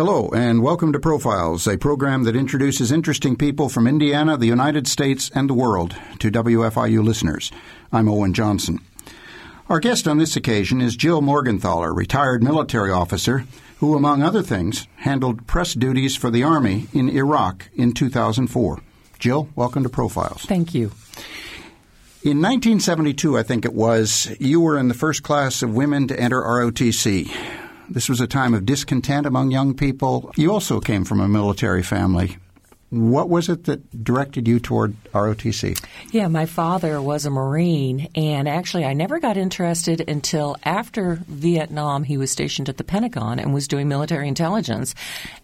Hello, 0.00 0.30
and 0.30 0.62
welcome 0.62 0.94
to 0.94 0.98
Profiles, 0.98 1.66
a 1.66 1.76
program 1.76 2.22
that 2.22 2.34
introduces 2.34 2.90
interesting 2.90 3.36
people 3.36 3.68
from 3.68 3.86
Indiana, 3.86 4.38
the 4.38 4.46
United 4.46 4.88
States, 4.88 5.30
and 5.34 5.46
the 5.46 5.52
world 5.52 5.94
to 6.20 6.30
WFIU 6.30 7.04
listeners. 7.04 7.52
I'm 7.92 8.08
Owen 8.08 8.32
Johnson. 8.32 8.78
Our 9.68 9.78
guest 9.78 10.08
on 10.08 10.16
this 10.16 10.36
occasion 10.36 10.80
is 10.80 10.96
Jill 10.96 11.20
Morgenthaler, 11.20 11.94
retired 11.94 12.42
military 12.42 12.90
officer 12.90 13.44
who, 13.80 13.94
among 13.94 14.22
other 14.22 14.40
things, 14.40 14.88
handled 14.96 15.46
press 15.46 15.74
duties 15.74 16.16
for 16.16 16.30
the 16.30 16.44
Army 16.44 16.86
in 16.94 17.10
Iraq 17.10 17.68
in 17.74 17.92
2004. 17.92 18.80
Jill, 19.18 19.50
welcome 19.54 19.82
to 19.82 19.90
Profiles. 19.90 20.46
Thank 20.46 20.72
you. 20.72 20.92
In 22.22 22.40
1972, 22.40 23.36
I 23.36 23.42
think 23.42 23.66
it 23.66 23.74
was, 23.74 24.34
you 24.40 24.62
were 24.62 24.78
in 24.78 24.88
the 24.88 24.94
first 24.94 25.22
class 25.22 25.62
of 25.62 25.74
women 25.74 26.08
to 26.08 26.18
enter 26.18 26.40
ROTC. 26.40 27.59
This 27.90 28.08
was 28.08 28.20
a 28.20 28.28
time 28.28 28.54
of 28.54 28.64
discontent 28.64 29.26
among 29.26 29.50
young 29.50 29.74
people. 29.74 30.32
You 30.36 30.52
also 30.52 30.78
came 30.78 31.04
from 31.04 31.18
a 31.20 31.28
military 31.28 31.82
family. 31.82 32.36
What 32.90 33.28
was 33.28 33.48
it 33.48 33.64
that 33.64 34.04
directed 34.04 34.48
you 34.48 34.58
toward 34.58 34.96
ROTC? 35.12 35.80
Yeah, 36.10 36.26
my 36.26 36.46
father 36.46 37.00
was 37.00 37.24
a 37.24 37.30
Marine, 37.30 38.08
and 38.16 38.48
actually, 38.48 38.84
I 38.84 38.94
never 38.94 39.20
got 39.20 39.36
interested 39.36 40.08
until 40.08 40.56
after 40.64 41.20
Vietnam. 41.28 42.02
He 42.02 42.16
was 42.16 42.32
stationed 42.32 42.68
at 42.68 42.78
the 42.78 42.84
Pentagon 42.84 43.38
and 43.38 43.54
was 43.54 43.68
doing 43.68 43.86
military 43.86 44.26
intelligence, 44.26 44.96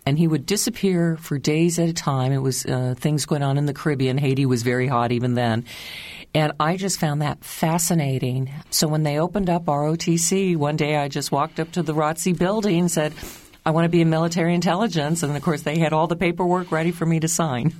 and 0.04 0.18
he 0.18 0.26
would 0.26 0.44
disappear 0.44 1.16
for 1.18 1.38
days 1.38 1.78
at 1.78 1.88
a 1.88 1.92
time. 1.92 2.32
It 2.32 2.38
was 2.38 2.66
uh, 2.66 2.96
things 2.98 3.26
going 3.26 3.44
on 3.44 3.58
in 3.58 3.66
the 3.66 3.74
Caribbean. 3.74 4.18
Haiti 4.18 4.44
was 4.44 4.64
very 4.64 4.88
hot 4.88 5.12
even 5.12 5.34
then. 5.34 5.64
And 6.36 6.52
I 6.60 6.76
just 6.76 7.00
found 7.00 7.22
that 7.22 7.42
fascinating. 7.42 8.52
So 8.68 8.88
when 8.88 9.04
they 9.04 9.18
opened 9.18 9.48
up 9.48 9.64
ROTC, 9.64 10.54
one 10.54 10.76
day 10.76 10.96
I 10.96 11.08
just 11.08 11.32
walked 11.32 11.58
up 11.58 11.72
to 11.72 11.82
the 11.82 11.94
ROTC 11.94 12.36
building 12.36 12.78
and 12.78 12.90
said, 12.90 13.14
I 13.64 13.70
want 13.70 13.86
to 13.86 13.88
be 13.88 14.02
in 14.02 14.10
military 14.10 14.54
intelligence. 14.54 15.22
And 15.22 15.34
of 15.34 15.42
course, 15.42 15.62
they 15.62 15.78
had 15.78 15.94
all 15.94 16.08
the 16.08 16.14
paperwork 16.14 16.70
ready 16.70 16.90
for 16.90 17.06
me 17.06 17.20
to 17.20 17.28
sign. 17.28 17.72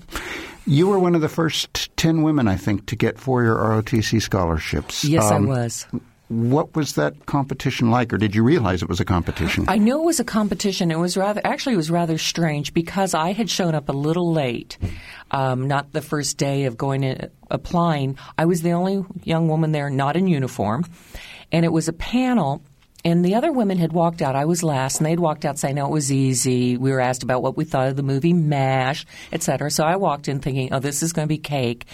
You 0.65 0.89
were 0.89 0.99
one 0.99 1.15
of 1.15 1.21
the 1.21 1.29
first 1.29 1.95
10 1.99 2.23
women, 2.23 2.49
I 2.49 2.57
think, 2.57 2.87
to 2.87 2.97
get 2.97 3.19
four 3.19 3.43
year 3.43 3.55
ROTC 3.55 4.23
scholarships. 4.23 5.05
Yes, 5.05 5.31
um, 5.31 5.45
I 5.45 5.49
was. 5.49 5.87
What 6.29 6.75
was 6.75 6.95
that 6.95 7.27
competition 7.27 7.93
like, 7.93 8.13
or 8.13 8.19
did 8.19 8.35
you 8.35 8.43
realize 8.43 8.83
it 8.83 8.89
was 8.89 8.99
a 8.99 9.05
competition? 9.05 9.65
I 9.69 9.79
knew 9.79 10.01
it 10.01 10.05
was 10.05 10.19
a 10.19 10.25
competition. 10.25 10.91
It 10.91 10.99
was 10.99 11.17
rather 11.17 11.41
actually 11.45 11.75
it 11.75 11.77
was 11.77 11.91
rather 11.91 12.19
strange 12.19 12.75
because 12.75 13.15
I 13.15 13.33
had 13.33 13.49
shown 13.49 13.77
up 13.77 13.89
a 13.89 13.93
little 13.93 14.33
late, 14.33 14.77
um, 15.31 15.69
not 15.69 15.93
the 15.93 16.03
first 16.03 16.37
day 16.37 16.65
of 16.65 16.77
going 16.77 17.03
to 17.03 17.31
applying. 17.49 18.19
I 18.37 18.47
was 18.47 18.63
the 18.63 18.73
only 18.73 19.05
young 19.23 19.47
woman 19.47 19.71
there 19.71 19.89
not 19.89 20.17
in 20.17 20.27
uniform, 20.27 20.85
and 21.53 21.65
it 21.65 21.73
was 21.73 21.87
a 21.87 21.93
panel. 21.93 22.63
And 23.05 23.25
the 23.25 23.37
other 23.37 23.53
women 23.53 23.79
had 23.79 23.93
walked 23.93 24.21
out. 24.21 24.35
I 24.35 24.47
was 24.47 24.65
last, 24.65 24.97
and 24.97 25.07
they'd 25.07 25.21
walked 25.21 25.45
out 25.45 25.61
saying, 25.61 25.77
"No, 25.77 25.87
it 25.87 25.93
was 25.93 26.11
easy." 26.11 26.77
We 26.77 26.91
were 26.91 26.99
asked 26.99 27.23
about 27.23 27.41
what 27.41 27.57
we 27.57 27.65
thought 27.65 27.87
of 27.87 27.95
the 27.95 28.03
movie 28.03 28.33
MASH, 28.33 29.07
etc. 29.33 29.71
So 29.71 29.85
I 29.85 29.95
walked 29.95 30.27
in 30.27 30.41
thinking, 30.41 30.73
"Oh, 30.73 30.81
this 30.81 31.05
is 31.05 31.13
going 31.13 31.29
to 31.29 31.33
be 31.33 31.39
cake." 31.39 31.87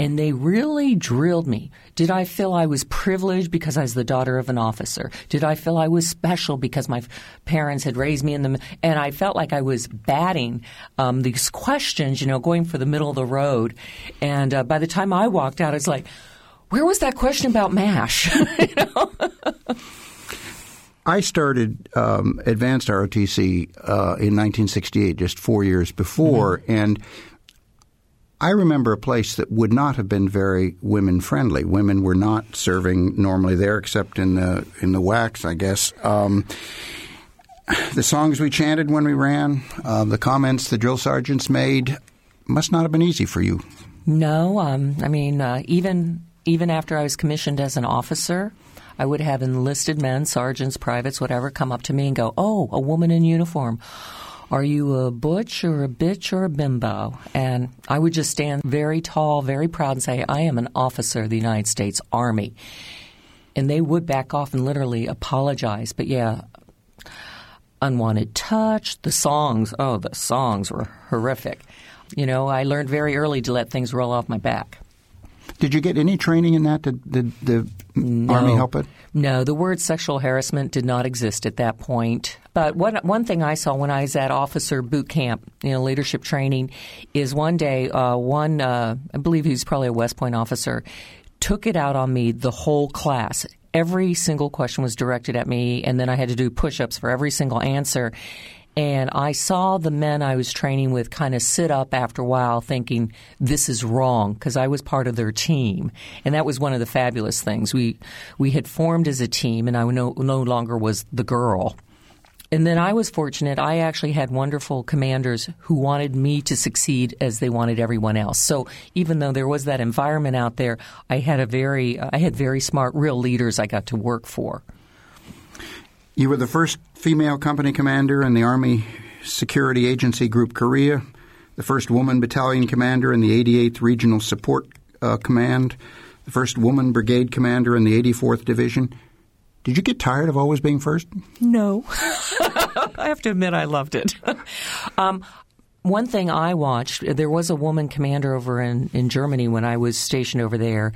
And 0.00 0.18
they 0.18 0.32
really 0.32 0.94
drilled 0.94 1.46
me. 1.46 1.70
Did 1.94 2.10
I 2.10 2.24
feel 2.24 2.54
I 2.54 2.64
was 2.64 2.84
privileged 2.84 3.50
because 3.50 3.76
I 3.76 3.82
was 3.82 3.92
the 3.92 4.02
daughter 4.02 4.38
of 4.38 4.48
an 4.48 4.56
officer? 4.56 5.10
Did 5.28 5.44
I 5.44 5.54
feel 5.56 5.76
I 5.76 5.88
was 5.88 6.08
special 6.08 6.56
because 6.56 6.88
my 6.88 7.02
parents 7.44 7.84
had 7.84 7.98
raised 7.98 8.24
me 8.24 8.32
in 8.32 8.40
the 8.40 8.58
and 8.82 8.98
I 8.98 9.10
felt 9.10 9.36
like 9.36 9.52
I 9.52 9.60
was 9.60 9.86
batting 9.88 10.64
um, 10.96 11.20
these 11.20 11.50
questions, 11.50 12.22
you 12.22 12.26
know, 12.26 12.38
going 12.38 12.64
for 12.64 12.78
the 12.78 12.86
middle 12.86 13.10
of 13.10 13.14
the 13.14 13.26
road. 13.26 13.74
And 14.22 14.54
uh, 14.54 14.62
by 14.62 14.78
the 14.78 14.86
time 14.86 15.12
I 15.12 15.28
walked 15.28 15.60
out, 15.60 15.74
it's 15.74 15.86
like, 15.86 16.06
where 16.70 16.86
was 16.86 17.00
that 17.00 17.14
question 17.14 17.50
about 17.50 17.70
Mash? 17.74 18.34
I 21.04 21.20
started 21.20 21.90
um, 21.94 22.40
advanced 22.46 22.88
ROTC 22.88 23.68
uh, 23.76 24.16
in 24.16 24.36
1968, 24.36 25.16
just 25.16 25.38
four 25.38 25.62
years 25.64 25.92
before, 25.92 26.58
mm-hmm. 26.58 26.72
and 26.72 27.02
I 28.40 28.50
remember 28.50 28.92
a 28.92 28.98
place 28.98 29.36
that 29.36 29.52
would 29.52 29.72
not 29.72 29.96
have 29.96 30.08
been 30.08 30.28
very 30.28 30.76
women 30.80 31.20
friendly. 31.20 31.64
Women 31.64 32.02
were 32.02 32.14
not 32.14 32.56
serving 32.56 33.20
normally 33.20 33.54
there, 33.54 33.76
except 33.76 34.18
in 34.18 34.36
the 34.36 34.66
in 34.80 34.92
the 34.92 35.00
WACs, 35.00 35.44
I 35.44 35.54
guess. 35.54 35.92
Um, 36.02 36.46
the 37.94 38.02
songs 38.02 38.40
we 38.40 38.48
chanted 38.48 38.90
when 38.90 39.04
we 39.04 39.12
ran, 39.12 39.62
uh, 39.84 40.04
the 40.04 40.18
comments 40.18 40.70
the 40.70 40.78
drill 40.78 40.96
sergeants 40.96 41.50
made, 41.50 41.98
must 42.46 42.72
not 42.72 42.82
have 42.82 42.92
been 42.92 43.02
easy 43.02 43.26
for 43.26 43.42
you. 43.42 43.60
No, 44.06 44.58
um, 44.58 44.96
I 45.02 45.08
mean 45.08 45.40
uh, 45.40 45.62
even 45.66 46.24
even 46.46 46.70
after 46.70 46.96
I 46.96 47.02
was 47.02 47.16
commissioned 47.16 47.60
as 47.60 47.76
an 47.76 47.84
officer. 47.84 48.52
I 48.98 49.06
would 49.06 49.20
have 49.22 49.40
enlisted 49.40 50.00
men, 50.00 50.26
sergeants, 50.26 50.76
privates, 50.76 51.22
whatever, 51.22 51.50
come 51.50 51.72
up 51.72 51.82
to 51.84 51.94
me 51.94 52.06
and 52.06 52.16
go, 52.16 52.34
"Oh, 52.36 52.68
a 52.72 52.80
woman 52.80 53.10
in 53.10 53.24
uniform." 53.24 53.80
Are 54.50 54.64
you 54.64 54.94
a 54.96 55.10
butch 55.12 55.62
or 55.62 55.84
a 55.84 55.88
bitch 55.88 56.32
or 56.32 56.42
a 56.42 56.48
bimbo? 56.48 57.16
And 57.34 57.68
I 57.86 58.00
would 58.00 58.12
just 58.12 58.32
stand 58.32 58.62
very 58.64 59.00
tall, 59.00 59.42
very 59.42 59.68
proud, 59.68 59.92
and 59.92 60.02
say, 60.02 60.24
I 60.28 60.40
am 60.40 60.58
an 60.58 60.70
officer 60.74 61.22
of 61.22 61.30
the 61.30 61.36
United 61.36 61.68
States 61.68 62.00
Army. 62.12 62.54
And 63.54 63.70
they 63.70 63.80
would 63.80 64.06
back 64.06 64.34
off 64.34 64.52
and 64.52 64.64
literally 64.64 65.06
apologize. 65.06 65.92
But 65.92 66.08
yeah, 66.08 66.40
unwanted 67.80 68.34
touch, 68.34 69.00
the 69.02 69.12
songs, 69.12 69.72
oh, 69.78 69.98
the 69.98 70.14
songs 70.16 70.72
were 70.72 70.88
horrific. 71.10 71.60
You 72.16 72.26
know, 72.26 72.48
I 72.48 72.64
learned 72.64 72.88
very 72.90 73.16
early 73.16 73.42
to 73.42 73.52
let 73.52 73.70
things 73.70 73.94
roll 73.94 74.10
off 74.10 74.28
my 74.28 74.38
back. 74.38 74.79
Did 75.60 75.74
you 75.74 75.80
get 75.80 75.96
any 75.96 76.16
training 76.16 76.54
in 76.54 76.64
that? 76.64 76.82
Did, 76.82 77.10
did 77.10 77.32
the 77.40 77.70
no. 77.94 78.34
Army 78.34 78.54
help 78.54 78.74
it? 78.74 78.86
No, 79.12 79.44
the 79.44 79.54
word 79.54 79.80
sexual 79.80 80.18
harassment 80.18 80.72
did 80.72 80.84
not 80.84 81.06
exist 81.06 81.46
at 81.46 81.56
that 81.56 81.78
point. 81.78 82.38
But 82.54 82.76
one 82.76 82.96
one 83.02 83.24
thing 83.24 83.42
I 83.42 83.54
saw 83.54 83.74
when 83.74 83.90
I 83.90 84.02
was 84.02 84.16
at 84.16 84.30
officer 84.30 84.82
boot 84.82 85.08
camp, 85.08 85.50
you 85.62 85.70
know, 85.70 85.82
leadership 85.82 86.24
training, 86.24 86.70
is 87.14 87.34
one 87.34 87.56
day 87.56 87.90
uh, 87.90 88.16
one 88.16 88.60
uh, 88.60 88.96
I 89.14 89.18
believe 89.18 89.44
he 89.44 89.50
was 89.50 89.64
probably 89.64 89.88
a 89.88 89.92
West 89.92 90.16
Point 90.16 90.34
officer 90.34 90.82
took 91.40 91.66
it 91.66 91.76
out 91.76 91.96
on 91.96 92.12
me 92.12 92.32
the 92.32 92.50
whole 92.50 92.88
class. 92.88 93.46
Every 93.72 94.14
single 94.14 94.50
question 94.50 94.82
was 94.82 94.94
directed 94.94 95.36
at 95.36 95.46
me, 95.46 95.82
and 95.84 95.98
then 95.98 96.08
I 96.08 96.14
had 96.14 96.28
to 96.28 96.36
do 96.36 96.50
push 96.50 96.80
ups 96.80 96.98
for 96.98 97.10
every 97.10 97.30
single 97.30 97.62
answer. 97.62 98.12
And 98.80 99.10
I 99.12 99.32
saw 99.32 99.76
the 99.76 99.90
men 99.90 100.22
I 100.22 100.36
was 100.36 100.54
training 100.54 100.92
with 100.92 101.10
kind 101.10 101.34
of 101.34 101.42
sit 101.42 101.70
up 101.70 101.92
after 101.92 102.22
a 102.22 102.24
while 102.24 102.62
thinking, 102.62 103.12
this 103.38 103.68
is 103.68 103.84
wrong, 103.84 104.32
because 104.32 104.56
I 104.56 104.68
was 104.68 104.80
part 104.80 105.06
of 105.06 105.16
their 105.16 105.32
team. 105.32 105.92
And 106.24 106.34
that 106.34 106.46
was 106.46 106.58
one 106.58 106.72
of 106.72 106.80
the 106.80 106.86
fabulous 106.86 107.42
things. 107.42 107.74
We, 107.74 107.98
we 108.38 108.52
had 108.52 108.66
formed 108.66 109.06
as 109.06 109.20
a 109.20 109.28
team, 109.28 109.68
and 109.68 109.76
I 109.76 109.84
no, 109.84 110.14
no 110.16 110.42
longer 110.42 110.78
was 110.78 111.04
the 111.12 111.24
girl. 111.24 111.76
And 112.50 112.66
then 112.66 112.78
I 112.78 112.94
was 112.94 113.10
fortunate. 113.10 113.58
I 113.58 113.80
actually 113.80 114.12
had 114.12 114.30
wonderful 114.30 114.82
commanders 114.82 115.50
who 115.58 115.74
wanted 115.74 116.16
me 116.16 116.40
to 116.40 116.56
succeed 116.56 117.14
as 117.20 117.38
they 117.38 117.50
wanted 117.50 117.80
everyone 117.80 118.16
else. 118.16 118.38
So 118.38 118.66
even 118.94 119.18
though 119.18 119.32
there 119.32 119.46
was 119.46 119.66
that 119.66 119.82
environment 119.82 120.36
out 120.36 120.56
there, 120.56 120.78
I 121.10 121.18
had 121.18 121.38
a 121.38 121.44
very, 121.44 122.00
I 122.00 122.16
had 122.16 122.34
very 122.34 122.60
smart, 122.60 122.94
real 122.94 123.18
leaders 123.18 123.58
I 123.58 123.66
got 123.66 123.84
to 123.86 123.96
work 123.96 124.24
for. 124.24 124.62
You 126.14 126.30
were 126.30 126.36
the 126.36 126.46
first 126.46 126.78
female 127.00 127.38
company 127.38 127.72
commander 127.72 128.22
in 128.22 128.34
the 128.34 128.42
Army 128.42 128.84
Security 129.24 129.86
Agency 129.86 130.28
Group 130.28 130.52
Korea, 130.52 131.00
the 131.56 131.62
first 131.62 131.90
woman 131.90 132.20
battalion 132.20 132.66
commander 132.66 133.10
in 133.10 133.20
the 133.20 133.42
88th 133.42 133.80
Regional 133.80 134.20
Support 134.20 134.66
uh, 135.00 135.16
Command, 135.16 135.76
the 136.26 136.30
first 136.30 136.58
woman 136.58 136.92
brigade 136.92 137.32
commander 137.32 137.74
in 137.74 137.84
the 137.84 138.02
84th 138.02 138.44
Division. 138.44 138.92
Did 139.64 139.78
you 139.78 139.82
get 139.82 139.98
tired 139.98 140.28
of 140.28 140.36
always 140.36 140.60
being 140.60 140.78
first? 140.78 141.08
No. 141.40 141.84
I 141.88 143.08
have 143.08 143.22
to 143.22 143.30
admit 143.30 143.54
I 143.54 143.64
loved 143.64 143.94
it. 143.94 144.14
um, 144.98 145.24
one 145.80 146.06
thing 146.06 146.30
I 146.30 146.52
watched, 146.52 147.16
there 147.16 147.30
was 147.30 147.48
a 147.48 147.56
woman 147.56 147.88
commander 147.88 148.34
over 148.34 148.60
in, 148.60 148.90
in 148.92 149.08
Germany 149.08 149.48
when 149.48 149.64
I 149.64 149.78
was 149.78 149.96
stationed 149.96 150.42
over 150.42 150.58
there 150.58 150.92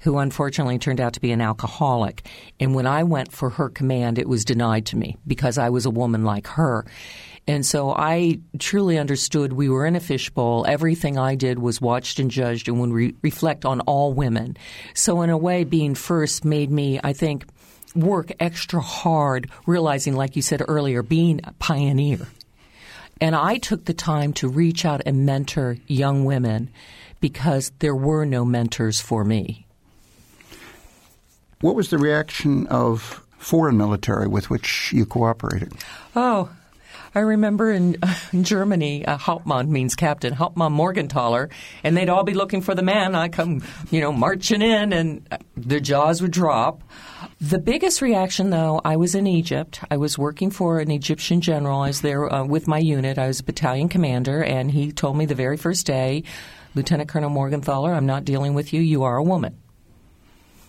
who 0.00 0.18
unfortunately 0.18 0.78
turned 0.78 1.00
out 1.00 1.14
to 1.14 1.20
be 1.20 1.32
an 1.32 1.40
alcoholic. 1.40 2.26
And 2.58 2.74
when 2.74 2.86
I 2.86 3.04
went 3.04 3.32
for 3.32 3.50
her 3.50 3.68
command, 3.68 4.18
it 4.18 4.28
was 4.28 4.44
denied 4.44 4.86
to 4.86 4.96
me 4.96 5.16
because 5.26 5.58
I 5.58 5.70
was 5.70 5.86
a 5.86 5.90
woman 5.90 6.24
like 6.24 6.46
her. 6.48 6.84
And 7.46 7.64
so 7.64 7.90
I 7.90 8.40
truly 8.58 8.98
understood 8.98 9.52
we 9.52 9.68
were 9.68 9.86
in 9.86 9.96
a 9.96 10.00
fishbowl. 10.00 10.66
Everything 10.68 11.18
I 11.18 11.34
did 11.34 11.58
was 11.58 11.80
watched 11.80 12.18
and 12.18 12.30
judged 12.30 12.68
and 12.68 12.80
would 12.80 12.92
re- 12.92 13.14
reflect 13.22 13.64
on 13.64 13.80
all 13.80 14.12
women. 14.12 14.56
So 14.94 15.22
in 15.22 15.30
a 15.30 15.38
way, 15.38 15.64
being 15.64 15.94
first 15.94 16.44
made 16.44 16.70
me, 16.70 17.00
I 17.02 17.12
think, 17.12 17.44
work 17.94 18.30
extra 18.38 18.80
hard, 18.80 19.50
realizing, 19.66 20.14
like 20.14 20.36
you 20.36 20.42
said 20.42 20.62
earlier, 20.68 21.02
being 21.02 21.40
a 21.44 21.52
pioneer. 21.54 22.28
And 23.20 23.34
I 23.34 23.58
took 23.58 23.84
the 23.84 23.94
time 23.94 24.32
to 24.34 24.48
reach 24.48 24.84
out 24.84 25.02
and 25.04 25.26
mentor 25.26 25.76
young 25.86 26.24
women 26.24 26.70
because 27.20 27.72
there 27.80 27.96
were 27.96 28.24
no 28.24 28.44
mentors 28.44 29.00
for 29.00 29.24
me. 29.24 29.66
What 31.60 31.74
was 31.74 31.90
the 31.90 31.98
reaction 31.98 32.66
of 32.68 33.22
foreign 33.36 33.76
military 33.76 34.26
with 34.26 34.48
which 34.48 34.92
you 34.94 35.04
cooperated? 35.04 35.74
Oh, 36.16 36.48
I 37.14 37.18
remember 37.18 37.70
in, 37.72 37.98
Germany, 38.40 39.04
uh, 39.04 39.18
Hauptmann 39.18 39.70
means 39.70 39.94
captain, 39.94 40.32
Hauptmann 40.32 40.72
Morgenthaler, 40.72 41.50
and 41.84 41.94
they'd 41.94 42.08
all 42.08 42.24
be 42.24 42.32
looking 42.32 42.62
for 42.62 42.74
the 42.74 42.82
man. 42.82 43.14
I 43.14 43.28
come, 43.28 43.62
you 43.90 44.00
know, 44.00 44.10
marching 44.10 44.62
in, 44.62 44.94
and 44.94 45.28
their 45.54 45.80
jaws 45.80 46.22
would 46.22 46.30
drop. 46.30 46.82
The 47.42 47.58
biggest 47.58 48.00
reaction, 48.00 48.48
though, 48.48 48.80
I 48.82 48.96
was 48.96 49.14
in 49.14 49.26
Egypt. 49.26 49.80
I 49.90 49.98
was 49.98 50.16
working 50.16 50.50
for 50.50 50.80
an 50.80 50.90
Egyptian 50.90 51.42
general. 51.42 51.82
I 51.82 51.88
was 51.88 52.00
there 52.00 52.32
uh, 52.32 52.42
with 52.42 52.68
my 52.68 52.78
unit. 52.78 53.18
I 53.18 53.26
was 53.26 53.40
a 53.40 53.44
battalion 53.44 53.90
commander, 53.90 54.42
and 54.42 54.70
he 54.70 54.92
told 54.92 55.18
me 55.18 55.26
the 55.26 55.34
very 55.34 55.58
first 55.58 55.84
day, 55.84 56.22
Lieutenant 56.74 57.10
Colonel 57.10 57.30
Morgenthaler, 57.30 57.94
I'm 57.94 58.06
not 58.06 58.24
dealing 58.24 58.54
with 58.54 58.72
you. 58.72 58.80
You 58.80 59.02
are 59.02 59.16
a 59.16 59.22
woman. 59.22 59.58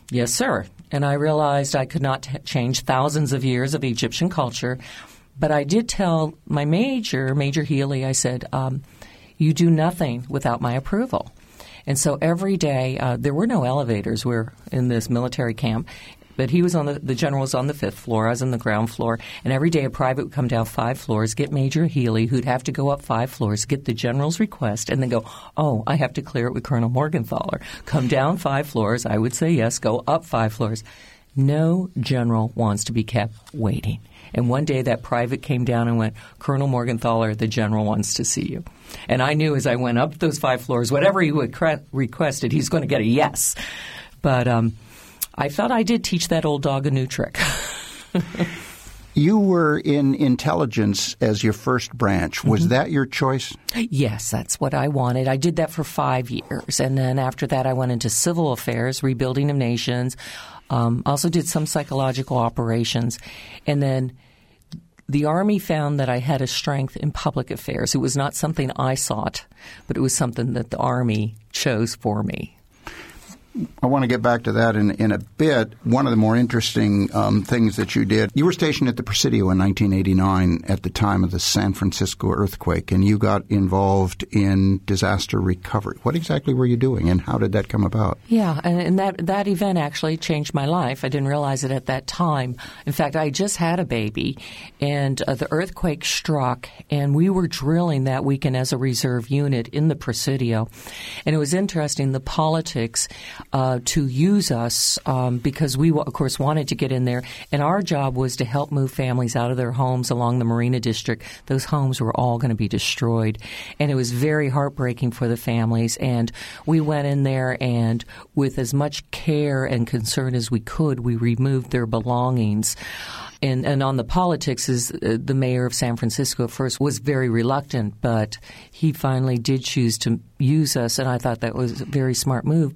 Yes, 0.10 0.34
sir. 0.34 0.66
And 0.92 1.06
I 1.06 1.14
realized 1.14 1.76
I 1.76 1.86
could 1.86 2.02
not 2.02 2.24
t- 2.24 2.38
change 2.40 2.82
thousands 2.82 3.34
of 3.34 3.46
years 3.46 3.74
of 3.74 3.84
Egyptian 3.84 4.30
culture. 4.30 4.78
But 5.40 5.52
I 5.52 5.64
did 5.64 5.88
tell 5.88 6.34
my 6.46 6.66
major, 6.66 7.34
Major 7.34 7.64
Healy, 7.64 8.06
I 8.06 8.12
said, 8.12 8.46
um, 8.52 8.84
You 9.38 9.54
do 9.54 9.70
nothing 9.70 10.26
without 10.30 10.62
my 10.62 10.74
approval. 10.74 11.32
And 11.88 11.98
so 11.98 12.18
every 12.22 12.58
day, 12.58 12.98
uh, 13.00 13.18
there 13.18 13.34
were 13.34 13.48
no 13.48 13.64
elevators. 13.64 14.26
We 14.26 14.36
we're 14.36 14.54
in 14.72 14.88
this 14.88 15.10
military 15.10 15.54
camp. 15.54 15.88
But 16.38 16.50
he 16.50 16.62
was 16.62 16.75
on 16.75 16.86
the, 16.86 17.00
the 17.00 17.16
general 17.16 17.42
was 17.42 17.54
on 17.54 17.68
the 17.68 17.74
fifth 17.74 18.00
floor. 18.00 18.28
I 18.28 18.31
was 18.31 18.42
on 18.42 18.51
the 18.51 18.57
ground 18.57 18.89
floor. 18.89 19.19
And 19.44 19.54
every 19.54 19.69
day 19.69 19.86
a 19.86 19.89
private 19.89 20.25
would 20.25 20.33
come 20.33 20.48
down 20.48 20.66
five 20.66 21.00
floors, 21.00 21.33
get 21.33 21.51
Major 21.51 21.86
Healy, 21.86 22.25
who'd 22.25 22.45
have 22.45 22.63
to 22.63 22.72
go 22.72 22.89
up 22.89 23.01
five 23.01 23.30
floors, 23.30 23.66
get 23.66 23.86
the 23.86 23.94
general's 23.94 24.39
request, 24.39 24.89
and 24.89 25.01
then 25.01 25.10
go, 25.10 25.25
oh, 25.57 25.83
I 25.88 25.95
have 25.95 26.13
to 26.13 26.22
clear 26.22 26.48
it 26.48 26.54
with 26.54 26.63
Colonel 26.63 26.89
Morgenthaler. 26.89 27.62
Come 27.86 28.07
down 28.07 28.38
five 28.38 28.68
floors. 28.68 29.06
I 29.06 29.18
would 29.18 29.33
say 29.33 29.51
yes, 29.51 29.80
go 29.80 30.04
up 30.07 30.25
five 30.25 30.54
floors. 30.54 30.83
No 31.36 31.89
general 32.00 32.51
wants 32.56 32.86
to 32.86 32.92
be 32.92 33.04
kept 33.04 33.33
waiting. 33.54 34.00
And 34.33 34.50
one 34.50 34.66
day 34.66 34.81
that 34.81 35.01
private 35.01 35.42
came 35.42 35.66
down 35.66 35.88
and 35.88 35.98
went, 35.98 36.16
Colonel 36.39 36.68
Morgenthaler, 36.68 37.38
the 37.38 37.48
general 37.48 37.86
wants 37.86 38.16
to 38.16 38.25
see 38.25 38.44
you. 38.44 38.63
And 39.07 39.22
I 39.22 39.33
knew 39.33 39.56
as 39.56 39.68
I 39.68 39.75
went 39.75 39.98
up 39.98 40.18
those 40.18 40.39
five 40.39 40.62
floors, 40.62 40.92
whatever 40.92 41.22
he 41.22 41.31
would 41.31 41.54
cre- 41.54 41.83
requested, 41.92 42.51
he's 42.51 42.69
going 42.69 42.81
to 42.81 42.88
get 42.88 43.01
a 43.01 43.06
yes. 43.06 43.56
But 44.22 44.48
um, 44.48 44.74
I 45.36 45.50
felt 45.50 45.72
I 45.72 45.83
did 45.83 46.04
teach 46.04 46.28
that 46.30 46.45
old 46.45 46.62
dog 46.62 46.86
a 46.86 46.92
new 46.92 47.07
trick. 47.07 47.39
you 49.13 49.39
were 49.39 49.78
in 49.78 50.16
intelligence 50.16 51.16
as 51.22 51.44
your 51.44 51.54
first 51.54 51.94
branch. 51.94 52.44
Was 52.44 52.62
mm-hmm. 52.62 52.69
that 52.69 52.92
your 52.92 53.06
choice? 53.06 53.56
Yes, 53.75 54.31
that's 54.31 54.60
what 54.60 54.74
I 54.74 54.89
wanted. 54.89 55.28
I 55.28 55.38
did 55.38 55.57
that 55.57 55.72
for 55.72 55.83
five 55.83 56.30
years. 56.30 56.80
And 56.80 56.98
then 56.98 57.19
after 57.19 57.48
that, 57.48 57.66
I 57.66 57.74
went 57.74 57.92
into 57.92 58.10
civil 58.10 58.51
affairs, 58.51 59.04
rebuilding 59.04 59.50
of 59.50 59.57
nations. 59.57 60.18
Um, 60.69 61.04
also 61.06 61.30
did 61.30 61.48
some 61.48 61.66
psychological 61.66 62.38
operations. 62.38 63.19
And 63.68 63.81
then 63.81 64.13
the 65.10 65.25
Army 65.25 65.60
found 65.60 66.00
that 66.00 66.07
I 66.07 66.19
had 66.19 66.42
a 66.42 66.48
strength 66.48 66.95
in 66.95 67.12
public 67.12 67.51
affairs. 67.51 67.94
It 67.94 67.98
was 67.98 68.16
not 68.16 68.33
something 68.33 68.72
I 68.78 68.95
sought, 68.95 69.45
but 69.88 69.98
it 69.98 70.00
was 70.00 70.13
something 70.13 70.54
that 70.54 70.72
the 70.72 70.78
Army 70.78 71.36
chose 71.51 71.95
for 71.95 72.24
me. 72.24 72.57
I 73.83 73.88
want 73.88 74.03
to 74.03 74.07
get 74.07 74.21
back 74.21 74.44
to 74.44 74.53
that 74.53 74.75
in, 74.75 74.92
in 74.92 75.12
a 75.12 75.18
bit. 75.18 75.74
One 75.83 76.07
of 76.07 76.12
the 76.12 76.18
more 76.18 76.38
interesting 76.38 77.13
um, 77.13 77.44
things 77.44 77.75
that 77.75 77.95
you 77.95 78.06
did, 78.06 78.31
you 78.33 78.45
were 78.45 78.53
stationed 78.53 78.88
at 78.88 78.95
the 78.95 79.03
Presidio 79.03 79.50
in 79.50 79.57
1989 79.57 80.62
at 80.68 80.83
the 80.83 80.89
time 80.89 81.24
of 81.24 81.31
the 81.31 81.39
San 81.39 81.74
Francisco 81.74 82.31
earthquake, 82.31 82.92
and 82.92 83.03
you 83.03 83.18
got 83.18 83.44
involved 83.50 84.24
in 84.31 84.81
disaster 84.86 85.39
recovery. 85.39 86.00
What 86.03 86.15
exactly 86.15 86.53
were 86.53 86.65
you 86.65 86.77
doing, 86.77 87.09
and 87.09 87.19
how 87.19 87.38
did 87.38 87.51
that 87.51 87.68
come 87.68 87.83
about? 87.83 88.19
Yeah, 88.27 88.59
and 88.63 88.98
that 89.00 89.25
that 89.27 89.48
event 89.48 89.77
actually 89.77 90.15
changed 90.18 90.54
my 90.54 90.65
life. 90.65 91.04
I 91.04 91.09
didn't 91.09 91.27
realize 91.27 91.63
it 91.63 91.71
at 91.71 91.88
that 91.88 92.07
time. 92.07 92.56
In 92.86 92.94
fact, 92.94 93.15
I 93.18 93.30
just 93.30 93.57
had 93.57 93.80
a 93.80 93.86
baby, 93.86 94.38
and 94.80 95.21
uh, 95.24 95.36
the 95.36 95.51
earthquake 95.51 96.06
struck, 96.06 96.69
and 96.89 97.13
we 97.13 97.30
were 97.30 97.47
drilling 97.47 98.06
that 98.06 98.24
weekend 98.24 98.56
as 98.56 98.71
a 98.71 98.77
reserve 98.77 99.30
unit 99.30 99.68
in 99.69 99.89
the 99.89 99.95
Presidio, 99.95 100.69
and 101.25 101.36
it 101.36 101.39
was 101.39 101.54
interesting. 101.54 102.13
The 102.13 102.21
politics 102.21 103.09
uh, 103.53 103.80
to 103.86 104.07
use 104.07 104.51
us 104.51 104.98
um, 105.06 105.38
because 105.38 105.77
we, 105.77 105.92
of 105.92 106.13
course, 106.13 106.39
wanted 106.39 106.69
to 106.69 106.75
get 106.75 106.92
in 106.92 107.06
there. 107.06 107.24
And 107.51 107.62
our 107.62 107.81
job 107.81 108.15
was 108.15 108.38
to 108.38 108.45
help 108.45 108.71
move 108.71 108.92
families 108.92 109.36
out 109.36 109.51
of 109.51 109.57
their 109.57 109.71
homes 109.71 110.09
along 110.09 110.39
the 110.39 110.45
Marina 110.45 110.80
District. 110.80 111.24
Those 111.48 111.65
homes 111.65 112.00
were 112.00 112.15
all 112.15 112.38
going 112.38 112.50
to 112.50 112.56
be 112.56 112.68
destroyed. 112.68 113.38
And 113.80 113.92
it 113.92 113.95
was 113.95 114.12
very 114.12 114.50
heartbreaking 114.50 115.12
for 115.12 115.27
the 115.27 115.38
families. 115.38 115.98
And 115.98 116.31
we 116.65 116.81
went 116.81 117.07
in 117.07 117.24
there 117.24 117.57
and, 117.62 118.03
with 118.36 118.57
as 118.57 118.74
much 118.74 119.09
care 119.12 119.65
and 119.65 119.86
concern 119.86 120.36
as 120.36 120.50
we 120.50 120.59
could, 120.59 121.01
we 121.01 121.15
removed 121.15 121.71
their 121.71 121.86
belongings 121.86 122.75
and 123.42 123.66
and 123.66 123.82
on 123.82 123.98
the 123.98 124.04
politics 124.04 124.70
is 124.70 124.92
uh, 124.92 125.18
the 125.24 125.34
mayor 125.34 125.66
of 125.66 125.74
San 125.74 125.96
Francisco 125.96 126.44
at 126.46 126.52
first 126.52 126.80
was 126.80 127.00
very 127.00 127.30
reluctant, 127.30 127.96
but 128.02 128.38
he 128.72 128.94
finally 128.94 129.38
did 129.38 129.64
choose 129.64 129.98
to 130.00 130.20
use 130.38 130.76
us, 130.76 131.00
and 131.00 131.08
I 131.10 131.18
thought 131.18 131.42
that 131.42 131.56
was 131.56 131.82
a 131.82 131.86
very 131.86 132.14
smart 132.14 132.46
move 132.46 132.74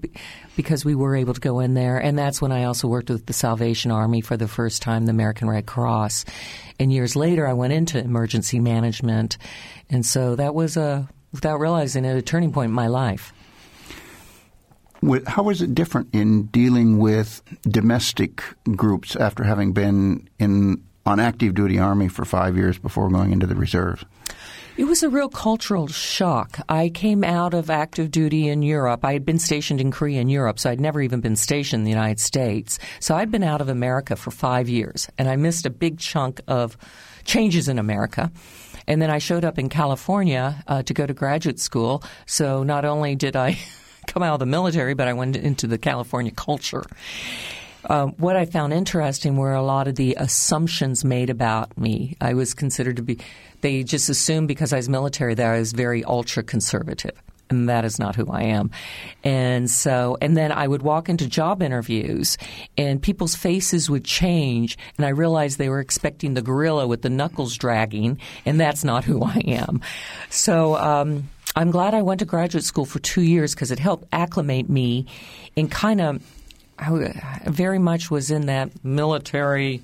because 0.55 0.83
we 0.83 0.95
were 0.95 1.15
able 1.15 1.33
to 1.33 1.41
go 1.41 1.59
in 1.59 1.73
there, 1.73 1.97
and 1.97 2.17
that's 2.17 2.41
when 2.41 2.51
I 2.51 2.63
also 2.63 2.87
worked 2.87 3.09
with 3.09 3.25
the 3.25 3.33
Salvation 3.33 3.91
Army 3.91 4.21
for 4.21 4.37
the 4.37 4.47
first 4.47 4.81
time, 4.81 5.05
the 5.05 5.11
American 5.11 5.49
Red 5.49 5.65
Cross, 5.65 6.25
and 6.79 6.91
years 6.91 7.15
later 7.15 7.47
I 7.47 7.53
went 7.53 7.73
into 7.73 7.99
emergency 7.99 8.59
management, 8.59 9.37
and 9.89 10.05
so 10.05 10.35
that 10.35 10.55
was 10.55 10.77
a 10.77 11.07
without 11.31 11.59
realizing 11.59 12.05
it 12.05 12.15
a 12.15 12.21
turning 12.21 12.53
point 12.53 12.69
in 12.69 12.75
my 12.75 12.87
life 12.87 13.33
how 15.27 15.49
is 15.49 15.61
it 15.61 15.75
different 15.75 16.13
in 16.13 16.43
dealing 16.47 16.97
with 16.99 17.41
domestic 17.63 18.43
groups 18.75 19.15
after 19.15 19.43
having 19.43 19.73
been 19.73 20.29
in 20.39 20.83
on 21.05 21.19
active 21.19 21.53
duty 21.53 21.77
army 21.77 22.07
for 22.07 22.25
five 22.25 22.57
years 22.57 22.77
before 22.77 23.09
going 23.09 23.31
into 23.31 23.45
the 23.45 23.55
reserves? 23.55 24.03
It 24.77 24.85
was 24.85 25.03
a 25.03 25.09
real 25.09 25.29
cultural 25.29 25.87
shock. 25.87 26.59
I 26.67 26.89
came 26.89 27.23
out 27.23 27.53
of 27.53 27.69
active 27.69 28.11
duty 28.11 28.49
in 28.49 28.61
Europe. 28.61 29.05
I 29.05 29.13
had 29.13 29.25
been 29.25 29.39
stationed 29.39 29.79
in 29.79 29.89
Korea 29.89 30.19
and 30.19 30.29
Europe, 30.29 30.59
so 30.59 30.69
I'd 30.69 30.81
never 30.81 31.01
even 31.01 31.21
been 31.21 31.37
stationed 31.37 31.81
in 31.81 31.83
the 31.85 31.91
United 31.91 32.19
States. 32.19 32.77
So 32.99 33.15
I'd 33.15 33.31
been 33.31 33.43
out 33.43 33.61
of 33.61 33.69
America 33.69 34.17
for 34.17 34.31
five 34.31 34.67
years, 34.67 35.07
and 35.17 35.29
I 35.29 35.37
missed 35.37 35.65
a 35.65 35.69
big 35.69 35.97
chunk 35.97 36.41
of 36.49 36.77
changes 37.23 37.69
in 37.69 37.79
America. 37.79 38.33
And 38.85 39.01
then 39.01 39.09
I 39.09 39.19
showed 39.19 39.45
up 39.45 39.57
in 39.57 39.69
California 39.69 40.61
uh, 40.67 40.83
to 40.83 40.93
go 40.93 41.05
to 41.05 41.13
graduate 41.13 41.59
school. 41.59 42.03
So 42.25 42.63
not 42.63 42.83
only 42.83 43.15
did 43.15 43.37
I 43.37 43.57
come 44.07 44.23
out 44.23 44.33
of 44.33 44.39
the 44.39 44.45
military, 44.45 44.93
but 44.93 45.07
I 45.07 45.13
went 45.13 45.35
into 45.35 45.67
the 45.67 45.77
California 45.77 46.31
culture. 46.31 46.83
Uh, 47.85 48.07
what 48.17 48.35
I 48.35 48.45
found 48.45 48.73
interesting 48.73 49.37
were 49.37 49.53
a 49.53 49.61
lot 49.61 49.87
of 49.87 49.95
the 49.95 50.15
assumptions 50.19 51.05
made 51.05 51.29
about 51.29 51.77
me. 51.77 52.17
I 52.19 52.33
was 52.33 52.53
considered 52.53 52.95
to 52.95 53.03
be, 53.03 53.19
they 53.61 53.83
just 53.83 54.09
assumed 54.09 54.47
because 54.47 54.73
I 54.73 54.77
was 54.77 54.89
military 54.89 55.35
that 55.35 55.47
I 55.47 55.59
was 55.59 55.71
very 55.71 56.03
ultra 56.03 56.43
conservative. 56.43 57.21
And 57.47 57.69
that 57.69 57.85
is 57.85 57.99
not 57.99 58.15
who 58.15 58.31
I 58.31 58.41
am. 58.41 58.71
And 59.23 59.69
so, 59.69 60.17
and 60.19 60.35
then 60.35 60.51
I 60.51 60.67
would 60.67 60.81
walk 60.81 61.09
into 61.09 61.27
job 61.27 61.61
interviews 61.61 62.39
and 62.75 62.99
people's 62.99 63.35
faces 63.35 63.87
would 63.87 64.03
change. 64.03 64.79
And 64.97 65.05
I 65.05 65.09
realized 65.09 65.59
they 65.59 65.69
were 65.69 65.79
expecting 65.79 66.33
the 66.33 66.41
gorilla 66.41 66.87
with 66.87 67.03
the 67.03 67.09
knuckles 67.11 67.55
dragging. 67.55 68.19
And 68.47 68.59
that's 68.59 68.83
not 68.83 69.03
who 69.03 69.23
I 69.23 69.43
am. 69.45 69.81
So, 70.31 70.75
um, 70.75 71.29
I'm 71.55 71.71
glad 71.71 71.93
I 71.93 72.01
went 72.01 72.19
to 72.19 72.25
graduate 72.25 72.63
school 72.63 72.85
for 72.85 72.99
two 72.99 73.21
years 73.21 73.55
because 73.55 73.71
it 73.71 73.79
helped 73.79 74.07
acclimate 74.11 74.69
me 74.69 75.05
in 75.55 75.69
kind 75.69 76.01
of, 76.01 76.21
I 76.77 77.39
very 77.45 77.79
much 77.79 78.11
was 78.11 78.29
in 78.29 78.47
that 78.47 78.83
military 78.83 79.81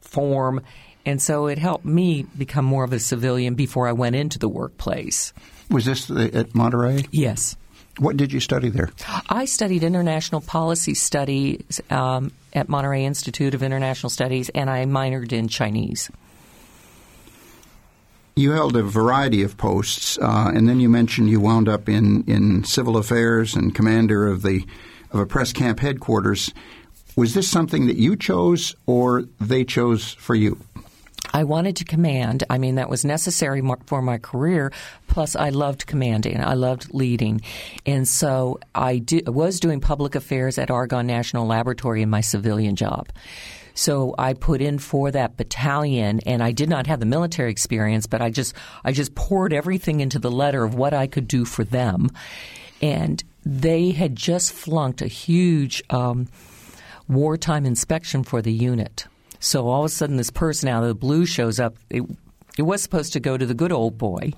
form. 0.00 0.62
And 1.04 1.22
so 1.22 1.46
it 1.46 1.58
helped 1.58 1.84
me 1.84 2.24
become 2.36 2.64
more 2.64 2.82
of 2.82 2.92
a 2.92 2.98
civilian 2.98 3.54
before 3.54 3.86
I 3.86 3.92
went 3.92 4.16
into 4.16 4.38
the 4.40 4.48
workplace. 4.48 5.32
Was 5.70 5.84
this 5.84 6.10
at 6.10 6.54
Monterey? 6.54 7.04
Yes. 7.12 7.56
What 7.98 8.16
did 8.16 8.32
you 8.32 8.40
study 8.40 8.68
there? 8.68 8.90
I 9.28 9.46
studied 9.46 9.82
international 9.82 10.40
policy 10.40 10.94
studies 10.94 11.80
um, 11.90 12.32
at 12.52 12.68
Monterey 12.68 13.04
Institute 13.04 13.54
of 13.54 13.62
International 13.62 14.10
Studies, 14.10 14.50
and 14.50 14.68
I 14.68 14.84
minored 14.84 15.32
in 15.32 15.48
Chinese. 15.48 16.10
You 18.38 18.50
held 18.50 18.76
a 18.76 18.82
variety 18.82 19.42
of 19.42 19.56
posts, 19.56 20.18
uh, 20.18 20.52
and 20.54 20.68
then 20.68 20.78
you 20.78 20.90
mentioned 20.90 21.30
you 21.30 21.40
wound 21.40 21.70
up 21.70 21.88
in, 21.88 22.22
in 22.24 22.64
civil 22.64 22.98
affairs 22.98 23.54
and 23.54 23.74
commander 23.74 24.28
of 24.28 24.42
the 24.42 24.66
of 25.10 25.20
a 25.20 25.24
press 25.24 25.54
camp 25.54 25.80
headquarters. 25.80 26.52
Was 27.16 27.32
this 27.32 27.48
something 27.48 27.86
that 27.86 27.96
you 27.96 28.14
chose, 28.14 28.76
or 28.84 29.22
they 29.40 29.64
chose 29.64 30.12
for 30.12 30.34
you? 30.34 30.58
I 31.32 31.44
wanted 31.44 31.76
to 31.76 31.84
command. 31.84 32.44
I 32.50 32.58
mean, 32.58 32.74
that 32.74 32.90
was 32.90 33.06
necessary 33.06 33.62
for 33.86 34.02
my 34.02 34.18
career. 34.18 34.70
Plus, 35.08 35.34
I 35.34 35.48
loved 35.48 35.86
commanding. 35.86 36.38
I 36.42 36.54
loved 36.54 36.92
leading. 36.92 37.40
And 37.86 38.06
so 38.06 38.60
I 38.74 38.98
do, 38.98 39.22
was 39.26 39.60
doing 39.60 39.80
public 39.80 40.14
affairs 40.14 40.58
at 40.58 40.70
Argonne 40.70 41.06
National 41.06 41.46
Laboratory 41.46 42.02
in 42.02 42.10
my 42.10 42.20
civilian 42.20 42.76
job. 42.76 43.08
So 43.76 44.14
I 44.18 44.32
put 44.32 44.62
in 44.62 44.78
for 44.78 45.10
that 45.10 45.36
battalion, 45.36 46.20
and 46.26 46.42
I 46.42 46.50
did 46.50 46.68
not 46.68 46.86
have 46.86 46.98
the 46.98 47.06
military 47.06 47.50
experience, 47.50 48.06
but 48.06 48.22
I 48.22 48.30
just 48.30 48.54
I 48.84 48.90
just 48.90 49.14
poured 49.14 49.52
everything 49.52 50.00
into 50.00 50.18
the 50.18 50.30
letter 50.30 50.64
of 50.64 50.74
what 50.74 50.94
I 50.94 51.06
could 51.06 51.28
do 51.28 51.44
for 51.44 51.62
them, 51.62 52.10
and 52.80 53.22
they 53.44 53.90
had 53.90 54.16
just 54.16 54.52
flunked 54.52 55.02
a 55.02 55.06
huge 55.06 55.82
um, 55.90 56.26
wartime 57.06 57.66
inspection 57.66 58.24
for 58.24 58.40
the 58.40 58.52
unit. 58.52 59.06
So 59.40 59.68
all 59.68 59.82
of 59.82 59.86
a 59.86 59.88
sudden, 59.90 60.16
this 60.16 60.30
person 60.30 60.70
out 60.70 60.82
of 60.82 60.88
the 60.88 60.94
blue 60.94 61.26
shows 61.26 61.60
up. 61.60 61.76
It, 61.90 62.02
it 62.58 62.62
was 62.62 62.82
supposed 62.82 63.12
to 63.12 63.20
go 63.20 63.36
to 63.36 63.44
the 63.44 63.54
good 63.54 63.72
old 63.72 63.98
boy. 63.98 64.32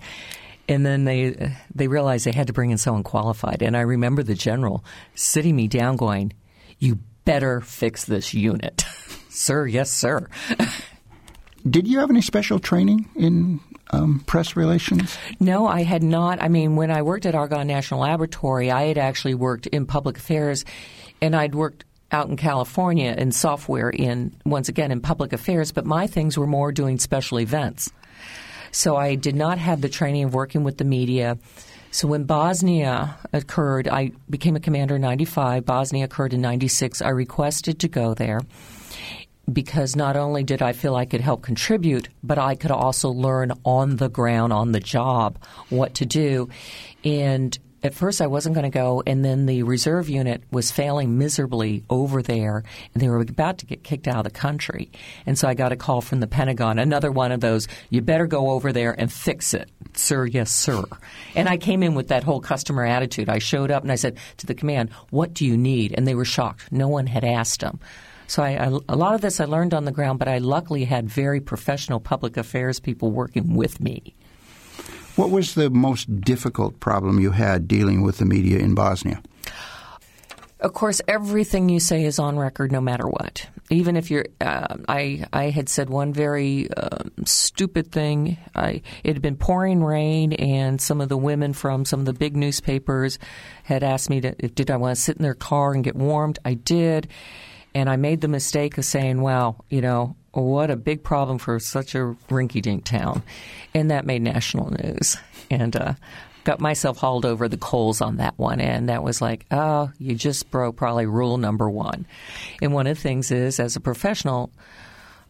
And 0.69 0.85
then 0.85 1.05
they 1.05 1.55
they 1.75 1.89
realized 1.89 2.27
they 2.27 2.33
had 2.33 2.49
to 2.49 2.53
bring 2.53 2.71
in 2.71 2.79
someone 2.79 3.05
qualified. 3.05 3.63
And 3.63 3.77
I 3.77 3.83
remember 3.83 4.25
the 4.25 4.35
general 4.35 4.85
sitting 5.15 5.57
me 5.57 5.69
down, 5.69 5.97
going, 5.97 6.33
"You 6.79 6.99
better 7.25 7.61
fix 7.61 8.05
this 8.05 8.35
unit, 8.35 8.85
sir. 9.39 9.67
Yes, 9.67 9.91
sir." 9.91 10.29
Did 11.69 11.89
you 11.89 11.99
have 11.99 12.11
any 12.11 12.23
special 12.23 12.59
training 12.59 13.09
in 13.17 13.61
um, 13.91 14.21
press 14.27 14.57
relations? 14.57 15.19
No, 15.41 15.67
I 15.67 15.83
had 15.83 16.03
not. 16.03 16.41
I 16.41 16.49
mean, 16.49 16.77
when 16.77 16.91
I 16.91 17.03
worked 17.03 17.27
at 17.27 17.35
Argonne 17.35 17.67
National 17.67 18.01
Laboratory, 18.01 18.71
I 18.71 18.85
had 18.85 18.99
actually 18.99 19.35
worked 19.35 19.67
in 19.67 19.87
public 19.87 20.19
affairs, 20.19 20.65
and 21.21 21.35
I'd 21.35 21.55
worked 21.55 21.85
out 22.11 22.29
in 22.29 22.37
California 22.37 23.15
in 23.17 23.33
software 23.33 23.91
in 23.91 24.35
once 24.47 24.69
again 24.69 24.91
in 24.91 25.01
public 25.01 25.33
affairs, 25.33 25.73
but 25.73 25.85
my 25.85 26.07
things 26.07 26.39
were 26.39 26.47
more 26.47 26.73
doing 26.73 26.99
special 26.99 27.39
events. 27.41 27.91
So 28.71 28.97
I 28.97 29.15
did 29.15 29.35
not 29.35 29.59
have 29.59 29.81
the 29.81 29.89
training 29.89 30.25
of 30.25 30.35
working 30.35 30.65
with 30.65 30.79
the 30.79 30.85
media. 30.85 31.39
So 31.91 32.07
when 32.07 32.25
Bosnia 32.25 33.17
occurred, 33.33 33.89
I 33.89 34.13
became 34.29 34.57
a 34.57 34.61
commander 34.61 34.97
in 34.97 35.03
95. 35.03 35.65
Bosnia 35.65 36.05
occurred 36.05 36.35
in 36.35 36.41
96. 36.41 37.03
I 37.03 37.09
requested 37.09 37.81
to 37.81 37.89
go 37.89 38.15
there 38.15 38.41
because 39.53 39.97
not 39.97 40.17
only 40.17 40.45
did 40.45 40.63
I 40.63 40.73
feel 40.73 40.95
I 40.95 41.07
could 41.07 41.21
help 41.21 41.43
contribute, 41.43 42.09
but 42.23 42.39
I 42.39 42.55
could 42.55 42.71
also 42.71 43.11
learn 43.11 43.53
on 43.65 43.97
the 43.97 44.09
ground, 44.09 44.53
on 44.53 44.73
the 44.73 44.81
job, 44.81 45.39
what 45.71 45.95
to 45.95 46.07
do. 46.07 46.49
And 47.05 47.59
at 47.83 47.95
first 47.95 48.21
I 48.21 48.27
wasn't 48.27 48.55
going 48.55 48.71
to 48.71 48.77
go, 48.77 49.03
and 49.07 49.25
then 49.25 49.47
the 49.47 49.63
reserve 49.63 50.09
unit 50.09 50.43
was 50.51 50.71
failing 50.71 51.17
miserably 51.17 51.85
over 51.89 52.23
there, 52.23 52.65
and 52.93 53.03
they 53.03 53.09
were 53.09 53.21
about 53.21 53.59
to 53.59 53.67
get 53.67 53.85
kicked 53.85 54.09
out 54.09 54.19
of 54.19 54.25
the 54.25 54.31
country. 54.31 54.91
And 55.27 55.39
so 55.39 55.49
I 55.49 55.55
got 55.55 55.73
a 55.73 55.77
call 55.77 56.01
from 56.01 56.21
the 56.21 56.27
Pentagon, 56.27 56.79
another 56.79 57.13
one 57.13 57.33
of 57.33 57.41
those, 57.41 57.69
you 57.89 58.03
better 58.03 58.27
go 58.27 58.51
over 58.51 58.73
there 58.73 58.99
and 58.99 59.13
fix 59.13 59.55
it. 59.55 59.71
Sir, 59.95 60.27
yes, 60.27 60.51
sir. 60.51 60.83
And 61.35 61.49
I 61.49 61.57
came 61.57 61.83
in 61.83 61.95
with 61.95 62.09
that 62.09 62.25
whole 62.25 62.41
customer 62.41 62.85
attitude. 62.85 63.29
I 63.29 63.39
showed 63.39 63.71
up 63.71 63.83
and 63.83 63.93
I 63.93 63.97
said 63.97 64.19
to 64.39 64.47
the 64.47 64.55
command, 64.55 64.91
what 65.11 65.33
do 65.33 65.47
you 65.47 65.57
need? 65.57 65.95
And 65.97 66.07
they 66.07 66.15
were 66.15 66.25
shocked. 66.25 66.73
No 66.73 66.89
one 66.89 67.07
had 67.07 67.25
asked 67.25 67.61
them. 67.61 67.81
So 68.29 68.43
I, 68.43 68.51
I, 68.51 68.79
a 68.89 68.97
lot 68.97 69.15
of 69.15 69.23
this 69.23 69.41
I 69.41 69.47
learned 69.47 69.75
on 69.75 69.87
the 69.87 69.91
ground, 69.91 70.19
but 70.19 70.29
I 70.29 70.39
luckily 70.39 70.85
had 70.85 71.09
very 71.09 71.41
professional 71.41 71.99
public 71.99 72.37
affairs 72.37 72.79
people 72.79 73.11
working 73.11 73.57
with 73.57 73.81
me. 73.81 74.15
What 75.17 75.31
was 75.31 75.55
the 75.55 75.71
most 75.71 76.21
difficult 76.21 76.79
problem 76.79 77.19
you 77.19 77.33
had 77.33 77.67
dealing 77.67 78.03
with 78.03 78.19
the 78.19 78.27
media 78.27 78.59
in 78.59 78.75
Bosnia? 78.75 79.21
Of 80.61 80.75
course, 80.75 81.01
everything 81.09 81.69
you 81.69 81.81
say 81.81 82.05
is 82.05 82.19
on 82.19 82.37
record, 82.37 82.71
no 82.71 82.81
matter 82.81 83.07
what. 83.07 83.47
Even 83.71 83.97
if 83.97 84.11
you're, 84.11 84.27
uh, 84.41 84.77
I 84.89 85.25
I 85.33 85.51
had 85.51 85.69
said 85.69 85.89
one 85.89 86.13
very 86.13 86.69
uh, 86.77 87.05
stupid 87.25 87.93
thing. 87.93 88.39
I 88.57 88.83
it 89.05 89.13
had 89.15 89.23
been 89.23 89.37
pouring 89.37 89.85
rain, 89.85 90.33
and 90.33 90.81
some 90.81 91.01
of 91.01 91.09
the 91.09 91.17
women 91.17 91.53
from 91.53 91.85
some 91.85 92.01
of 92.01 92.07
the 92.07 92.13
big 92.13 92.37
newspapers 92.37 93.21
had 93.63 93.85
asked 93.85 94.11
me 94.11 94.21
to, 94.21 94.33
did 94.33 94.71
I 94.71 94.77
want 94.77 94.97
to 94.97 95.01
sit 95.01 95.17
in 95.17 95.23
their 95.23 95.35
car 95.35 95.75
and 95.75 95.85
get 95.85 95.95
warmed. 95.95 96.41
I 96.45 96.55
did, 96.55 97.09
and 97.79 97.89
I 97.89 97.95
made 97.95 98.21
the 98.21 98.29
mistake 98.29 98.77
of 98.77 98.85
saying, 98.85 99.23
"Well, 99.23 99.65
you 99.71 99.81
know, 99.81 100.17
what 100.33 100.71
a 100.71 100.77
big 100.77 101.05
problem 101.05 101.39
for 101.39 101.61
such 101.61 101.95
a 101.95 102.17
rinky-dink 102.29 102.85
town," 102.85 103.23
and 103.73 103.91
that 103.93 104.05
made 104.05 104.23
national 104.23 104.73
news. 104.73 105.17
And 105.49 105.77
uh, 105.77 105.95
got 106.43 106.61
myself 106.61 106.99
hauled 106.99 107.25
over 107.25 107.49
the 107.49 107.57
coals 107.57 108.01
on 108.01 108.17
that 108.17 108.37
one, 108.37 108.61
and 108.61 108.89
that 108.89 109.05
was 109.05 109.23
like, 109.23 109.47
oh, 109.53 109.93
you 109.99 110.15
just 110.15 110.51
broke 110.51 110.77
probably 110.77 111.07
rule 111.07 111.39
number 111.39 111.71
one. 111.71 112.05
And 112.61 112.73
one 112.73 112.87
of 112.87 112.97
the 112.97 113.03
things 113.03 113.31
is, 113.31 113.61
as 113.61 113.77
a 113.77 113.81
professional 113.81 114.51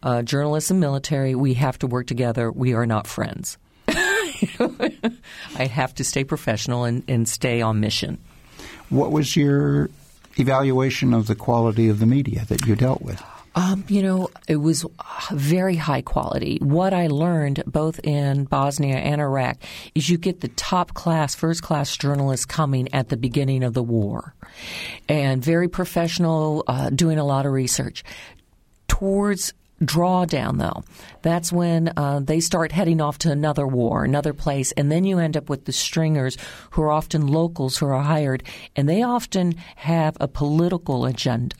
uh, 0.01 0.23
journalist 0.23 0.71
and 0.71 0.79
military, 0.79 1.35
we 1.35 1.53
have 1.53 1.77
to 1.79 1.87
work 1.87 2.07
together. 2.07 2.51
We 2.51 2.73
are 2.73 2.85
not 2.85 3.05
friends. 3.05 3.57
I 3.87 5.65
have 5.69 5.93
to 5.95 6.03
stay 6.03 6.23
professional 6.23 6.85
and, 6.85 7.03
and 7.07 7.29
stay 7.29 7.61
on 7.61 7.79
mission. 7.79 8.17
What 8.89 9.11
was 9.11 9.35
your 9.35 9.89
evaluation 10.39 11.13
of 11.13 11.27
the 11.27 11.35
quality 11.35 11.89
of 11.89 11.99
the 11.99 12.05
media 12.05 12.45
that 12.45 12.65
you 12.65 12.75
dealt 12.75 13.01
with? 13.01 13.21
Um, 13.55 13.83
you 13.87 14.03
know, 14.03 14.29
it 14.47 14.57
was 14.57 14.85
very 15.31 15.75
high 15.75 16.01
quality. 16.01 16.59
What 16.61 16.93
I 16.93 17.07
learned 17.07 17.63
both 17.65 17.99
in 18.03 18.45
Bosnia 18.45 18.97
and 18.97 19.19
Iraq 19.19 19.57
is 19.95 20.09
you 20.09 20.17
get 20.17 20.41
the 20.41 20.49
top 20.49 20.93
class, 20.93 21.35
first 21.35 21.63
class 21.63 21.97
journalists 21.97 22.45
coming 22.45 22.93
at 22.93 23.09
the 23.09 23.17
beginning 23.17 23.63
of 23.63 23.73
the 23.73 23.83
war 23.83 24.35
and 25.07 25.43
very 25.43 25.67
professional, 25.67 26.63
uh, 26.67 26.89
doing 26.89 27.17
a 27.17 27.25
lot 27.25 27.45
of 27.45 27.51
research. 27.51 28.03
Towards 28.87 29.53
drawdown, 29.81 30.57
though, 30.59 30.83
that's 31.21 31.51
when 31.51 31.91
uh, 31.95 32.19
they 32.19 32.39
start 32.39 32.71
heading 32.71 33.01
off 33.01 33.17
to 33.19 33.31
another 33.31 33.67
war, 33.67 34.03
another 34.03 34.33
place, 34.33 34.71
and 34.73 34.91
then 34.91 35.03
you 35.03 35.19
end 35.19 35.37
up 35.37 35.49
with 35.49 35.65
the 35.65 35.71
stringers 35.71 36.37
who 36.71 36.81
are 36.81 36.91
often 36.91 37.27
locals 37.27 37.77
who 37.77 37.87
are 37.87 38.01
hired, 38.01 38.43
and 38.75 38.87
they 38.87 39.03
often 39.03 39.55
have 39.75 40.17
a 40.19 40.27
political 40.27 41.05
agenda. 41.05 41.55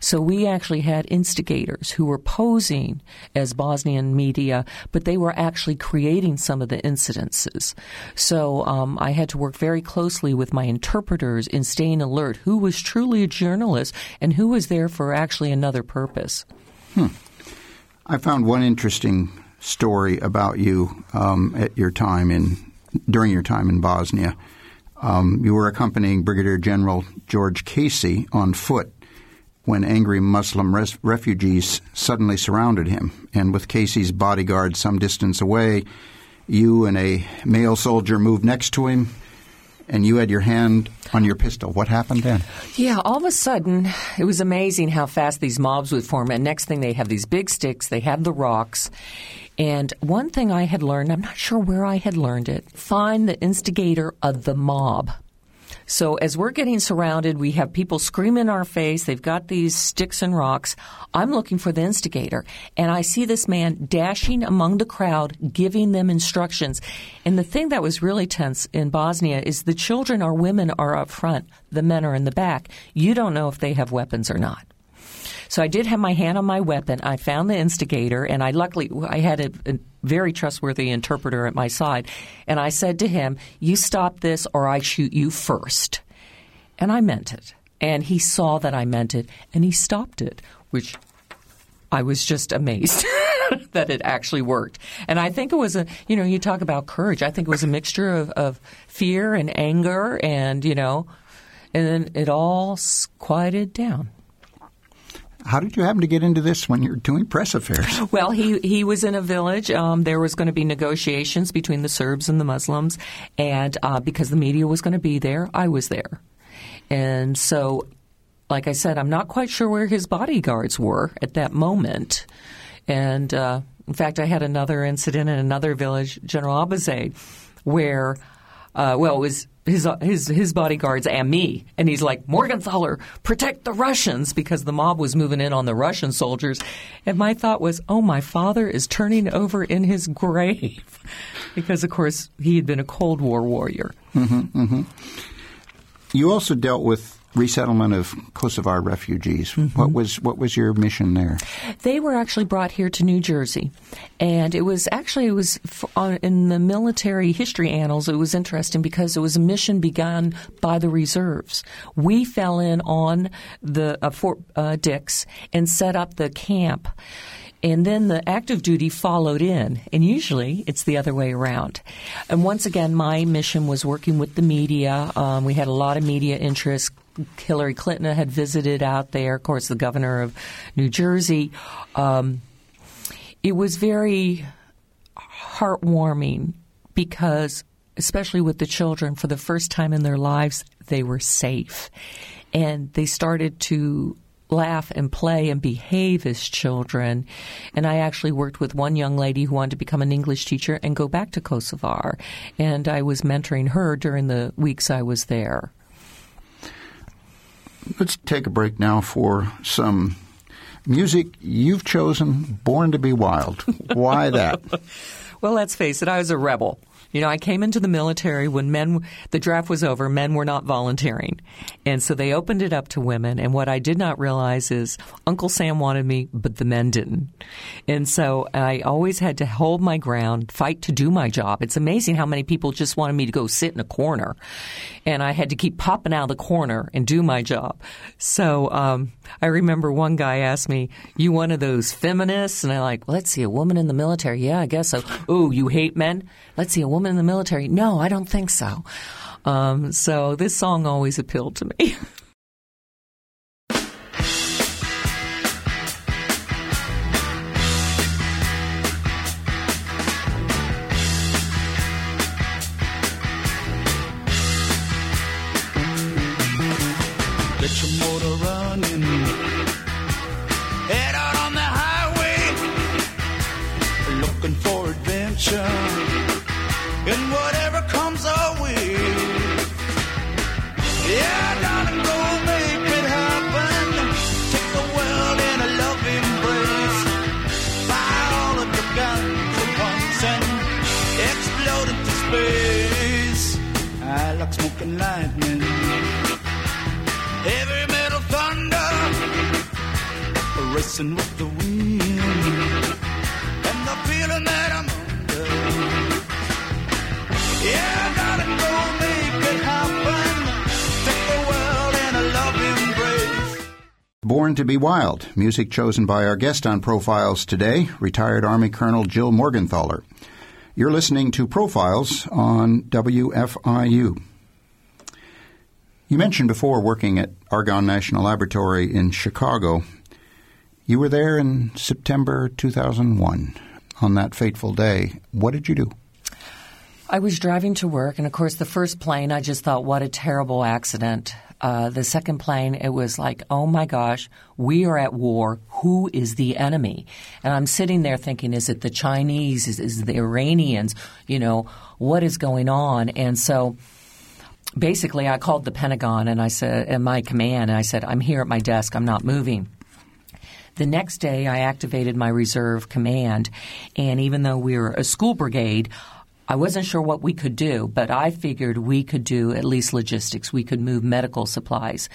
So 0.00 0.20
we 0.20 0.46
actually 0.46 0.80
had 0.80 1.06
instigators 1.08 1.90
who 1.90 2.06
were 2.06 2.18
posing 2.18 3.02
as 3.34 3.52
Bosnian 3.52 4.16
media, 4.16 4.64
but 4.92 5.04
they 5.04 5.16
were 5.16 5.38
actually 5.38 5.76
creating 5.76 6.36
some 6.36 6.62
of 6.62 6.68
the 6.68 6.78
incidences. 6.78 7.74
So 8.14 8.64
um, 8.66 8.98
I 9.00 9.12
had 9.12 9.28
to 9.30 9.38
work 9.38 9.56
very 9.56 9.82
closely 9.82 10.34
with 10.34 10.52
my 10.52 10.64
interpreters 10.64 11.46
in 11.46 11.64
staying 11.64 12.02
alert 12.02 12.38
who 12.38 12.58
was 12.58 12.80
truly 12.80 13.22
a 13.22 13.26
journalist 13.28 13.94
and 14.20 14.32
who 14.32 14.48
was 14.48 14.68
there 14.68 14.88
for 14.88 15.12
actually 15.12 15.52
another 15.52 15.82
purpose. 15.82 16.44
Hmm. 16.94 17.08
I 18.10 18.16
found 18.16 18.46
one 18.46 18.62
interesting 18.62 19.30
story 19.60 20.18
about 20.18 20.58
you 20.58 21.04
um, 21.12 21.54
at 21.54 21.76
your 21.76 21.90
time 21.90 22.30
in 22.30 22.56
during 23.10 23.30
your 23.30 23.42
time 23.42 23.68
in 23.68 23.82
Bosnia. 23.82 24.34
Um, 25.02 25.42
you 25.44 25.52
were 25.52 25.68
accompanying 25.68 26.22
Brigadier 26.22 26.56
General 26.56 27.04
George 27.26 27.66
Casey 27.66 28.26
on 28.32 28.54
foot 28.54 28.90
when 29.64 29.84
angry 29.84 30.20
Muslim 30.20 30.74
res- 30.74 30.98
refugees 31.02 31.82
suddenly 31.92 32.38
surrounded 32.38 32.88
him. 32.88 33.28
And 33.34 33.52
with 33.52 33.68
Casey's 33.68 34.10
bodyguard 34.10 34.74
some 34.74 34.98
distance 34.98 35.42
away, 35.42 35.84
you 36.46 36.86
and 36.86 36.96
a 36.96 37.26
male 37.44 37.76
soldier 37.76 38.18
moved 38.18 38.42
next 38.42 38.70
to 38.70 38.86
him, 38.86 39.08
and 39.88 40.06
you 40.06 40.16
had 40.16 40.30
your 40.30 40.40
hand 40.40 40.90
on 41.12 41.24
your 41.24 41.34
pistol. 41.34 41.72
What 41.72 41.88
happened 41.88 42.22
then? 42.22 42.42
Yeah, 42.76 43.00
all 43.04 43.16
of 43.16 43.24
a 43.24 43.30
sudden, 43.30 43.88
it 44.18 44.24
was 44.24 44.40
amazing 44.40 44.88
how 44.88 45.06
fast 45.06 45.40
these 45.40 45.58
mobs 45.58 45.92
would 45.92 46.04
form. 46.04 46.30
And 46.30 46.44
next 46.44 46.66
thing, 46.66 46.80
they 46.80 46.92
have 46.92 47.08
these 47.08 47.26
big 47.26 47.50
sticks, 47.50 47.88
they 47.88 48.00
have 48.00 48.24
the 48.24 48.32
rocks. 48.32 48.90
And 49.58 49.92
one 50.00 50.30
thing 50.30 50.52
I 50.52 50.64
had 50.64 50.82
learned, 50.82 51.10
I'm 51.10 51.20
not 51.20 51.36
sure 51.36 51.58
where 51.58 51.84
I 51.84 51.96
had 51.96 52.16
learned 52.16 52.48
it, 52.48 52.70
find 52.70 53.28
the 53.28 53.40
instigator 53.40 54.14
of 54.22 54.44
the 54.44 54.54
mob. 54.54 55.10
So 55.88 56.16
as 56.16 56.36
we're 56.36 56.50
getting 56.50 56.80
surrounded, 56.80 57.38
we 57.38 57.52
have 57.52 57.72
people 57.72 57.98
screaming 57.98 58.42
in 58.42 58.48
our 58.50 58.66
face. 58.66 59.04
They've 59.04 59.20
got 59.20 59.48
these 59.48 59.74
sticks 59.74 60.20
and 60.20 60.36
rocks. 60.36 60.76
I'm 61.14 61.30
looking 61.30 61.56
for 61.56 61.72
the 61.72 61.80
instigator. 61.80 62.44
And 62.76 62.90
I 62.90 63.00
see 63.00 63.24
this 63.24 63.48
man 63.48 63.86
dashing 63.86 64.44
among 64.44 64.78
the 64.78 64.84
crowd, 64.84 65.38
giving 65.50 65.92
them 65.92 66.10
instructions. 66.10 66.82
And 67.24 67.38
the 67.38 67.42
thing 67.42 67.70
that 67.70 67.82
was 67.82 68.02
really 68.02 68.26
tense 68.26 68.68
in 68.74 68.90
Bosnia 68.90 69.42
is 69.44 69.62
the 69.62 69.72
children 69.72 70.20
or 70.20 70.34
women 70.34 70.70
are 70.78 70.94
up 70.94 71.08
front. 71.08 71.48
The 71.72 71.82
men 71.82 72.04
are 72.04 72.14
in 72.14 72.24
the 72.24 72.32
back. 72.32 72.68
You 72.92 73.14
don't 73.14 73.32
know 73.32 73.48
if 73.48 73.58
they 73.58 73.72
have 73.72 73.90
weapons 73.90 74.30
or 74.30 74.36
not. 74.36 74.66
So 75.48 75.62
I 75.62 75.68
did 75.68 75.86
have 75.86 76.00
my 76.00 76.12
hand 76.12 76.38
on 76.38 76.44
my 76.44 76.60
weapon. 76.60 77.00
I 77.02 77.16
found 77.16 77.48
the 77.48 77.56
instigator, 77.56 78.24
and 78.24 78.42
I 78.42 78.50
luckily 78.50 78.90
I 79.08 79.18
had 79.18 79.40
a, 79.40 79.50
a, 79.70 79.78
very 80.04 80.32
trustworthy 80.32 80.90
interpreter 80.90 81.46
at 81.46 81.54
my 81.54 81.66
side, 81.66 82.06
and 82.46 82.60
I 82.60 82.68
said 82.68 83.00
to 83.00 83.08
him, 83.08 83.36
"You 83.58 83.76
stop 83.76 84.20
this, 84.20 84.46
or 84.54 84.68
I 84.68 84.78
shoot 84.78 85.12
you 85.12 85.30
first. 85.30 86.00
And 86.78 86.92
I 86.92 87.00
meant 87.00 87.32
it. 87.32 87.54
And 87.80 88.04
he 88.04 88.18
saw 88.18 88.58
that 88.58 88.74
I 88.74 88.84
meant 88.84 89.14
it, 89.14 89.28
and 89.52 89.64
he 89.64 89.72
stopped 89.72 90.22
it, 90.22 90.40
which 90.70 90.94
I 91.90 92.02
was 92.02 92.24
just 92.24 92.52
amazed. 92.52 93.04
that 93.72 93.90
it 93.90 94.00
actually 94.04 94.42
worked. 94.42 94.78
And 95.06 95.18
I 95.18 95.30
think 95.30 95.52
it 95.52 95.56
was 95.56 95.76
a, 95.76 95.86
you 96.06 96.16
know, 96.16 96.24
you 96.24 96.38
talk 96.38 96.60
about 96.60 96.86
courage. 96.86 97.22
I 97.22 97.30
think 97.30 97.48
it 97.48 97.50
was 97.50 97.62
a 97.62 97.68
mixture 97.68 98.10
of, 98.14 98.30
of 98.30 98.60
fear 98.86 99.34
and 99.34 99.56
anger 99.58 100.20
and, 100.22 100.64
you 100.64 100.74
know, 100.74 101.06
and 101.74 101.86
then 101.86 102.10
it 102.14 102.28
all 102.28 102.78
quieted 103.18 103.72
down. 103.72 104.10
How 105.48 105.60
did 105.60 105.78
you 105.78 105.82
happen 105.82 106.02
to 106.02 106.06
get 106.06 106.22
into 106.22 106.42
this 106.42 106.68
when 106.68 106.82
you're 106.82 106.96
doing 106.96 107.24
press 107.24 107.54
affairs? 107.54 107.98
Well, 108.12 108.30
he 108.30 108.58
he 108.58 108.84
was 108.84 109.02
in 109.02 109.14
a 109.14 109.22
village. 109.22 109.70
Um, 109.70 110.04
there 110.04 110.20
was 110.20 110.34
going 110.34 110.46
to 110.46 110.52
be 110.52 110.64
negotiations 110.64 111.52
between 111.52 111.80
the 111.80 111.88
Serbs 111.88 112.28
and 112.28 112.38
the 112.38 112.44
Muslims, 112.44 112.98
and 113.38 113.76
uh, 113.82 114.00
because 114.00 114.28
the 114.28 114.36
media 114.36 114.66
was 114.66 114.82
going 114.82 114.92
to 114.92 114.98
be 114.98 115.18
there, 115.18 115.48
I 115.54 115.68
was 115.68 115.88
there, 115.88 116.20
and 116.90 117.36
so. 117.36 117.88
Like 118.50 118.66
I 118.66 118.72
said, 118.72 118.96
I'm 118.96 119.10
not 119.10 119.28
quite 119.28 119.50
sure 119.50 119.68
where 119.68 119.86
his 119.86 120.06
bodyguards 120.06 120.78
were 120.78 121.12
at 121.20 121.34
that 121.34 121.52
moment. 121.52 122.24
And 122.86 123.34
uh, 123.34 123.60
in 123.86 123.92
fact, 123.92 124.18
I 124.18 124.24
had 124.24 124.42
another 124.42 124.84
incident 124.84 125.28
in 125.28 125.38
another 125.38 125.74
village, 125.74 126.18
General 126.24 126.64
Abizaid, 126.64 127.14
where 127.64 128.16
uh, 128.74 128.96
well, 128.98 129.16
it 129.16 129.20
was 129.20 129.48
his 129.68 129.88
his 130.00 130.26
his 130.28 130.52
bodyguards 130.52 131.06
and 131.06 131.30
me, 131.30 131.64
and 131.76 131.88
he's 131.88 132.02
like 132.02 132.26
Morgenthaler, 132.26 132.98
protect 133.22 133.64
the 133.64 133.72
Russians 133.72 134.32
because 134.32 134.64
the 134.64 134.72
mob 134.72 134.98
was 134.98 135.14
moving 135.14 135.40
in 135.40 135.52
on 135.52 135.66
the 135.66 135.74
Russian 135.74 136.12
soldiers, 136.12 136.60
and 137.06 137.18
my 137.18 137.34
thought 137.34 137.60
was, 137.60 137.80
oh, 137.88 138.00
my 138.00 138.20
father 138.20 138.68
is 138.68 138.86
turning 138.86 139.32
over 139.32 139.64
in 139.64 139.84
his 139.84 140.06
grave, 140.06 140.98
because 141.54 141.84
of 141.84 141.90
course 141.90 142.30
he 142.40 142.56
had 142.56 142.66
been 142.66 142.80
a 142.80 142.84
Cold 142.84 143.20
War 143.20 143.42
warrior. 143.42 143.92
Mm-hmm, 144.14 144.60
mm-hmm. 144.60 144.82
You 146.12 146.32
also 146.32 146.54
dealt 146.54 146.82
with 146.82 147.17
resettlement 147.38 147.94
of 147.94 148.10
Kosovar 148.34 148.84
refugees. 148.84 149.52
Mm-hmm. 149.52 149.78
What 149.78 149.92
was 149.92 150.20
what 150.20 150.38
was 150.38 150.56
your 150.56 150.74
mission 150.74 151.14
there? 151.14 151.38
They 151.82 152.00
were 152.00 152.14
actually 152.14 152.44
brought 152.44 152.72
here 152.72 152.90
to 152.90 153.04
New 153.04 153.20
Jersey, 153.20 153.70
and 154.20 154.54
it 154.54 154.62
was 154.62 154.88
actually 154.92 155.26
it 155.26 155.32
was 155.32 155.58
in 156.22 156.48
the 156.48 156.58
military 156.58 157.32
history 157.32 157.70
annals. 157.70 158.08
It 158.08 158.16
was 158.16 158.34
interesting 158.34 158.82
because 158.82 159.16
it 159.16 159.20
was 159.20 159.36
a 159.36 159.40
mission 159.40 159.80
begun 159.80 160.34
by 160.60 160.78
the 160.78 160.88
reserves. 160.88 161.62
We 161.94 162.24
fell 162.24 162.58
in 162.58 162.80
on 162.82 163.30
the 163.62 163.98
uh, 164.02 164.10
Fort 164.10 164.40
uh, 164.56 164.76
Dix 164.76 165.24
and 165.52 165.68
set 165.68 165.96
up 165.96 166.14
the 166.14 166.30
camp. 166.30 166.88
And 167.60 167.84
then 167.84 168.06
the 168.06 168.26
active 168.28 168.62
duty 168.62 168.88
followed 168.88 169.42
in, 169.42 169.80
and 169.92 170.04
usually 170.04 170.62
it's 170.68 170.84
the 170.84 170.96
other 170.96 171.12
way 171.12 171.32
around. 171.32 171.82
And 172.28 172.44
once 172.44 172.66
again, 172.66 172.94
my 172.94 173.24
mission 173.24 173.66
was 173.66 173.84
working 173.84 174.20
with 174.20 174.36
the 174.36 174.42
media. 174.42 175.10
Um, 175.16 175.44
we 175.44 175.54
had 175.54 175.66
a 175.66 175.72
lot 175.72 175.96
of 175.96 176.04
media 176.04 176.36
interest 176.36 176.92
Hillary 177.38 177.74
Clinton 177.74 178.14
had 178.14 178.30
visited 178.30 178.82
out 178.82 179.12
there, 179.12 179.36
of 179.36 179.42
course, 179.42 179.68
the 179.68 179.74
governor 179.74 180.22
of 180.22 180.34
New 180.76 180.88
Jersey. 180.88 181.52
Um, 181.94 182.42
it 183.42 183.52
was 183.52 183.76
very 183.76 184.44
heartwarming 185.16 186.54
because, 186.94 187.64
especially 187.96 188.40
with 188.40 188.58
the 188.58 188.66
children, 188.66 189.14
for 189.14 189.26
the 189.26 189.36
first 189.36 189.70
time 189.70 189.92
in 189.92 190.02
their 190.02 190.18
lives, 190.18 190.64
they 190.86 191.02
were 191.02 191.20
safe. 191.20 191.90
And 192.52 192.92
they 192.94 193.06
started 193.06 193.60
to 193.60 194.16
laugh 194.50 194.90
and 194.94 195.12
play 195.12 195.50
and 195.50 195.60
behave 195.60 196.24
as 196.26 196.42
children. 196.42 197.26
And 197.74 197.86
I 197.86 197.98
actually 197.98 198.32
worked 198.32 198.60
with 198.60 198.74
one 198.74 198.96
young 198.96 199.16
lady 199.16 199.44
who 199.44 199.54
wanted 199.54 199.70
to 199.70 199.76
become 199.76 200.02
an 200.02 200.12
English 200.12 200.46
teacher 200.46 200.80
and 200.82 200.96
go 200.96 201.08
back 201.08 201.32
to 201.32 201.40
Kosovar. 201.40 202.18
And 202.58 202.88
I 202.88 203.02
was 203.02 203.22
mentoring 203.22 203.68
her 203.68 203.96
during 203.96 204.28
the 204.28 204.52
weeks 204.56 204.90
I 204.90 205.02
was 205.02 205.26
there. 205.26 205.72
Let's 207.98 208.16
take 208.26 208.46
a 208.46 208.50
break 208.50 208.78
now 208.78 209.00
for 209.00 209.52
some 209.62 210.16
music 210.86 211.28
you've 211.40 211.84
chosen, 211.84 212.60
Born 212.64 212.92
to 212.92 212.98
be 212.98 213.12
Wild. 213.12 213.62
Why 213.94 214.30
that? 214.30 214.60
well, 215.40 215.52
let's 215.52 215.74
face 215.74 216.02
it, 216.02 216.08
I 216.08 216.18
was 216.18 216.30
a 216.30 216.38
rebel. 216.38 216.78
You 217.10 217.20
know, 217.20 217.28
I 217.28 217.38
came 217.38 217.62
into 217.62 217.80
the 217.80 217.88
military 217.88 218.48
when 218.48 218.70
men, 218.70 219.06
the 219.30 219.38
draft 219.38 219.70
was 219.70 219.84
over, 219.84 220.08
men 220.08 220.34
were 220.34 220.44
not 220.44 220.64
volunteering. 220.64 221.40
And 221.86 222.02
so 222.02 222.14
they 222.14 222.32
opened 222.32 222.62
it 222.62 222.72
up 222.72 222.88
to 222.88 223.00
women. 223.00 223.38
And 223.38 223.54
what 223.54 223.68
I 223.68 223.78
did 223.78 223.98
not 223.98 224.18
realize 224.18 224.70
is 224.70 224.98
Uncle 225.26 225.48
Sam 225.48 225.78
wanted 225.78 226.04
me, 226.04 226.28
but 226.32 226.56
the 226.56 226.64
men 226.64 226.90
didn't. 226.90 227.28
And 227.86 228.08
so 228.08 228.48
I 228.52 228.80
always 228.80 229.18
had 229.18 229.38
to 229.38 229.46
hold 229.46 229.80
my 229.80 229.98
ground, 229.98 230.50
fight 230.52 230.82
to 230.82 230.92
do 230.92 231.10
my 231.10 231.30
job. 231.30 231.62
It's 231.62 231.76
amazing 231.76 232.16
how 232.16 232.26
many 232.26 232.42
people 232.42 232.72
just 232.72 232.96
wanted 232.96 233.14
me 233.14 233.26
to 233.26 233.32
go 233.32 233.46
sit 233.46 233.72
in 233.72 233.80
a 233.80 233.84
corner. 233.84 234.36
And 235.06 235.22
I 235.22 235.32
had 235.32 235.50
to 235.50 235.56
keep 235.56 235.78
popping 235.78 236.12
out 236.12 236.24
of 236.24 236.28
the 236.28 236.36
corner 236.36 236.90
and 236.92 237.06
do 237.06 237.22
my 237.22 237.42
job. 237.42 237.80
So 238.18 238.70
um, 238.70 239.12
I 239.40 239.46
remember 239.46 239.92
one 239.92 240.16
guy 240.16 240.38
asked 240.38 240.68
me, 240.68 240.90
You 241.16 241.32
one 241.32 241.50
of 241.50 241.60
those 241.60 241.92
feminists? 241.92 242.64
And 242.64 242.72
I'm 242.72 242.80
like, 242.80 243.06
well, 243.06 243.18
Let's 243.18 243.30
see, 243.30 243.42
a 243.42 243.50
woman 243.50 243.76
in 243.76 243.88
the 243.88 243.94
military. 243.94 244.40
Yeah, 244.40 244.60
I 244.60 244.66
guess 244.66 244.90
so. 244.90 245.02
Oh, 245.28 245.50
you 245.50 245.66
hate 245.66 245.96
men? 245.96 246.28
Let's 246.56 246.72
see, 246.72 246.82
a 246.82 246.88
woman 246.88 246.97
in 247.06 247.16
the 247.16 247.22
military. 247.22 247.68
No, 247.68 247.98
I 247.98 248.08
don't 248.08 248.28
think 248.28 248.50
so. 248.50 248.84
Um, 249.44 249.92
so 249.92 250.36
this 250.36 250.56
song 250.56 250.86
always 250.86 251.18
appealed 251.18 251.56
to 251.56 251.64
me. 251.78 251.96
racing 300.98 301.14
with 301.14 301.38
the 301.38 301.44
wind 301.44 302.00
and 302.00 303.80
the 303.88 303.96
feeling 304.06 304.44
that 304.44 304.70
I'm 304.72 304.88
under. 304.88 305.44
Yeah, 307.66 308.36
go 308.62 308.72
make 309.02 309.34
it 309.52 309.60
happen. 309.64 310.28
Take 311.04 311.24
the 311.32 311.40
world 311.50 311.94
in 312.06 312.12
a 312.14 312.24
loving 312.32 312.76
embrace. 312.88 313.66
Born 314.22 314.54
to 314.54 314.64
be 314.64 314.76
Wild, 314.76 315.28
music 315.36 315.70
chosen 315.70 316.06
by 316.06 316.24
our 316.24 316.36
guest 316.36 316.66
on 316.66 316.80
Profiles 316.80 317.44
today, 317.44 317.88
retired 318.00 318.44
Army 318.44 318.68
Colonel 318.68 319.04
Jill 319.04 319.32
Morgenthaler. 319.32 320.02
You're 320.74 320.92
listening 320.92 321.32
to 321.32 321.46
Profiles 321.46 322.26
on 322.28 322.82
WFIU. 322.82 324.27
You 326.10 326.16
mentioned 326.16 326.48
before 326.48 326.80
working 326.80 327.18
at 327.18 327.32
Argonne 327.50 327.84
National 327.84 328.24
Laboratory 328.24 328.94
in 328.94 329.10
Chicago. 329.10 329.82
You 330.86 330.98
were 330.98 331.10
there 331.10 331.36
in 331.36 331.70
September 331.76 332.48
2001 332.48 333.54
on 334.00 334.14
that 334.14 334.34
fateful 334.34 334.72
day. 334.72 335.20
What 335.32 335.52
did 335.52 335.68
you 335.68 335.74
do? 335.74 335.90
I 337.10 337.18
was 337.18 337.38
driving 337.38 337.74
to 337.74 337.88
work, 337.88 338.16
and 338.16 338.26
of 338.26 338.32
course, 338.32 338.54
the 338.54 338.64
first 338.64 339.00
plane, 339.00 339.30
I 339.30 339.42
just 339.42 339.64
thought, 339.64 339.84
what 339.84 340.00
a 340.00 340.08
terrible 340.08 340.64
accident. 340.64 341.34
Uh, 341.60 341.90
the 341.90 342.04
second 342.04 342.38
plane, 342.38 342.74
it 342.74 342.88
was 342.88 343.18
like, 343.18 343.42
oh 343.50 343.66
my 343.66 343.84
gosh, 343.84 344.30
we 344.56 344.86
are 344.86 344.96
at 344.96 345.12
war. 345.12 345.60
Who 345.68 346.08
is 346.10 346.36
the 346.36 346.56
enemy? 346.56 347.04
And 347.42 347.52
I'm 347.52 347.66
sitting 347.66 348.00
there 348.00 348.16
thinking, 348.16 348.54
is 348.54 348.70
it 348.70 348.80
the 348.80 348.88
Chinese? 348.88 349.68
Is, 349.68 349.78
is 349.78 350.00
it 350.00 350.06
the 350.06 350.16
Iranians? 350.16 350.94
You 351.26 351.38
know, 351.38 351.66
what 351.98 352.22
is 352.22 352.38
going 352.38 352.70
on? 352.70 353.10
And 353.10 353.38
so 353.38 353.76
basically, 354.76 355.28
I 355.28 355.38
called 355.38 355.64
the 355.64 355.70
Pentagon 355.70 356.28
and 356.28 356.40
I 356.40 356.48
said, 356.48 356.88
and 356.88 357.04
my 357.04 357.22
command, 357.22 357.70
and 357.70 357.78
I 357.78 357.82
said, 357.82 358.04
I'm 358.04 358.20
here 358.20 358.40
at 358.40 358.48
my 358.48 358.58
desk. 358.58 358.94
I'm 358.96 359.04
not 359.04 359.24
moving. 359.24 359.68
The 360.76 360.86
next 360.86 361.18
day, 361.18 361.48
I 361.48 361.60
activated 361.60 362.16
my 362.16 362.28
reserve 362.28 362.88
command, 362.88 363.50
and 363.96 364.20
even 364.20 364.42
though 364.44 364.58
we 364.58 364.78
were 364.78 364.92
a 364.92 365.02
school 365.02 365.34
brigade, 365.34 365.88
I 366.46 366.54
wasn't 366.54 366.86
sure 366.86 367.02
what 367.02 367.20
we 367.20 367.34
could 367.34 367.56
do, 367.56 367.88
but 367.88 368.12
I 368.12 368.30
figured 368.30 368.78
we 368.78 369.02
could 369.02 369.24
do 369.24 369.52
at 369.52 369.64
least 369.64 369.92
logistics. 369.92 370.52
We 370.52 370.62
could 370.64 370.80
move 370.80 371.02
medical 371.02 371.46
supplies. 371.46 372.08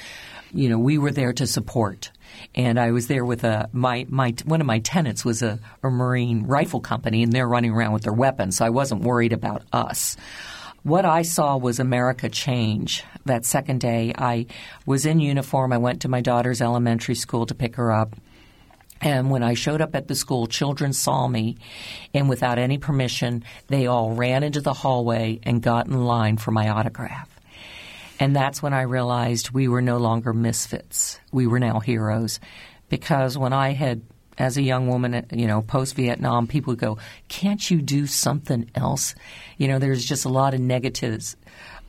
You 0.54 0.70
know, 0.70 0.80
we 0.80 0.98
were 0.98 1.12
there 1.12 1.34
to 1.34 1.46
support. 1.46 2.10
And 2.56 2.80
I 2.80 2.92
was 2.92 3.08
there 3.08 3.26
with 3.26 3.44
a 3.44 3.70
my 3.74 4.08
my 4.10 4.34
one 4.46 4.62
of 4.62 4.66
my 4.66 4.80
tenants 4.80 5.24
was 5.24 5.44
a, 5.44 5.60
a 5.84 5.90
Marine 5.90 6.44
rifle 6.48 6.80
company, 6.80 7.22
and 7.22 7.32
they're 7.32 7.48
running 7.48 7.74
around 7.74 7.94
with 7.94 8.04
their 8.04 8.14
weapons, 8.14 8.58
so 8.58 8.66
I 8.66 8.70
wasn't 8.70 9.02
worried 9.02 9.34
about 9.34 9.64
us. 9.72 10.16
What 10.84 11.06
I 11.06 11.22
saw 11.22 11.56
was 11.56 11.80
America 11.80 12.28
change. 12.28 13.06
That 13.24 13.46
second 13.46 13.80
day, 13.80 14.14
I 14.18 14.48
was 14.86 15.06
in 15.06 15.22
uniform. 15.22 15.72
I 15.72 15.78
went 15.78 16.02
to 16.02 16.10
my 16.10 16.20
daughter's 16.20 16.62
elementary 16.62 17.16
school 17.16 17.46
to 17.46 17.56
pick 17.56 17.78
her 17.78 17.90
up. 17.90 18.18
And 19.00 19.32
when 19.32 19.44
I 19.44 19.54
showed 19.54 19.80
up 19.80 19.96
at 19.96 20.10
the 20.10 20.16
school, 20.16 20.46
children 20.46 20.92
saw 20.92 21.30
me, 21.30 21.58
and 22.14 22.28
without 22.28 22.60
any 22.60 22.78
permission, 22.78 23.46
they 23.68 23.88
all 23.88 24.12
ran 24.12 24.44
into 24.44 24.60
the 24.60 24.74
hallway 24.74 25.40
and 25.44 25.62
got 25.62 25.88
in 25.88 26.04
line 26.04 26.36
for 26.36 26.52
my 26.52 26.68
autograph. 26.68 27.30
And 28.20 28.36
that's 28.36 28.62
when 28.62 28.74
I 28.74 28.82
realized 28.82 29.52
we 29.52 29.70
were 29.70 29.82
no 29.82 30.00
longer 30.00 30.34
misfits. 30.34 31.18
We 31.32 31.48
were 31.48 31.60
now 31.60 31.80
heroes. 31.80 32.42
Because 32.90 33.38
when 33.38 33.54
I 33.54 33.72
had, 33.72 34.02
as 34.38 34.58
a 34.58 34.62
young 34.62 34.88
woman, 34.88 35.26
you 35.32 35.48
know, 35.48 35.62
post 35.62 35.96
Vietnam, 35.96 36.48
people 36.48 36.72
would 36.72 36.80
go, 36.80 36.98
Can't 37.28 37.70
you 37.70 37.82
do 37.82 38.08
something 38.08 38.70
else? 38.76 39.16
You 39.58 39.68
know, 39.68 39.80
there's 39.80 40.06
just 40.06 40.26
a 40.26 40.30
lot 40.30 40.54
of 40.54 40.60
negatives, 40.60 41.36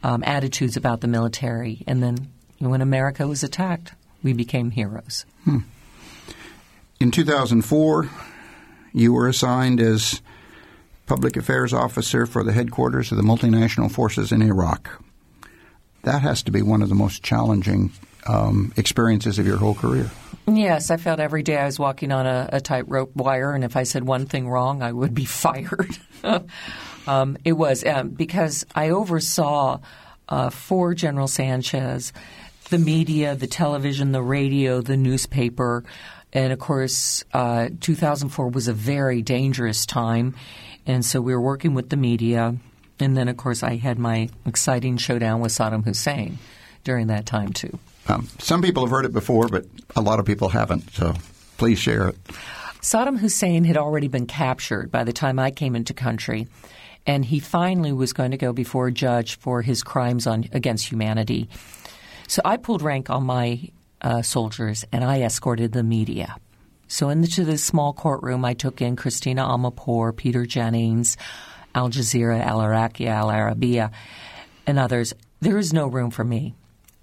um, 0.02 0.22
attitudes 0.24 0.76
about 0.76 1.00
the 1.00 1.08
military. 1.08 1.82
And 1.86 2.02
then 2.02 2.28
when 2.58 2.80
America 2.80 3.26
was 3.26 3.42
attacked, 3.42 3.92
we 4.22 4.32
became 4.32 4.70
heroes. 4.70 5.24
Hmm. 5.44 5.58
In 7.00 7.10
2004, 7.10 8.08
you 8.92 9.12
were 9.12 9.28
assigned 9.28 9.80
as 9.80 10.20
public 11.06 11.36
affairs 11.36 11.72
officer 11.72 12.26
for 12.26 12.42
the 12.42 12.52
headquarters 12.52 13.10
of 13.10 13.18
the 13.18 13.22
multinational 13.22 13.90
forces 13.90 14.32
in 14.32 14.40
Iraq. 14.40 15.02
That 16.02 16.22
has 16.22 16.42
to 16.44 16.50
be 16.50 16.62
one 16.62 16.82
of 16.82 16.88
the 16.88 16.94
most 16.94 17.22
challenging 17.22 17.90
um, 18.26 18.72
experiences 18.76 19.38
of 19.38 19.46
your 19.46 19.56
whole 19.56 19.74
career. 19.74 20.10
Yes, 20.46 20.90
I 20.90 20.98
felt 20.98 21.20
every 21.20 21.42
day 21.42 21.56
I 21.56 21.64
was 21.64 21.78
walking 21.78 22.12
on 22.12 22.26
a, 22.26 22.48
a 22.52 22.60
tightrope 22.60 23.16
wire, 23.16 23.52
and 23.52 23.64
if 23.64 23.76
I 23.76 23.84
said 23.84 24.04
one 24.04 24.26
thing 24.26 24.48
wrong, 24.48 24.82
I 24.82 24.92
would 24.92 25.14
be 25.14 25.24
fired. 25.24 25.96
um, 27.06 27.36
it 27.44 27.52
was 27.52 27.84
um, 27.84 28.10
because 28.10 28.66
I 28.74 28.90
oversaw 28.90 29.80
uh, 30.28 30.50
for 30.50 30.94
General 30.94 31.28
Sanchez 31.28 32.12
the 32.70 32.78
media, 32.78 33.34
the 33.34 33.46
television, 33.46 34.12
the 34.12 34.22
radio, 34.22 34.80
the 34.80 34.96
newspaper. 34.96 35.84
And 36.32 36.52
of 36.52 36.58
course, 36.58 37.24
uh, 37.32 37.68
2004 37.80 38.48
was 38.48 38.68
a 38.68 38.72
very 38.72 39.22
dangerous 39.22 39.86
time. 39.86 40.34
And 40.86 41.04
so 41.04 41.20
we 41.20 41.32
were 41.34 41.40
working 41.40 41.74
with 41.74 41.90
the 41.90 41.96
media. 41.96 42.56
And 42.98 43.16
then, 43.16 43.28
of 43.28 43.36
course, 43.36 43.62
I 43.62 43.76
had 43.76 43.98
my 43.98 44.28
exciting 44.46 44.96
showdown 44.96 45.40
with 45.40 45.52
Saddam 45.52 45.84
Hussein 45.84 46.38
during 46.84 47.08
that 47.08 47.26
time, 47.26 47.52
too. 47.52 47.78
Um, 48.08 48.28
some 48.38 48.62
people 48.62 48.84
have 48.84 48.90
heard 48.90 49.04
it 49.04 49.12
before, 49.12 49.48
but 49.48 49.64
a 49.96 50.00
lot 50.00 50.18
of 50.20 50.26
people 50.26 50.48
haven't. 50.48 50.90
So 50.92 51.14
please 51.56 51.78
share 51.78 52.08
it. 52.08 52.16
Saddam 52.80 53.18
Hussein 53.18 53.64
had 53.64 53.78
already 53.78 54.08
been 54.08 54.26
captured 54.26 54.90
by 54.90 55.04
the 55.04 55.12
time 55.12 55.38
I 55.38 55.50
came 55.50 55.74
into 55.74 55.94
country, 55.94 56.48
and 57.06 57.24
he 57.24 57.40
finally 57.40 57.92
was 57.92 58.12
going 58.12 58.32
to 58.32 58.36
go 58.36 58.52
before 58.52 58.88
a 58.88 58.92
judge 58.92 59.38
for 59.38 59.62
his 59.62 59.82
crimes 59.82 60.26
on 60.26 60.44
against 60.52 60.90
humanity. 60.90 61.48
So 62.28 62.42
I 62.44 62.56
pulled 62.58 62.82
rank 62.82 63.10
on 63.10 63.24
my 63.24 63.70
uh, 64.00 64.22
soldiers 64.22 64.84
and 64.92 65.02
I 65.02 65.22
escorted 65.22 65.72
the 65.72 65.82
media. 65.82 66.36
So 66.88 67.08
into 67.08 67.44
this 67.44 67.64
small 67.64 67.92
courtroom, 67.92 68.44
I 68.44 68.54
took 68.54 68.80
in 68.80 68.96
Christina 68.96 69.42
Amanpour, 69.42 70.14
Peter 70.14 70.46
Jennings, 70.46 71.16
Al 71.74 71.88
Jazeera, 71.88 72.40
Al 72.40 72.60
Iraqi, 72.60 73.08
Al 73.08 73.28
Arabiya, 73.28 73.90
and 74.66 74.78
others. 74.78 75.14
There 75.40 75.58
is 75.58 75.72
no 75.72 75.86
room 75.86 76.10
for 76.10 76.24
me. 76.24 76.54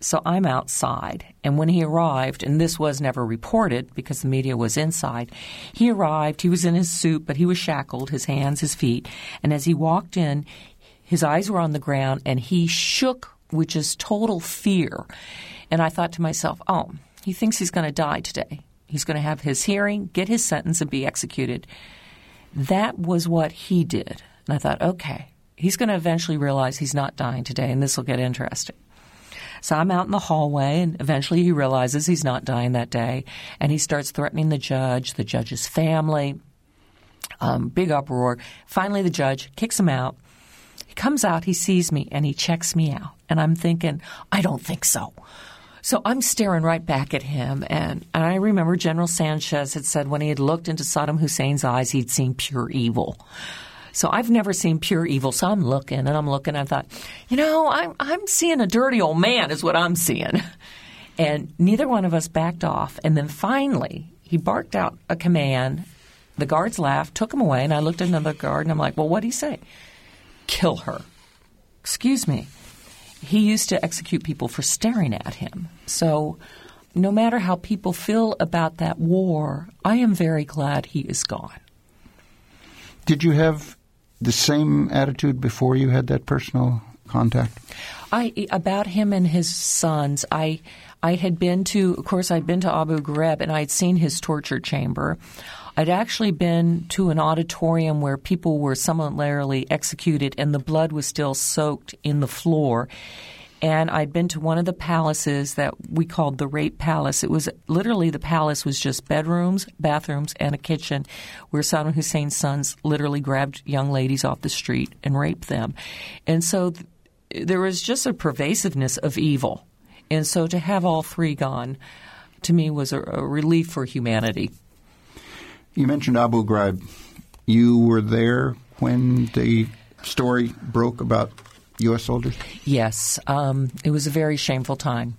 So 0.01 0.21
I'm 0.25 0.45
outside. 0.45 1.25
And 1.43 1.57
when 1.57 1.69
he 1.69 1.83
arrived, 1.83 2.43
and 2.43 2.59
this 2.59 2.79
was 2.79 2.99
never 2.99 3.25
reported 3.25 3.93
because 3.93 4.21
the 4.21 4.27
media 4.27 4.57
was 4.57 4.75
inside, 4.75 5.31
he 5.73 5.91
arrived. 5.91 6.41
He 6.41 6.49
was 6.49 6.65
in 6.65 6.75
his 6.75 6.91
suit, 6.91 7.25
but 7.25 7.37
he 7.37 7.45
was 7.45 7.57
shackled, 7.57 8.09
his 8.09 8.25
hands, 8.25 8.61
his 8.61 8.75
feet. 8.75 9.07
And 9.43 9.53
as 9.53 9.65
he 9.65 9.73
walked 9.73 10.17
in, 10.17 10.45
his 11.03 11.23
eyes 11.23 11.51
were 11.51 11.59
on 11.59 11.71
the 11.71 11.79
ground 11.79 12.21
and 12.25 12.39
he 12.39 12.67
shook 12.67 13.29
which 13.51 13.75
is 13.75 13.95
total 13.95 14.39
fear. 14.39 15.05
And 15.69 15.81
I 15.81 15.89
thought 15.89 16.13
to 16.13 16.21
myself, 16.21 16.61
oh, 16.67 16.91
he 17.23 17.33
thinks 17.33 17.57
he's 17.57 17.71
going 17.71 17.85
to 17.85 17.91
die 17.91 18.21
today. 18.21 18.61
He's 18.87 19.03
going 19.03 19.15
to 19.15 19.21
have 19.21 19.41
his 19.41 19.63
hearing, 19.63 20.09
get 20.13 20.27
his 20.27 20.43
sentence, 20.43 20.81
and 20.81 20.89
be 20.89 21.05
executed. 21.05 21.67
That 22.53 22.97
was 22.97 23.27
what 23.27 23.51
he 23.51 23.83
did. 23.83 24.21
And 24.47 24.55
I 24.55 24.57
thought, 24.57 24.81
okay, 24.81 25.33
he's 25.55 25.77
going 25.77 25.89
to 25.89 25.95
eventually 25.95 26.37
realize 26.37 26.77
he's 26.77 26.93
not 26.93 27.15
dying 27.15 27.43
today, 27.43 27.71
and 27.71 27.81
this 27.81 27.95
will 27.95 28.03
get 28.03 28.19
interesting. 28.19 28.75
So 29.61 29.75
I'm 29.75 29.91
out 29.91 30.05
in 30.05 30.11
the 30.11 30.19
hallway, 30.19 30.81
and 30.81 30.99
eventually 30.99 31.43
he 31.43 31.51
realizes 31.51 32.05
he's 32.05 32.23
not 32.23 32.45
dying 32.45 32.73
that 32.73 32.89
day, 32.89 33.25
and 33.59 33.71
he 33.71 33.77
starts 33.77 34.11
threatening 34.11 34.49
the 34.49 34.57
judge, 34.57 35.13
the 35.13 35.23
judge's 35.23 35.67
family. 35.67 36.39
Um, 37.39 37.69
big 37.69 37.91
uproar. 37.91 38.37
Finally, 38.65 39.03
the 39.03 39.09
judge 39.09 39.51
kicks 39.55 39.79
him 39.79 39.89
out. 39.89 40.15
He 40.87 40.93
comes 40.93 41.23
out, 41.23 41.45
he 41.45 41.53
sees 41.53 41.91
me, 41.91 42.07
and 42.11 42.25
he 42.25 42.33
checks 42.33 42.75
me 42.75 42.91
out. 42.91 43.11
And 43.29 43.39
I'm 43.39 43.55
thinking, 43.55 44.01
I 44.31 44.41
don't 44.41 44.61
think 44.61 44.83
so. 44.83 45.13
So 45.81 46.01
I'm 46.05 46.21
staring 46.21 46.63
right 46.63 46.85
back 46.85 47.13
at 47.13 47.23
him. 47.23 47.63
And, 47.67 48.05
and 48.13 48.23
I 48.23 48.35
remember 48.35 48.75
General 48.75 49.07
Sanchez 49.07 49.73
had 49.73 49.85
said 49.85 50.07
when 50.07 50.21
he 50.21 50.29
had 50.29 50.39
looked 50.39 50.67
into 50.67 50.83
Saddam 50.83 51.19
Hussein's 51.19 51.63
eyes, 51.63 51.91
he'd 51.91 52.11
seen 52.11 52.33
pure 52.35 52.69
evil. 52.69 53.17
So 53.93 54.09
I've 54.11 54.29
never 54.29 54.53
seen 54.53 54.79
pure 54.79 55.05
evil. 55.05 55.31
So 55.31 55.47
I'm 55.47 55.63
looking 55.63 55.99
and 55.99 56.09
I'm 56.09 56.29
looking. 56.29 56.55
I 56.55 56.63
thought, 56.65 56.87
you 57.29 57.37
know, 57.37 57.69
I'm, 57.69 57.95
I'm 57.99 58.27
seeing 58.27 58.61
a 58.61 58.67
dirty 58.67 59.01
old 59.01 59.19
man, 59.19 59.51
is 59.51 59.63
what 59.63 59.75
I'm 59.75 59.95
seeing. 59.95 60.41
And 61.17 61.53
neither 61.59 61.87
one 61.87 62.05
of 62.05 62.13
us 62.13 62.27
backed 62.27 62.63
off. 62.63 62.97
And 63.03 63.15
then 63.15 63.27
finally, 63.27 64.11
he 64.23 64.37
barked 64.37 64.75
out 64.75 64.97
a 65.09 65.15
command. 65.15 65.83
The 66.37 66.45
guards 66.47 66.79
laughed, 66.79 67.13
took 67.13 67.33
him 67.33 67.41
away, 67.41 67.63
and 67.63 67.73
I 67.73 67.79
looked 67.79 68.01
at 68.01 68.07
another 68.07 68.33
guard 68.33 68.65
and 68.65 68.71
I'm 68.71 68.77
like, 68.79 68.97
well, 68.97 69.09
what'd 69.09 69.25
he 69.25 69.31
say? 69.31 69.59
Kill 70.47 70.77
her. 70.77 71.01
Excuse 71.81 72.27
me. 72.27 72.47
He 73.21 73.39
used 73.39 73.69
to 73.69 73.83
execute 73.85 74.23
people 74.23 74.47
for 74.47 74.63
staring 74.63 75.13
at 75.13 75.35
him. 75.35 75.69
So 75.85 76.39
no 76.95 77.11
matter 77.11 77.39
how 77.39 77.57
people 77.57 77.93
feel 77.93 78.35
about 78.39 78.77
that 78.77 78.97
war, 78.97 79.69
I 79.85 79.97
am 79.97 80.13
very 80.13 80.45
glad 80.45 80.87
he 80.87 81.01
is 81.01 81.23
gone. 81.23 81.59
Did 83.05 83.23
you 83.23 83.31
have 83.31 83.77
the 84.21 84.31
same 84.31 84.89
attitude 84.91 85.41
before 85.41 85.75
you 85.75 85.89
had 85.89 86.07
that 86.07 86.25
personal 86.25 86.81
contact? 87.07 87.57
I 88.11 88.47
about 88.51 88.87
him 88.87 89.13
and 89.13 89.27
his 89.27 89.53
sons. 89.53 90.25
I 90.31 90.61
I 91.03 91.15
had 91.15 91.39
been 91.39 91.63
to, 91.65 91.95
of 91.97 92.05
course, 92.05 92.29
I'd 92.29 92.45
been 92.45 92.61
to 92.61 92.73
Abu 92.73 92.99
Ghraib 92.99 93.41
and 93.41 93.51
I'd 93.51 93.71
seen 93.71 93.95
his 93.95 94.21
torture 94.21 94.59
chamber. 94.59 95.17
I'd 95.75 95.89
actually 95.89 96.31
been 96.31 96.85
to 96.89 97.09
an 97.09 97.19
auditorium 97.19 98.01
where 98.01 98.17
people 98.17 98.59
were 98.59 98.75
summarily 98.75 99.69
executed 99.71 100.35
and 100.37 100.53
the 100.53 100.59
blood 100.59 100.91
was 100.91 101.05
still 101.05 101.33
soaked 101.33 101.95
in 102.03 102.19
the 102.19 102.27
floor 102.27 102.87
and 103.61 103.91
I'd 103.91 104.11
been 104.11 104.27
to 104.29 104.39
one 104.39 104.57
of 104.57 104.65
the 104.65 104.73
palaces 104.73 105.53
that 105.55 105.73
we 105.89 106.05
called 106.05 106.37
the 106.37 106.47
Rape 106.47 106.79
Palace. 106.79 107.23
It 107.23 107.29
was 107.29 107.47
literally 107.67 108.09
the 108.09 108.19
palace 108.19 108.65
was 108.65 108.79
just 108.79 109.07
bedrooms, 109.07 109.67
bathrooms, 109.79 110.33
and 110.39 110.55
a 110.55 110.57
kitchen 110.57 111.05
where 111.51 111.61
Saddam 111.61 111.93
Hussein's 111.93 112.35
sons 112.35 112.75
literally 112.83 113.19
grabbed 113.19 113.61
young 113.65 113.91
ladies 113.91 114.25
off 114.25 114.41
the 114.41 114.49
street 114.49 114.93
and 115.03 115.17
raped 115.17 115.47
them. 115.47 115.75
And 116.25 116.43
so 116.43 116.71
th- 116.71 117.47
there 117.47 117.59
was 117.59 117.81
just 117.81 118.05
a 118.05 118.13
pervasiveness 118.13 118.97
of 118.97 119.17
evil. 119.17 119.65
And 120.09 120.25
so 120.25 120.47
to 120.47 120.57
have 120.59 120.83
all 120.83 121.03
three 121.03 121.35
gone 121.35 121.77
to 122.41 122.53
me 122.53 122.71
was 122.71 122.91
a, 122.91 123.01
a 123.01 123.25
relief 123.25 123.67
for 123.67 123.85
humanity. 123.85 124.51
You 125.75 125.87
mentioned 125.87 126.17
Abu 126.17 126.43
Ghraib. 126.43 126.81
You 127.45 127.77
were 127.77 128.01
there 128.01 128.55
when 128.79 129.27
the 129.27 129.67
story 130.03 130.53
broke 130.63 130.99
about 130.99 131.31
U.S. 131.83 132.03
soldiers? 132.03 132.35
Yes. 132.63 133.19
Um, 133.27 133.71
it 133.83 133.91
was 133.91 134.07
a 134.07 134.11
very 134.11 134.37
shameful 134.37 134.75
time. 134.75 135.17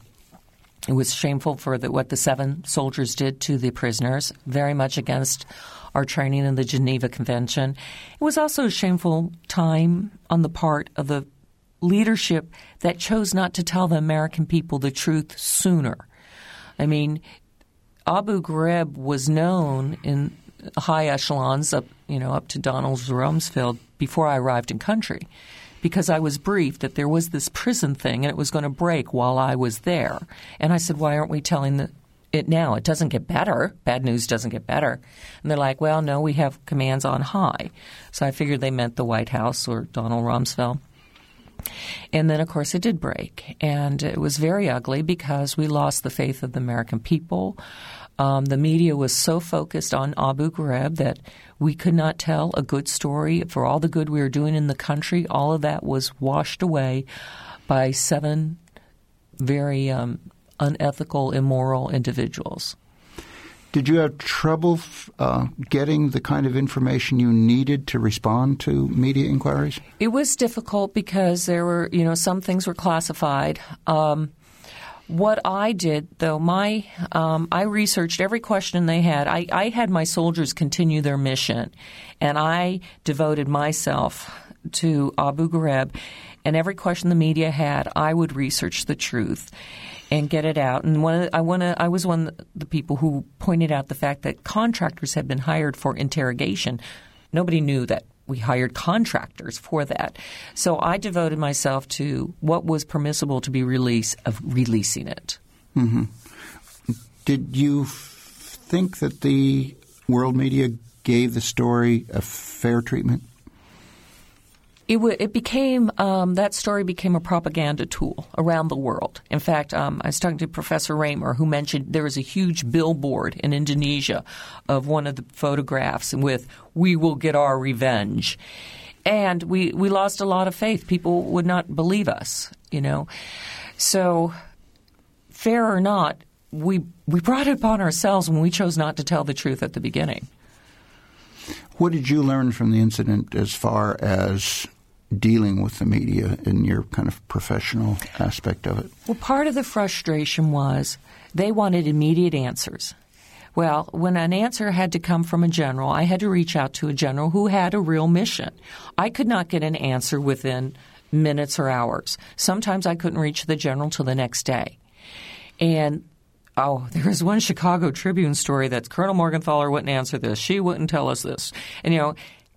It 0.88 0.92
was 0.92 1.14
shameful 1.14 1.57
for 1.57 1.79
the, 1.79 1.92
what 1.92 2.09
the 2.09 2.16
seven 2.16 2.64
soldiers 2.64 3.14
did 3.14 3.40
to 3.42 3.57
the 3.57 3.70
prisoners, 3.70 4.33
very 4.46 4.75
much 4.75 4.98
against 4.98 5.46
our 5.94 6.05
training 6.05 6.44
in 6.44 6.57
the 6.57 6.64
Geneva 6.64 7.09
Convention. 7.09 7.77
It 8.14 8.25
was 8.25 8.37
also 8.37 8.64
a 8.64 8.70
shameful 8.70 9.33
time 9.46 10.11
on 10.29 10.42
the 10.42 10.48
part 10.48 10.90
of 10.96 11.07
the 11.07 11.27
leadership 11.81 12.53
that 12.81 12.98
chose 12.98 13.35
not 13.35 13.55
to 13.55 13.62
tell 13.62 13.88
the 13.88 13.96
American 13.96 14.46
people 14.46 14.79
the 14.79 14.90
truth 14.90 15.38
sooner. 15.38 16.09
I 16.79 16.87
mean, 16.87 17.20
Abu 18.07 18.40
Ghraib 18.40 18.96
was 18.96 19.29
known 19.29 19.98
in 20.03 20.37
high 20.77 21.07
echelons 21.07 21.72
up, 21.72 21.85
you 22.09 22.18
know, 22.18 22.33
up 22.33 22.48
to 22.48 22.59
Donald 22.59 22.98
Rumsfeld 23.01 23.79
before 23.98 24.27
I 24.27 24.38
arrived 24.38 24.70
in 24.70 24.79
country 24.79 25.29
because 25.83 26.09
I 26.09 26.21
was 26.21 26.38
briefed 26.38 26.81
that 26.81 26.95
there 26.95 27.09
was 27.09 27.29
this 27.29 27.51
prison 27.51 27.95
thing 27.95 28.25
and 28.25 28.31
it 28.31 28.37
was 28.37 28.51
going 28.51 28.62
to 28.62 28.71
break 28.71 29.12
while 29.12 29.37
I 29.37 29.57
was 29.57 29.81
there. 29.81 30.21
And 30.59 30.73
I 30.73 30.79
said, 30.79 30.97
why 30.97 31.18
aren't 31.18 31.31
we 31.31 31.42
telling 31.42 31.77
the, 31.77 31.90
it 32.33 32.49
now? 32.49 32.77
It 32.77 32.85
doesn't 32.85 33.11
get 33.11 33.27
better. 33.27 33.75
Bad 33.85 34.05
news 34.05 34.27
doesn't 34.27 34.51
get 34.51 34.66
better. 34.66 35.01
And 35.42 35.51
they're 35.51 35.59
like, 35.59 35.81
well, 35.81 36.01
no, 36.01 36.21
we 36.21 36.35
have 36.35 36.64
commands 36.64 37.05
on 37.05 37.21
high. 37.21 37.71
So 38.12 38.25
I 38.25 38.31
figured 38.31 38.61
they 38.61 38.71
meant 38.71 38.97
the 38.97 39.05
White 39.05 39.29
House 39.29 39.68
or 39.68 39.83
Donald 39.83 40.25
Rumsfeld. 40.25 40.79
And 42.12 42.29
then, 42.29 42.40
of 42.40 42.48
course, 42.48 42.75
it 42.75 42.83
did 42.83 43.01
break. 43.01 43.57
And 43.61 44.03
it 44.03 44.18
was 44.18 44.37
very 44.37 44.68
ugly 44.68 45.03
because 45.03 45.57
we 45.57 45.66
lost 45.66 46.03
the 46.03 46.11
faith 46.11 46.42
of 46.42 46.53
the 46.53 46.61
American 46.61 47.01
people. 47.01 47.57
Um, 48.18 48.44
the 48.44 48.57
media 48.57 48.96
was 48.96 49.12
so 49.12 49.40
focused 49.40 49.94
on 49.94 50.14
Abu 50.16 50.51
Ghraib 50.51 50.96
that 50.96 51.18
we 51.59 51.75
could 51.75 51.94
not 51.94 52.18
tell 52.18 52.51
a 52.55 52.62
good 52.62 52.88
story 52.88 53.42
for 53.48 53.64
all 53.64 53.81
the 53.81 53.88
good 53.88 54.09
we 54.09 54.20
were 54.20 54.29
doing 54.29 54.55
in 54.55 54.66
the 54.66 54.75
country. 54.75 55.27
All 55.29 55.53
of 55.53 55.62
that 55.62 55.83
was 55.83 56.18
washed 56.20 56.62
away 56.62 57.07
by 57.66 57.90
seven 57.90 58.59
very 59.38 59.90
um, 59.90 60.18
unethical, 60.61 61.33
immoral 61.33 61.90
individuals. 61.90 62.77
Did 63.72 63.88
you 63.88 63.98
have 63.98 64.18
trouble 64.18 64.78
uh, 65.18 65.46
getting 65.70 66.11
the 66.11 66.20
kind 66.20 66.46
of 66.46 66.54
information 66.54 67.18
you 67.18 67.32
needed 67.32 67.87
to 67.88 67.98
respond 67.98 68.61
to 68.61 68.88
media 68.88 69.30
inquiries? 69.30 69.80
It 69.98 70.08
was 70.08 70.37
difficult 70.37 70.92
because 70.92 71.46
there 71.46 71.64
were, 71.64 71.88
you 71.90 72.04
know, 72.04 72.14
some 72.14 72.42
things 72.42 72.66
were 72.66 72.74
classified. 72.74 73.61
Um, 73.87 74.32
what 75.06 75.40
I 75.44 75.72
did, 75.72 76.08
though, 76.18 76.38
my 76.38 76.85
um, 77.12 77.48
I 77.50 77.62
researched 77.62 78.20
every 78.20 78.40
question 78.40 78.85
they 78.85 79.00
had. 79.00 79.26
I, 79.26 79.46
I 79.50 79.68
had 79.70 79.88
my 79.88 80.04
soldiers 80.04 80.52
continue 80.52 81.00
their 81.00 81.18
mission, 81.18 81.74
and 82.20 82.38
I 82.38 82.80
devoted 83.04 83.48
myself 83.48 84.30
to 84.72 85.12
Abu 85.16 85.48
Ghraib. 85.48 85.94
And 86.44 86.56
every 86.56 86.74
question 86.74 87.08
the 87.08 87.14
media 87.14 87.50
had, 87.50 87.88
I 87.94 88.12
would 88.12 88.35
research 88.35 88.85
the 88.87 88.96
truth 88.96 89.50
and 90.12 90.29
get 90.29 90.44
it 90.44 90.59
out. 90.59 90.85
And 90.85 91.03
one, 91.03 91.31
I 91.33 91.40
want 91.40 91.62
to. 91.62 91.75
I 91.81 91.88
was 91.88 92.07
one 92.07 92.29
of 92.29 92.46
the 92.55 92.66
people 92.66 92.96
who 92.96 93.25
pointed 93.38 93.72
out 93.72 93.88
the 93.88 93.94
fact 93.94 94.22
that 94.22 94.44
contractors 94.44 95.14
had 95.14 95.27
been 95.27 95.38
hired 95.38 95.75
for 95.75 95.96
interrogation. 95.96 96.81
Nobody 97.33 97.62
knew 97.62 97.87
that 97.87 98.05
we 98.27 98.38
hired 98.38 98.75
contractors 98.75 99.59
for 99.59 99.87
that. 99.87 100.18
So 100.55 100.79
I 100.79 100.98
devoted 100.98 101.38
myself 101.38 101.88
to 101.88 102.35
what 102.40 102.66
was 102.66 102.85
permissible 102.85 103.40
to 103.40 103.51
be 103.51 103.62
released 103.62 104.16
of 104.27 104.38
releasing 104.44 105.09
it. 105.09 105.38
Mm-hmm. 105.75 106.05
Did 107.25 107.57
you 107.57 107.87
think 107.87 108.98
that 108.98 109.22
the 109.22 109.75
world 110.09 110.37
media 110.37 110.70
gave 111.05 111.33
the 111.33 111.40
story 111.40 112.05
a 112.11 112.20
fair 112.20 112.83
treatment? 112.83 113.22
It, 114.92 114.96
w- 114.96 115.16
it 115.18 115.33
became 115.33 115.90
um, 115.96 116.35
that 116.35 116.52
story 116.52 116.85
became 116.85 117.16
a 117.16 117.20
propaganda 117.20 117.87
tool 117.87 118.26
around 118.37 118.68
the 118.68 118.76
world. 118.76 119.22
In 119.31 119.38
fact, 119.38 119.72
um, 119.72 120.02
I 120.05 120.09
was 120.09 120.20
talking 120.20 120.37
to 120.37 120.46
Professor 120.46 120.94
Raymer, 120.94 121.33
who 121.33 121.46
mentioned 121.46 121.87
there 121.88 122.02
was 122.02 122.18
a 122.18 122.20
huge 122.20 122.70
billboard 122.70 123.37
in 123.37 123.55
Indonesia 123.55 124.22
of 124.68 124.87
one 124.87 125.07
of 125.07 125.16
the 125.16 125.24
photographs 125.33 126.12
with 126.12 126.46
"We 126.74 126.96
will 126.96 127.14
get 127.14 127.35
our 127.35 127.59
revenge," 127.59 128.38
and 129.07 129.42
we 129.44 129.72
we 129.72 129.88
lost 129.88 130.20
a 130.20 130.26
lot 130.26 130.46
of 130.46 130.55
faith. 130.55 130.87
People 130.87 131.22
would 131.22 131.46
not 131.46 131.74
believe 131.74 132.07
us, 132.07 132.50
you 132.70 132.83
know. 132.83 133.09
So, 133.78 134.35
fair 135.31 135.72
or 135.72 135.81
not, 135.81 136.18
we 136.50 136.83
we 137.07 137.20
brought 137.20 137.46
it 137.46 137.57
upon 137.57 137.81
ourselves 137.81 138.28
when 138.28 138.42
we 138.42 138.50
chose 138.50 138.76
not 138.76 138.98
to 138.98 139.05
tell 139.05 139.24
the 139.24 139.33
truth 139.33 139.62
at 139.62 139.72
the 139.72 139.81
beginning. 139.81 140.28
What 141.78 141.92
did 141.92 142.11
you 142.11 142.22
learn 142.22 142.52
from 142.52 142.72
the 142.72 142.81
incident 142.81 143.35
as 143.35 143.55
far 143.55 143.96
as 143.98 144.66
dealing 145.18 145.62
with 145.62 145.79
the 145.79 145.85
media 145.85 146.38
in 146.44 146.64
your 146.64 146.83
kind 146.85 147.09
of 147.09 147.27
professional 147.29 147.96
aspect 148.18 148.66
of 148.66 148.79
it? 148.79 148.90
Well, 149.07 149.16
part 149.16 149.46
of 149.46 149.55
the 149.55 149.64
frustration 149.64 150.53
was 150.53 150.98
they 151.35 151.53
wanted 151.53 151.87
immediate 151.87 152.35
answers. 152.35 152.94
Well, 153.55 153.88
when 153.92 154.16
an 154.16 154.33
answer 154.33 154.70
had 154.70 154.92
to 154.92 154.98
come 154.98 155.25
from 155.25 155.44
a 155.44 155.48
general, 155.48 155.90
I 155.90 156.05
had 156.05 156.20
to 156.20 156.29
reach 156.31 156.57
out 156.57 156.72
to 156.75 156.88
a 156.88 156.94
general 156.94 157.31
who 157.31 157.48
had 157.48 157.75
a 157.75 157.81
real 157.81 158.09
mission. 158.09 158.51
I 158.96 159.11
could 159.11 159.29
not 159.29 159.48
get 159.48 159.62
an 159.62 159.77
answer 159.77 160.20
within 160.20 160.75
minutes 161.11 161.59
or 161.59 161.68
hours. 161.68 162.16
Sometimes 162.37 162.87
I 162.87 162.94
couldn't 162.94 163.18
reach 163.18 163.44
the 163.44 163.57
general 163.57 163.90
till 163.90 164.07
the 164.07 164.14
next 164.14 164.44
day. 164.44 164.79
And 165.61 166.05
Oh, 166.57 166.87
there 166.92 167.05
was 167.05 167.25
one 167.25 167.40
Chicago 167.40 167.90
Tribune 167.90 168.35
story 168.35 168.68
that 168.68 168.90
Colonel 168.90 169.14
Morgenthaler 169.14 169.70
wouldn't 169.70 169.88
answer 169.88 170.18
this. 170.18 170.38
She 170.38 170.61
wouldn't 170.61 170.90
tell 170.90 171.09
us 171.09 171.22
this. 171.22 171.53
And 171.85 171.94
you 171.94 172.01
know, 172.01 172.14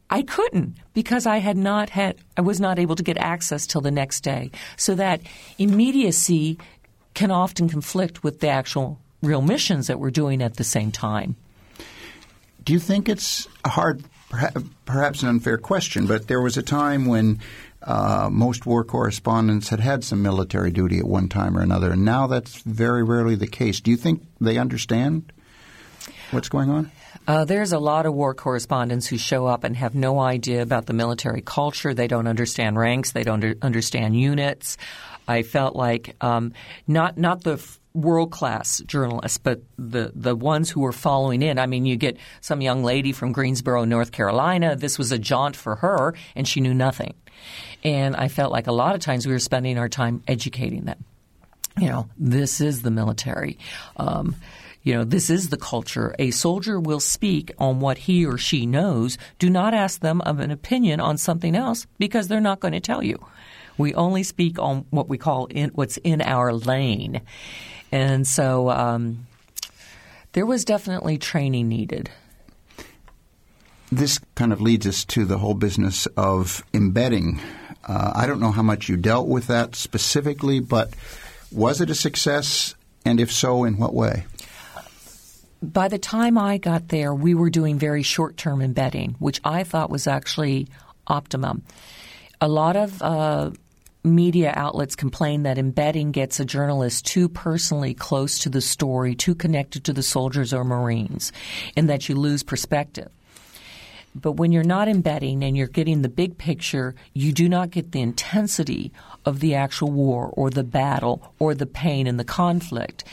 I 0.09 0.21
couldn't 0.21 0.75
because 0.93 1.25
I 1.25 1.37
had 1.37 1.57
not 1.57 1.89
had 1.89 2.17
I 2.37 2.41
was 2.41 2.59
not 2.59 2.79
able 2.79 2.95
to 2.95 3.03
get 3.03 3.17
access 3.17 3.65
till 3.65 3.81
the 3.81 3.91
next 3.91 4.21
day. 4.21 4.51
So 4.77 4.95
that 4.95 5.21
immediacy 5.57 6.57
can 7.13 7.31
often 7.31 7.69
conflict 7.69 8.23
with 8.23 8.39
the 8.39 8.49
actual 8.49 8.99
real 9.23 9.41
missions 9.41 9.87
that 9.87 9.99
we're 9.99 10.11
doing 10.11 10.41
at 10.41 10.57
the 10.57 10.63
same 10.63 10.91
time. 10.91 11.35
Do 12.63 12.73
you 12.73 12.79
think 12.79 13.09
it's 13.09 13.47
a 13.63 13.69
hard 13.69 14.03
perhaps 14.85 15.23
an 15.23 15.29
unfair 15.29 15.57
question, 15.57 16.07
but 16.07 16.27
there 16.27 16.41
was 16.41 16.57
a 16.57 16.63
time 16.63 17.05
when 17.05 17.39
uh, 17.83 18.29
most 18.31 18.65
war 18.65 18.83
correspondents 18.83 19.69
had 19.69 19.79
had 19.79 20.03
some 20.03 20.21
military 20.21 20.71
duty 20.71 20.97
at 20.99 21.05
one 21.05 21.29
time 21.29 21.57
or 21.57 21.61
another, 21.61 21.91
and 21.91 22.03
now 22.03 22.27
that's 22.27 22.57
very 22.61 23.03
rarely 23.03 23.35
the 23.35 23.47
case. 23.47 23.79
Do 23.79 23.91
you 23.91 23.97
think 23.97 24.25
they 24.41 24.57
understand 24.57 25.31
what's 26.31 26.49
going 26.49 26.69
on? 26.69 26.91
Uh, 27.27 27.45
there's 27.45 27.73
a 27.73 27.79
lot 27.79 28.05
of 28.05 28.13
war 28.13 28.33
correspondents 28.33 29.07
who 29.07 29.17
show 29.17 29.45
up 29.45 29.63
and 29.63 29.75
have 29.75 29.95
no 29.95 30.19
idea 30.19 30.61
about 30.61 30.85
the 30.85 30.93
military 30.93 31.41
culture. 31.41 31.93
They 31.93 32.07
don't 32.07 32.27
understand 32.27 32.77
ranks. 32.77 33.11
They 33.11 33.23
don't 33.23 33.57
understand 33.61 34.19
units. 34.19 34.77
I 35.27 35.43
felt 35.43 35.75
like 35.75 36.15
um, 36.21 36.53
not 36.87 37.17
not 37.17 37.43
the 37.43 37.63
world 37.93 38.31
class 38.31 38.81
journalists, 38.81 39.37
but 39.37 39.61
the 39.77 40.11
the 40.13 40.35
ones 40.35 40.69
who 40.69 40.81
were 40.81 40.91
following 40.91 41.41
in. 41.41 41.57
I 41.57 41.65
mean, 41.65 41.85
you 41.85 41.95
get 41.95 42.17
some 42.41 42.61
young 42.61 42.83
lady 42.83 43.11
from 43.11 43.31
Greensboro, 43.31 43.85
North 43.85 44.11
Carolina. 44.11 44.75
This 44.75 44.97
was 44.97 45.11
a 45.11 45.17
jaunt 45.17 45.55
for 45.55 45.77
her, 45.77 46.13
and 46.35 46.47
she 46.47 46.61
knew 46.61 46.73
nothing. 46.73 47.15
And 47.83 48.15
I 48.15 48.27
felt 48.27 48.51
like 48.51 48.67
a 48.67 48.71
lot 48.71 48.95
of 48.95 49.01
times 49.01 49.25
we 49.25 49.33
were 49.33 49.39
spending 49.39 49.77
our 49.77 49.89
time 49.89 50.23
educating 50.27 50.85
them. 50.85 51.03
You 51.79 51.89
know, 51.89 52.09
this 52.17 52.61
is 52.61 52.81
the 52.81 52.91
military. 52.91 53.57
Um, 53.97 54.35
you 54.83 54.93
know, 54.93 55.03
this 55.03 55.31
is 55.31 55.49
the 55.49 55.57
culture. 55.57 56.15
A 56.19 56.29
soldier 56.31 56.79
will 56.79 56.99
speak 56.99 57.51
on 57.57 57.79
what 57.79 57.97
he 57.97 58.25
or 58.25 58.37
she 58.37 58.67
knows. 58.67 59.17
Do 59.39 59.49
not 59.49 59.73
ask 59.73 59.99
them 59.99 60.21
of 60.21 60.39
an 60.39 60.51
opinion 60.51 60.99
on 60.99 61.17
something 61.17 61.55
else 61.55 61.87
because 61.97 62.27
they're 62.27 62.39
not 62.39 62.59
going 62.59 62.73
to 62.73 62.79
tell 62.79 63.03
you. 63.03 63.17
We 63.77 63.95
only 63.95 64.23
speak 64.23 64.59
on 64.59 64.85
what 64.91 65.09
we 65.09 65.17
call 65.17 65.47
in, 65.47 65.71
what's 65.71 65.97
in 65.97 66.21
our 66.21 66.53
lane. 66.53 67.21
And 67.91 68.27
so 68.27 68.69
um, 68.69 69.25
there 70.33 70.45
was 70.45 70.65
definitely 70.65 71.17
training 71.17 71.67
needed. 71.67 72.11
This 73.91 74.19
kind 74.35 74.53
of 74.53 74.61
leads 74.61 74.85
us 74.85 75.03
to 75.05 75.25
the 75.25 75.39
whole 75.39 75.53
business 75.55 76.05
of 76.15 76.63
embedding. 76.73 77.39
Uh, 77.83 78.13
I 78.15 78.27
don't 78.27 78.39
know 78.39 78.51
how 78.51 78.63
much 78.63 78.87
you 78.87 78.97
dealt 78.97 79.27
with 79.27 79.47
that 79.47 79.75
specifically, 79.75 80.59
but 80.59 80.91
was 81.55 81.81
it 81.81 81.89
a 81.89 81.95
success? 81.95 82.75
And 83.05 83.19
if 83.19 83.31
so, 83.31 83.63
in 83.63 83.77
what 83.77 83.93
way? 83.93 84.25
By 85.61 85.87
the 85.87 85.97
time 85.97 86.37
I 86.37 86.57
got 86.57 86.89
there, 86.89 87.13
we 87.13 87.33
were 87.33 87.49
doing 87.49 87.79
very 87.79 88.03
short 88.03 88.37
term 88.37 88.61
embedding, 88.61 89.15
which 89.19 89.39
I 89.43 89.63
thought 89.63 89.89
was 89.89 90.05
actually 90.05 90.67
optimum. 91.07 91.63
A 92.41 92.47
lot 92.47 92.75
of 92.75 93.01
uh, 93.01 93.51
media 94.03 94.53
outlets 94.55 94.95
complain 94.95 95.43
that 95.43 95.57
embedding 95.57 96.11
gets 96.11 96.39
a 96.39 96.45
journalist 96.45 97.05
too 97.05 97.29
personally 97.29 97.93
close 97.93 98.39
to 98.39 98.49
the 98.49 98.61
story, 98.61 99.15
too 99.15 99.33
connected 99.33 99.85
to 99.85 99.93
the 99.93 100.03
soldiers 100.03 100.53
or 100.53 100.63
Marines, 100.63 101.31
and 101.75 101.89
that 101.89 102.07
you 102.09 102.15
lose 102.15 102.43
perspective. 102.43 103.09
But 104.13 104.33
when 104.33 104.51
you're 104.51 104.63
not 104.63 104.87
embedding 104.87 105.43
and 105.43 105.57
you're 105.57 105.67
getting 105.67 106.01
the 106.01 106.09
big 106.09 106.37
picture, 106.37 106.95
you 107.13 107.33
do 107.33 107.49
not 107.49 107.71
get 107.71 107.91
the 107.91 108.01
intensity 108.01 108.93
of 109.25 109.39
the 109.39 109.55
actual 109.55 109.91
war 109.91 110.29
or 110.33 110.49
the 110.49 110.63
battle 110.63 111.33
or 111.39 111.53
the 111.53 111.65
pain 111.65 112.07
and 112.07 112.19
the 112.19 112.23
conflict. 112.23 113.03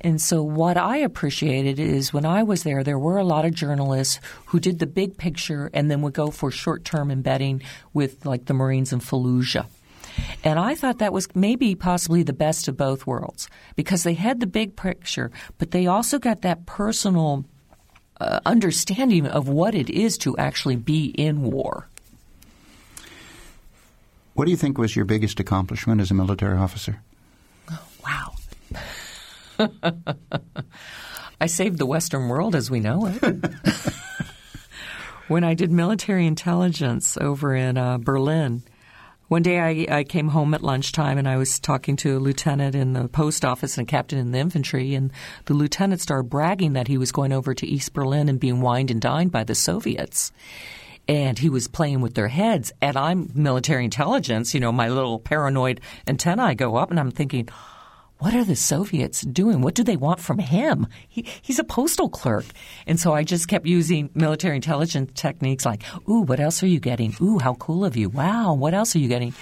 And 0.00 0.20
so, 0.20 0.42
what 0.42 0.76
I 0.76 0.98
appreciated 0.98 1.78
is 1.78 2.12
when 2.12 2.26
I 2.26 2.42
was 2.42 2.62
there, 2.62 2.84
there 2.84 2.98
were 2.98 3.16
a 3.16 3.24
lot 3.24 3.46
of 3.46 3.54
journalists 3.54 4.20
who 4.46 4.60
did 4.60 4.78
the 4.78 4.86
big 4.86 5.16
picture 5.16 5.70
and 5.72 5.90
then 5.90 6.02
would 6.02 6.12
go 6.12 6.30
for 6.30 6.50
short 6.50 6.84
term 6.84 7.10
embedding 7.10 7.62
with, 7.94 8.26
like, 8.26 8.44
the 8.44 8.52
Marines 8.52 8.92
in 8.92 9.00
Fallujah. 9.00 9.66
And 10.44 10.58
I 10.58 10.74
thought 10.74 10.98
that 10.98 11.14
was 11.14 11.34
maybe 11.34 11.74
possibly 11.74 12.22
the 12.22 12.34
best 12.34 12.68
of 12.68 12.76
both 12.76 13.06
worlds 13.06 13.48
because 13.76 14.02
they 14.02 14.14
had 14.14 14.40
the 14.40 14.46
big 14.46 14.76
picture, 14.76 15.30
but 15.56 15.70
they 15.70 15.86
also 15.86 16.18
got 16.18 16.42
that 16.42 16.66
personal 16.66 17.46
uh, 18.20 18.40
understanding 18.46 19.26
of 19.26 19.48
what 19.48 19.74
it 19.74 19.90
is 19.90 20.18
to 20.18 20.36
actually 20.36 20.76
be 20.76 21.06
in 21.06 21.42
war. 21.42 21.88
What 24.34 24.46
do 24.46 24.50
you 24.50 24.56
think 24.56 24.78
was 24.78 24.96
your 24.96 25.04
biggest 25.04 25.38
accomplishment 25.38 26.00
as 26.00 26.10
a 26.10 26.14
military 26.14 26.58
officer? 26.58 27.00
Oh, 27.70 27.86
wow. 28.04 28.34
I 31.40 31.46
saved 31.46 31.78
the 31.78 31.86
Western 31.86 32.28
world 32.28 32.56
as 32.56 32.68
we 32.70 32.80
know 32.80 33.06
it. 33.06 33.22
when 35.28 35.44
I 35.44 35.54
did 35.54 35.70
military 35.70 36.26
intelligence 36.26 37.16
over 37.16 37.54
in 37.54 37.78
uh, 37.78 37.98
Berlin, 37.98 38.64
one 39.28 39.42
day 39.42 39.60
I, 39.60 39.98
I, 39.98 40.04
came 40.04 40.28
home 40.28 40.52
at 40.52 40.62
lunchtime 40.62 41.16
and 41.16 41.28
I 41.28 41.36
was 41.36 41.60
talking 41.60 41.96
to 41.96 42.18
a 42.18 42.20
lieutenant 42.20 42.74
in 42.74 42.92
the 42.92 43.08
post 43.08 43.44
office 43.44 43.78
and 43.78 43.88
a 43.88 43.90
captain 43.90 44.18
in 44.18 44.32
the 44.32 44.38
infantry, 44.38 44.94
and 44.94 45.12
the 45.46 45.54
lieutenant 45.54 46.00
started 46.00 46.28
bragging 46.28 46.72
that 46.74 46.88
he 46.88 46.98
was 46.98 47.12
going 47.12 47.32
over 47.32 47.54
to 47.54 47.66
East 47.66 47.92
Berlin 47.94 48.28
and 48.28 48.40
being 48.40 48.60
wined 48.60 48.90
and 48.90 49.00
dined 49.00 49.32
by 49.32 49.44
the 49.44 49.54
Soviets. 49.54 50.32
And 51.06 51.38
he 51.38 51.50
was 51.50 51.68
playing 51.68 52.00
with 52.00 52.14
their 52.14 52.28
heads. 52.28 52.72
And 52.80 52.96
I'm 52.96 53.30
military 53.34 53.84
intelligence, 53.84 54.54
you 54.54 54.60
know, 54.60 54.72
my 54.72 54.88
little 54.88 55.18
paranoid 55.18 55.80
antennae 56.06 56.54
go 56.54 56.76
up, 56.76 56.90
and 56.90 56.98
I'm 56.98 57.10
thinking, 57.10 57.48
what 58.18 58.34
are 58.34 58.44
the 58.44 58.56
Soviets 58.56 59.20
doing? 59.22 59.60
What 59.60 59.74
do 59.74 59.82
they 59.82 59.96
want 59.96 60.20
from 60.20 60.38
him? 60.38 60.86
He, 61.08 61.26
he's 61.42 61.58
a 61.58 61.64
postal 61.64 62.08
clerk. 62.08 62.46
And 62.86 62.98
so 62.98 63.12
I 63.12 63.24
just 63.24 63.48
kept 63.48 63.66
using 63.66 64.08
military 64.14 64.56
intelligence 64.56 65.10
techniques 65.14 65.66
like, 65.66 65.82
ooh, 66.08 66.20
what 66.20 66.40
else 66.40 66.62
are 66.62 66.68
you 66.68 66.80
getting? 66.80 67.14
Ooh, 67.20 67.38
how 67.38 67.54
cool 67.54 67.84
of 67.84 67.96
you. 67.96 68.08
Wow, 68.08 68.54
what 68.54 68.72
else 68.72 68.94
are 68.94 69.00
you 69.00 69.08
getting? 69.08 69.34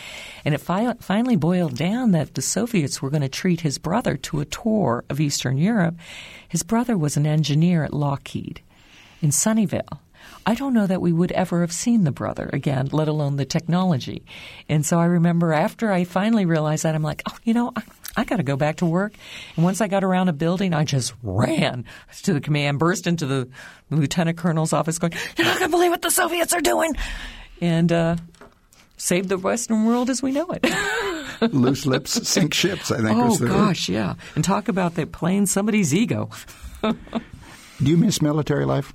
And 0.44 0.54
it 0.54 0.60
fi- 0.60 0.94
finally 1.00 1.36
boiled 1.36 1.76
down 1.76 2.12
that 2.12 2.34
the 2.34 2.42
Soviets 2.42 3.00
were 3.00 3.10
going 3.10 3.22
to 3.22 3.28
treat 3.28 3.60
his 3.60 3.78
brother 3.78 4.16
to 4.16 4.40
a 4.40 4.46
tour 4.46 5.04
of 5.08 5.20
Eastern 5.20 5.58
Europe. 5.58 5.96
His 6.48 6.62
brother 6.62 6.96
was 6.96 7.16
an 7.16 7.26
engineer 7.26 7.84
at 7.84 7.94
Lockheed 7.94 8.62
in 9.20 9.30
Sunnyvale. 9.30 10.00
I 10.44 10.54
don't 10.54 10.74
know 10.74 10.86
that 10.86 11.00
we 11.00 11.12
would 11.12 11.32
ever 11.32 11.60
have 11.60 11.72
seen 11.72 12.04
the 12.04 12.12
brother 12.12 12.50
again, 12.52 12.88
let 12.92 13.08
alone 13.08 13.36
the 13.36 13.44
technology. 13.44 14.24
And 14.68 14.84
so 14.84 14.98
I 14.98 15.04
remember 15.04 15.52
after 15.52 15.92
I 15.92 16.04
finally 16.04 16.46
realized 16.46 16.84
that, 16.84 16.94
I'm 16.94 17.02
like, 17.02 17.22
oh, 17.28 17.36
you 17.44 17.54
know, 17.54 17.72
I, 17.76 17.82
I 18.16 18.24
got 18.24 18.36
to 18.36 18.42
go 18.42 18.56
back 18.56 18.76
to 18.76 18.86
work. 18.86 19.14
And 19.56 19.64
once 19.64 19.80
I 19.80 19.88
got 19.88 20.04
around 20.04 20.28
a 20.28 20.32
building, 20.32 20.74
I 20.74 20.84
just 20.84 21.14
ran 21.22 21.84
to 22.22 22.34
the 22.34 22.40
command, 22.40 22.78
burst 22.78 23.06
into 23.06 23.26
the 23.26 23.48
lieutenant 23.90 24.38
colonel's 24.38 24.72
office 24.72 24.98
going, 24.98 25.12
You're 25.36 25.46
not 25.46 25.58
going 25.58 25.70
to 25.70 25.76
believe 25.76 25.90
what 25.90 26.02
the 26.02 26.10
Soviets 26.10 26.52
are 26.52 26.60
doing. 26.60 26.94
And 27.60 27.92
uh, 27.92 28.16
saved 28.96 29.28
the 29.28 29.38
Western 29.38 29.84
world 29.84 30.10
as 30.10 30.22
we 30.22 30.32
know 30.32 30.46
it. 30.50 30.64
Loose 31.52 31.86
lips 31.86 32.28
sink 32.28 32.54
ships, 32.54 32.90
I 32.90 32.98
think. 33.00 33.18
Oh, 33.18 33.36
gosh, 33.38 33.88
yeah. 33.88 34.14
And 34.34 34.44
talk 34.44 34.68
about 34.68 34.94
that 34.94 35.12
playing 35.12 35.46
somebody's 35.46 35.94
ego. 35.94 36.30
do 36.82 36.94
you 37.80 37.96
miss 37.96 38.22
military 38.22 38.64
life? 38.64 38.92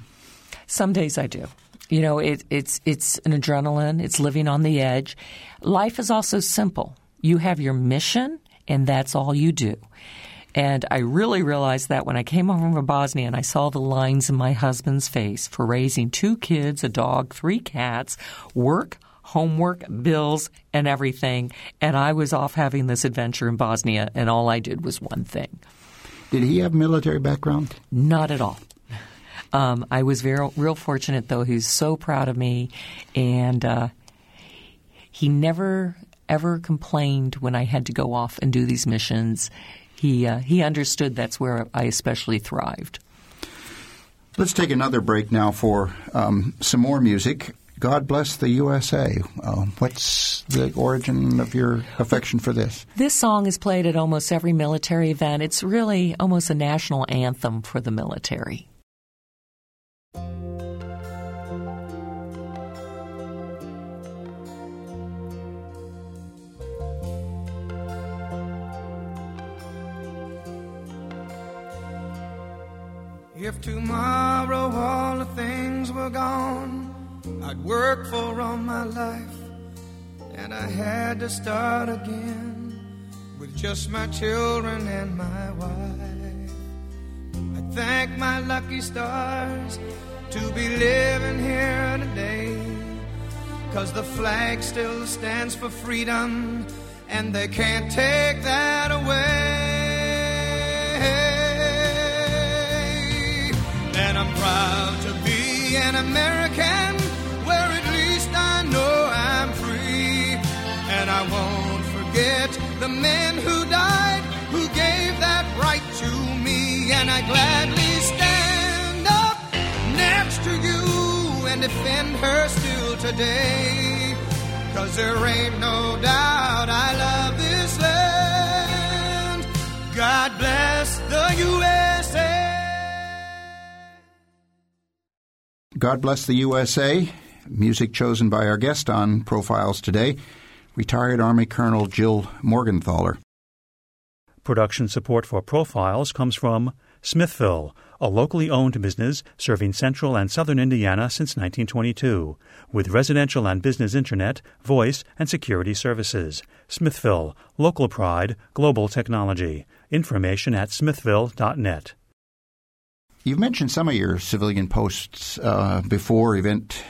Some 0.67 0.93
days 0.93 1.17
I 1.17 1.27
do. 1.27 1.47
You 1.89 2.01
know, 2.01 2.19
it, 2.19 2.43
it's 2.49 2.81
it's 2.85 3.17
an 3.19 3.31
adrenaline. 3.31 4.03
It's 4.03 4.19
living 4.19 4.47
on 4.47 4.63
the 4.63 4.81
edge. 4.81 5.15
Life 5.61 5.99
is 5.99 6.11
also 6.11 6.39
simple. 6.41 6.95
You 7.21 7.37
have 7.37 7.59
your 7.59 7.73
mission, 7.73 8.39
and 8.67 8.85
that's 8.85 9.15
all 9.15 9.33
you 9.33 9.51
do. 9.51 9.77
And 10.53 10.85
I 10.89 10.99
really 10.99 11.43
realized 11.43 11.89
that 11.89 12.05
when 12.05 12.17
I 12.17 12.23
came 12.23 12.47
home 12.47 12.73
from 12.73 12.85
Bosnia 12.85 13.27
and 13.27 13.35
I 13.35 13.41
saw 13.41 13.69
the 13.69 13.79
lines 13.79 14.29
in 14.29 14.35
my 14.35 14.53
husband's 14.53 15.07
face 15.07 15.47
for 15.47 15.65
raising 15.65 16.09
two 16.09 16.35
kids, 16.37 16.83
a 16.83 16.89
dog, 16.89 17.33
three 17.33 17.59
cats, 17.59 18.17
work, 18.53 18.97
homework, 19.21 19.83
bills, 20.01 20.49
and 20.73 20.87
everything. 20.87 21.51
And 21.79 21.95
I 21.95 22.13
was 22.13 22.33
off 22.33 22.55
having 22.55 22.87
this 22.87 23.05
adventure 23.05 23.47
in 23.47 23.55
Bosnia, 23.55 24.09
and 24.15 24.29
all 24.29 24.49
I 24.49 24.59
did 24.59 24.83
was 24.83 25.01
one 25.01 25.23
thing. 25.25 25.59
Did 26.31 26.43
he 26.43 26.59
have 26.59 26.73
military 26.73 27.19
background? 27.19 27.75
Not 27.91 28.31
at 28.31 28.41
all. 28.41 28.59
Um, 29.53 29.85
I 29.89 30.03
was 30.03 30.21
very 30.21 30.49
real 30.55 30.75
fortunate 30.75 31.27
though. 31.27 31.43
He's 31.43 31.67
so 31.67 31.95
proud 31.95 32.27
of 32.27 32.37
me, 32.37 32.69
and 33.15 33.63
uh, 33.63 33.87
he 35.11 35.29
never 35.29 35.95
ever 36.29 36.59
complained 36.59 37.35
when 37.35 37.55
I 37.55 37.63
had 37.63 37.85
to 37.87 37.93
go 37.93 38.13
off 38.13 38.37
and 38.41 38.51
do 38.51 38.65
these 38.65 38.85
missions. 38.85 39.49
He 39.95 40.27
uh, 40.27 40.39
he 40.39 40.61
understood 40.61 41.15
that's 41.15 41.39
where 41.39 41.67
I 41.73 41.83
especially 41.83 42.39
thrived. 42.39 42.99
Let's 44.37 44.53
take 44.53 44.69
another 44.69 45.01
break 45.01 45.31
now 45.31 45.51
for 45.51 45.95
um, 46.13 46.53
some 46.61 46.81
more 46.81 47.01
music. 47.01 47.55
God 47.79 48.07
bless 48.07 48.35
the 48.35 48.49
USA. 48.49 49.17
Uh, 49.41 49.65
what's 49.79 50.43
the 50.49 50.71
origin 50.75 51.39
of 51.39 51.53
your 51.53 51.83
affection 51.99 52.39
for 52.39 52.53
this? 52.53 52.85
This 52.95 53.13
song 53.13 53.45
is 53.45 53.57
played 53.57 53.85
at 53.85 53.95
almost 53.95 54.31
every 54.31 54.53
military 54.53 55.11
event. 55.11 55.43
It's 55.43 55.63
really 55.63 56.15
almost 56.19 56.49
a 56.49 56.55
national 56.55 57.05
anthem 57.09 57.61
for 57.61 57.79
the 57.79 57.91
military. 57.91 58.67
If 73.39 73.61
tomorrow 73.61 74.71
all 74.71 75.19
the 75.19 75.25
things 75.25 75.91
were 75.91 76.09
gone 76.09 76.93
I'd 77.43 77.63
worked 77.63 78.07
for 78.07 78.41
all 78.41 78.57
my 78.57 78.83
life 78.83 79.37
and 80.35 80.53
I 80.53 80.67
had 80.67 81.19
to 81.21 81.29
start 81.29 81.87
again 81.87 82.79
with 83.39 83.55
just 83.55 83.89
my 83.89 84.07
children 84.07 84.87
and 84.87 85.15
my 85.15 85.51
wife. 85.51 86.51
I 87.57 87.61
thank 87.73 88.17
my 88.17 88.39
lucky 88.39 88.81
stars 88.81 89.79
to 90.31 90.51
be 90.53 90.67
living 90.67 91.39
here 91.39 91.97
today 91.99 92.57
cause 93.73 93.93
the 93.93 94.03
flag 94.03 94.61
still 94.61 95.05
stands 95.05 95.55
for 95.55 95.69
freedom 95.69 96.65
and 97.09 97.33
they 97.33 97.47
can't 97.47 97.89
take 97.91 98.43
that 98.43 98.91
away. 98.91 99.87
And 103.95 104.17
I'm 104.17 104.33
proud 104.35 105.01
to 105.07 105.13
be 105.23 105.77
an 105.77 105.95
American 105.95 106.91
where 107.47 107.69
at 107.79 107.85
least 107.93 108.29
I 108.33 108.63
know 108.63 109.09
I'm 109.11 109.53
free. 109.53 110.35
And 110.97 111.09
I 111.09 111.21
won't 111.35 111.85
forget 111.97 112.49
the 112.79 112.89
men 112.89 113.37
who 113.37 113.65
died, 113.69 114.23
who 114.51 114.67
gave 114.69 115.19
that 115.19 115.45
right 115.57 115.85
to 116.01 116.11
me. 116.43 116.91
And 116.91 117.09
I 117.09 117.21
gladly 117.27 117.86
next 120.37 120.49
to 120.49 120.55
you 120.67 121.47
and 121.47 121.61
defend 121.61 122.15
her 122.17 122.47
still 122.47 122.97
today. 122.97 124.15
Cause 124.73 124.95
there 124.95 125.25
ain't 125.25 125.59
no 125.59 125.97
doubt 126.01 126.69
I 126.69 126.95
love 126.97 127.37
this 127.37 127.79
land. 127.81 129.47
God 129.95 130.37
bless 130.37 130.99
the 130.99 131.35
USA. 131.39 132.43
God 135.77 136.01
bless 136.01 136.25
the 136.25 136.35
USA. 136.35 137.09
Music 137.47 137.93
chosen 137.93 138.29
by 138.29 138.45
our 138.45 138.57
guest 138.57 138.89
on 138.89 139.21
Profiles 139.21 139.79
today, 139.81 140.17
retired 140.75 141.21
Army 141.21 141.45
Colonel 141.45 141.87
Jill 141.87 142.23
Morgenthaler. 142.43 143.17
Production 144.43 144.87
support 144.87 145.25
for 145.25 145.41
Profiles 145.41 146.11
comes 146.11 146.35
from 146.35 146.73
Smithville, 147.01 147.75
a 147.99 148.09
locally 148.09 148.49
owned 148.49 148.81
business 148.81 149.23
serving 149.37 149.73
central 149.73 150.15
and 150.15 150.29
southern 150.31 150.59
Indiana 150.59 151.09
since 151.09 151.35
1922, 151.35 152.37
with 152.71 152.89
residential 152.89 153.47
and 153.47 153.61
business 153.61 153.95
internet, 153.95 154.41
voice, 154.63 155.03
and 155.17 155.29
security 155.29 155.73
services. 155.73 156.43
Smithville, 156.67 157.35
local 157.57 157.89
pride, 157.89 158.35
global 158.53 158.87
technology. 158.87 159.65
Information 159.91 160.53
at 160.53 160.71
smithville.net. 160.71 161.93
You've 163.23 163.39
mentioned 163.39 163.71
some 163.71 163.89
of 163.89 163.93
your 163.93 164.19
civilian 164.19 164.67
posts 164.67 165.37
uh, 165.43 165.81
before 165.87 166.37
event 166.37 166.83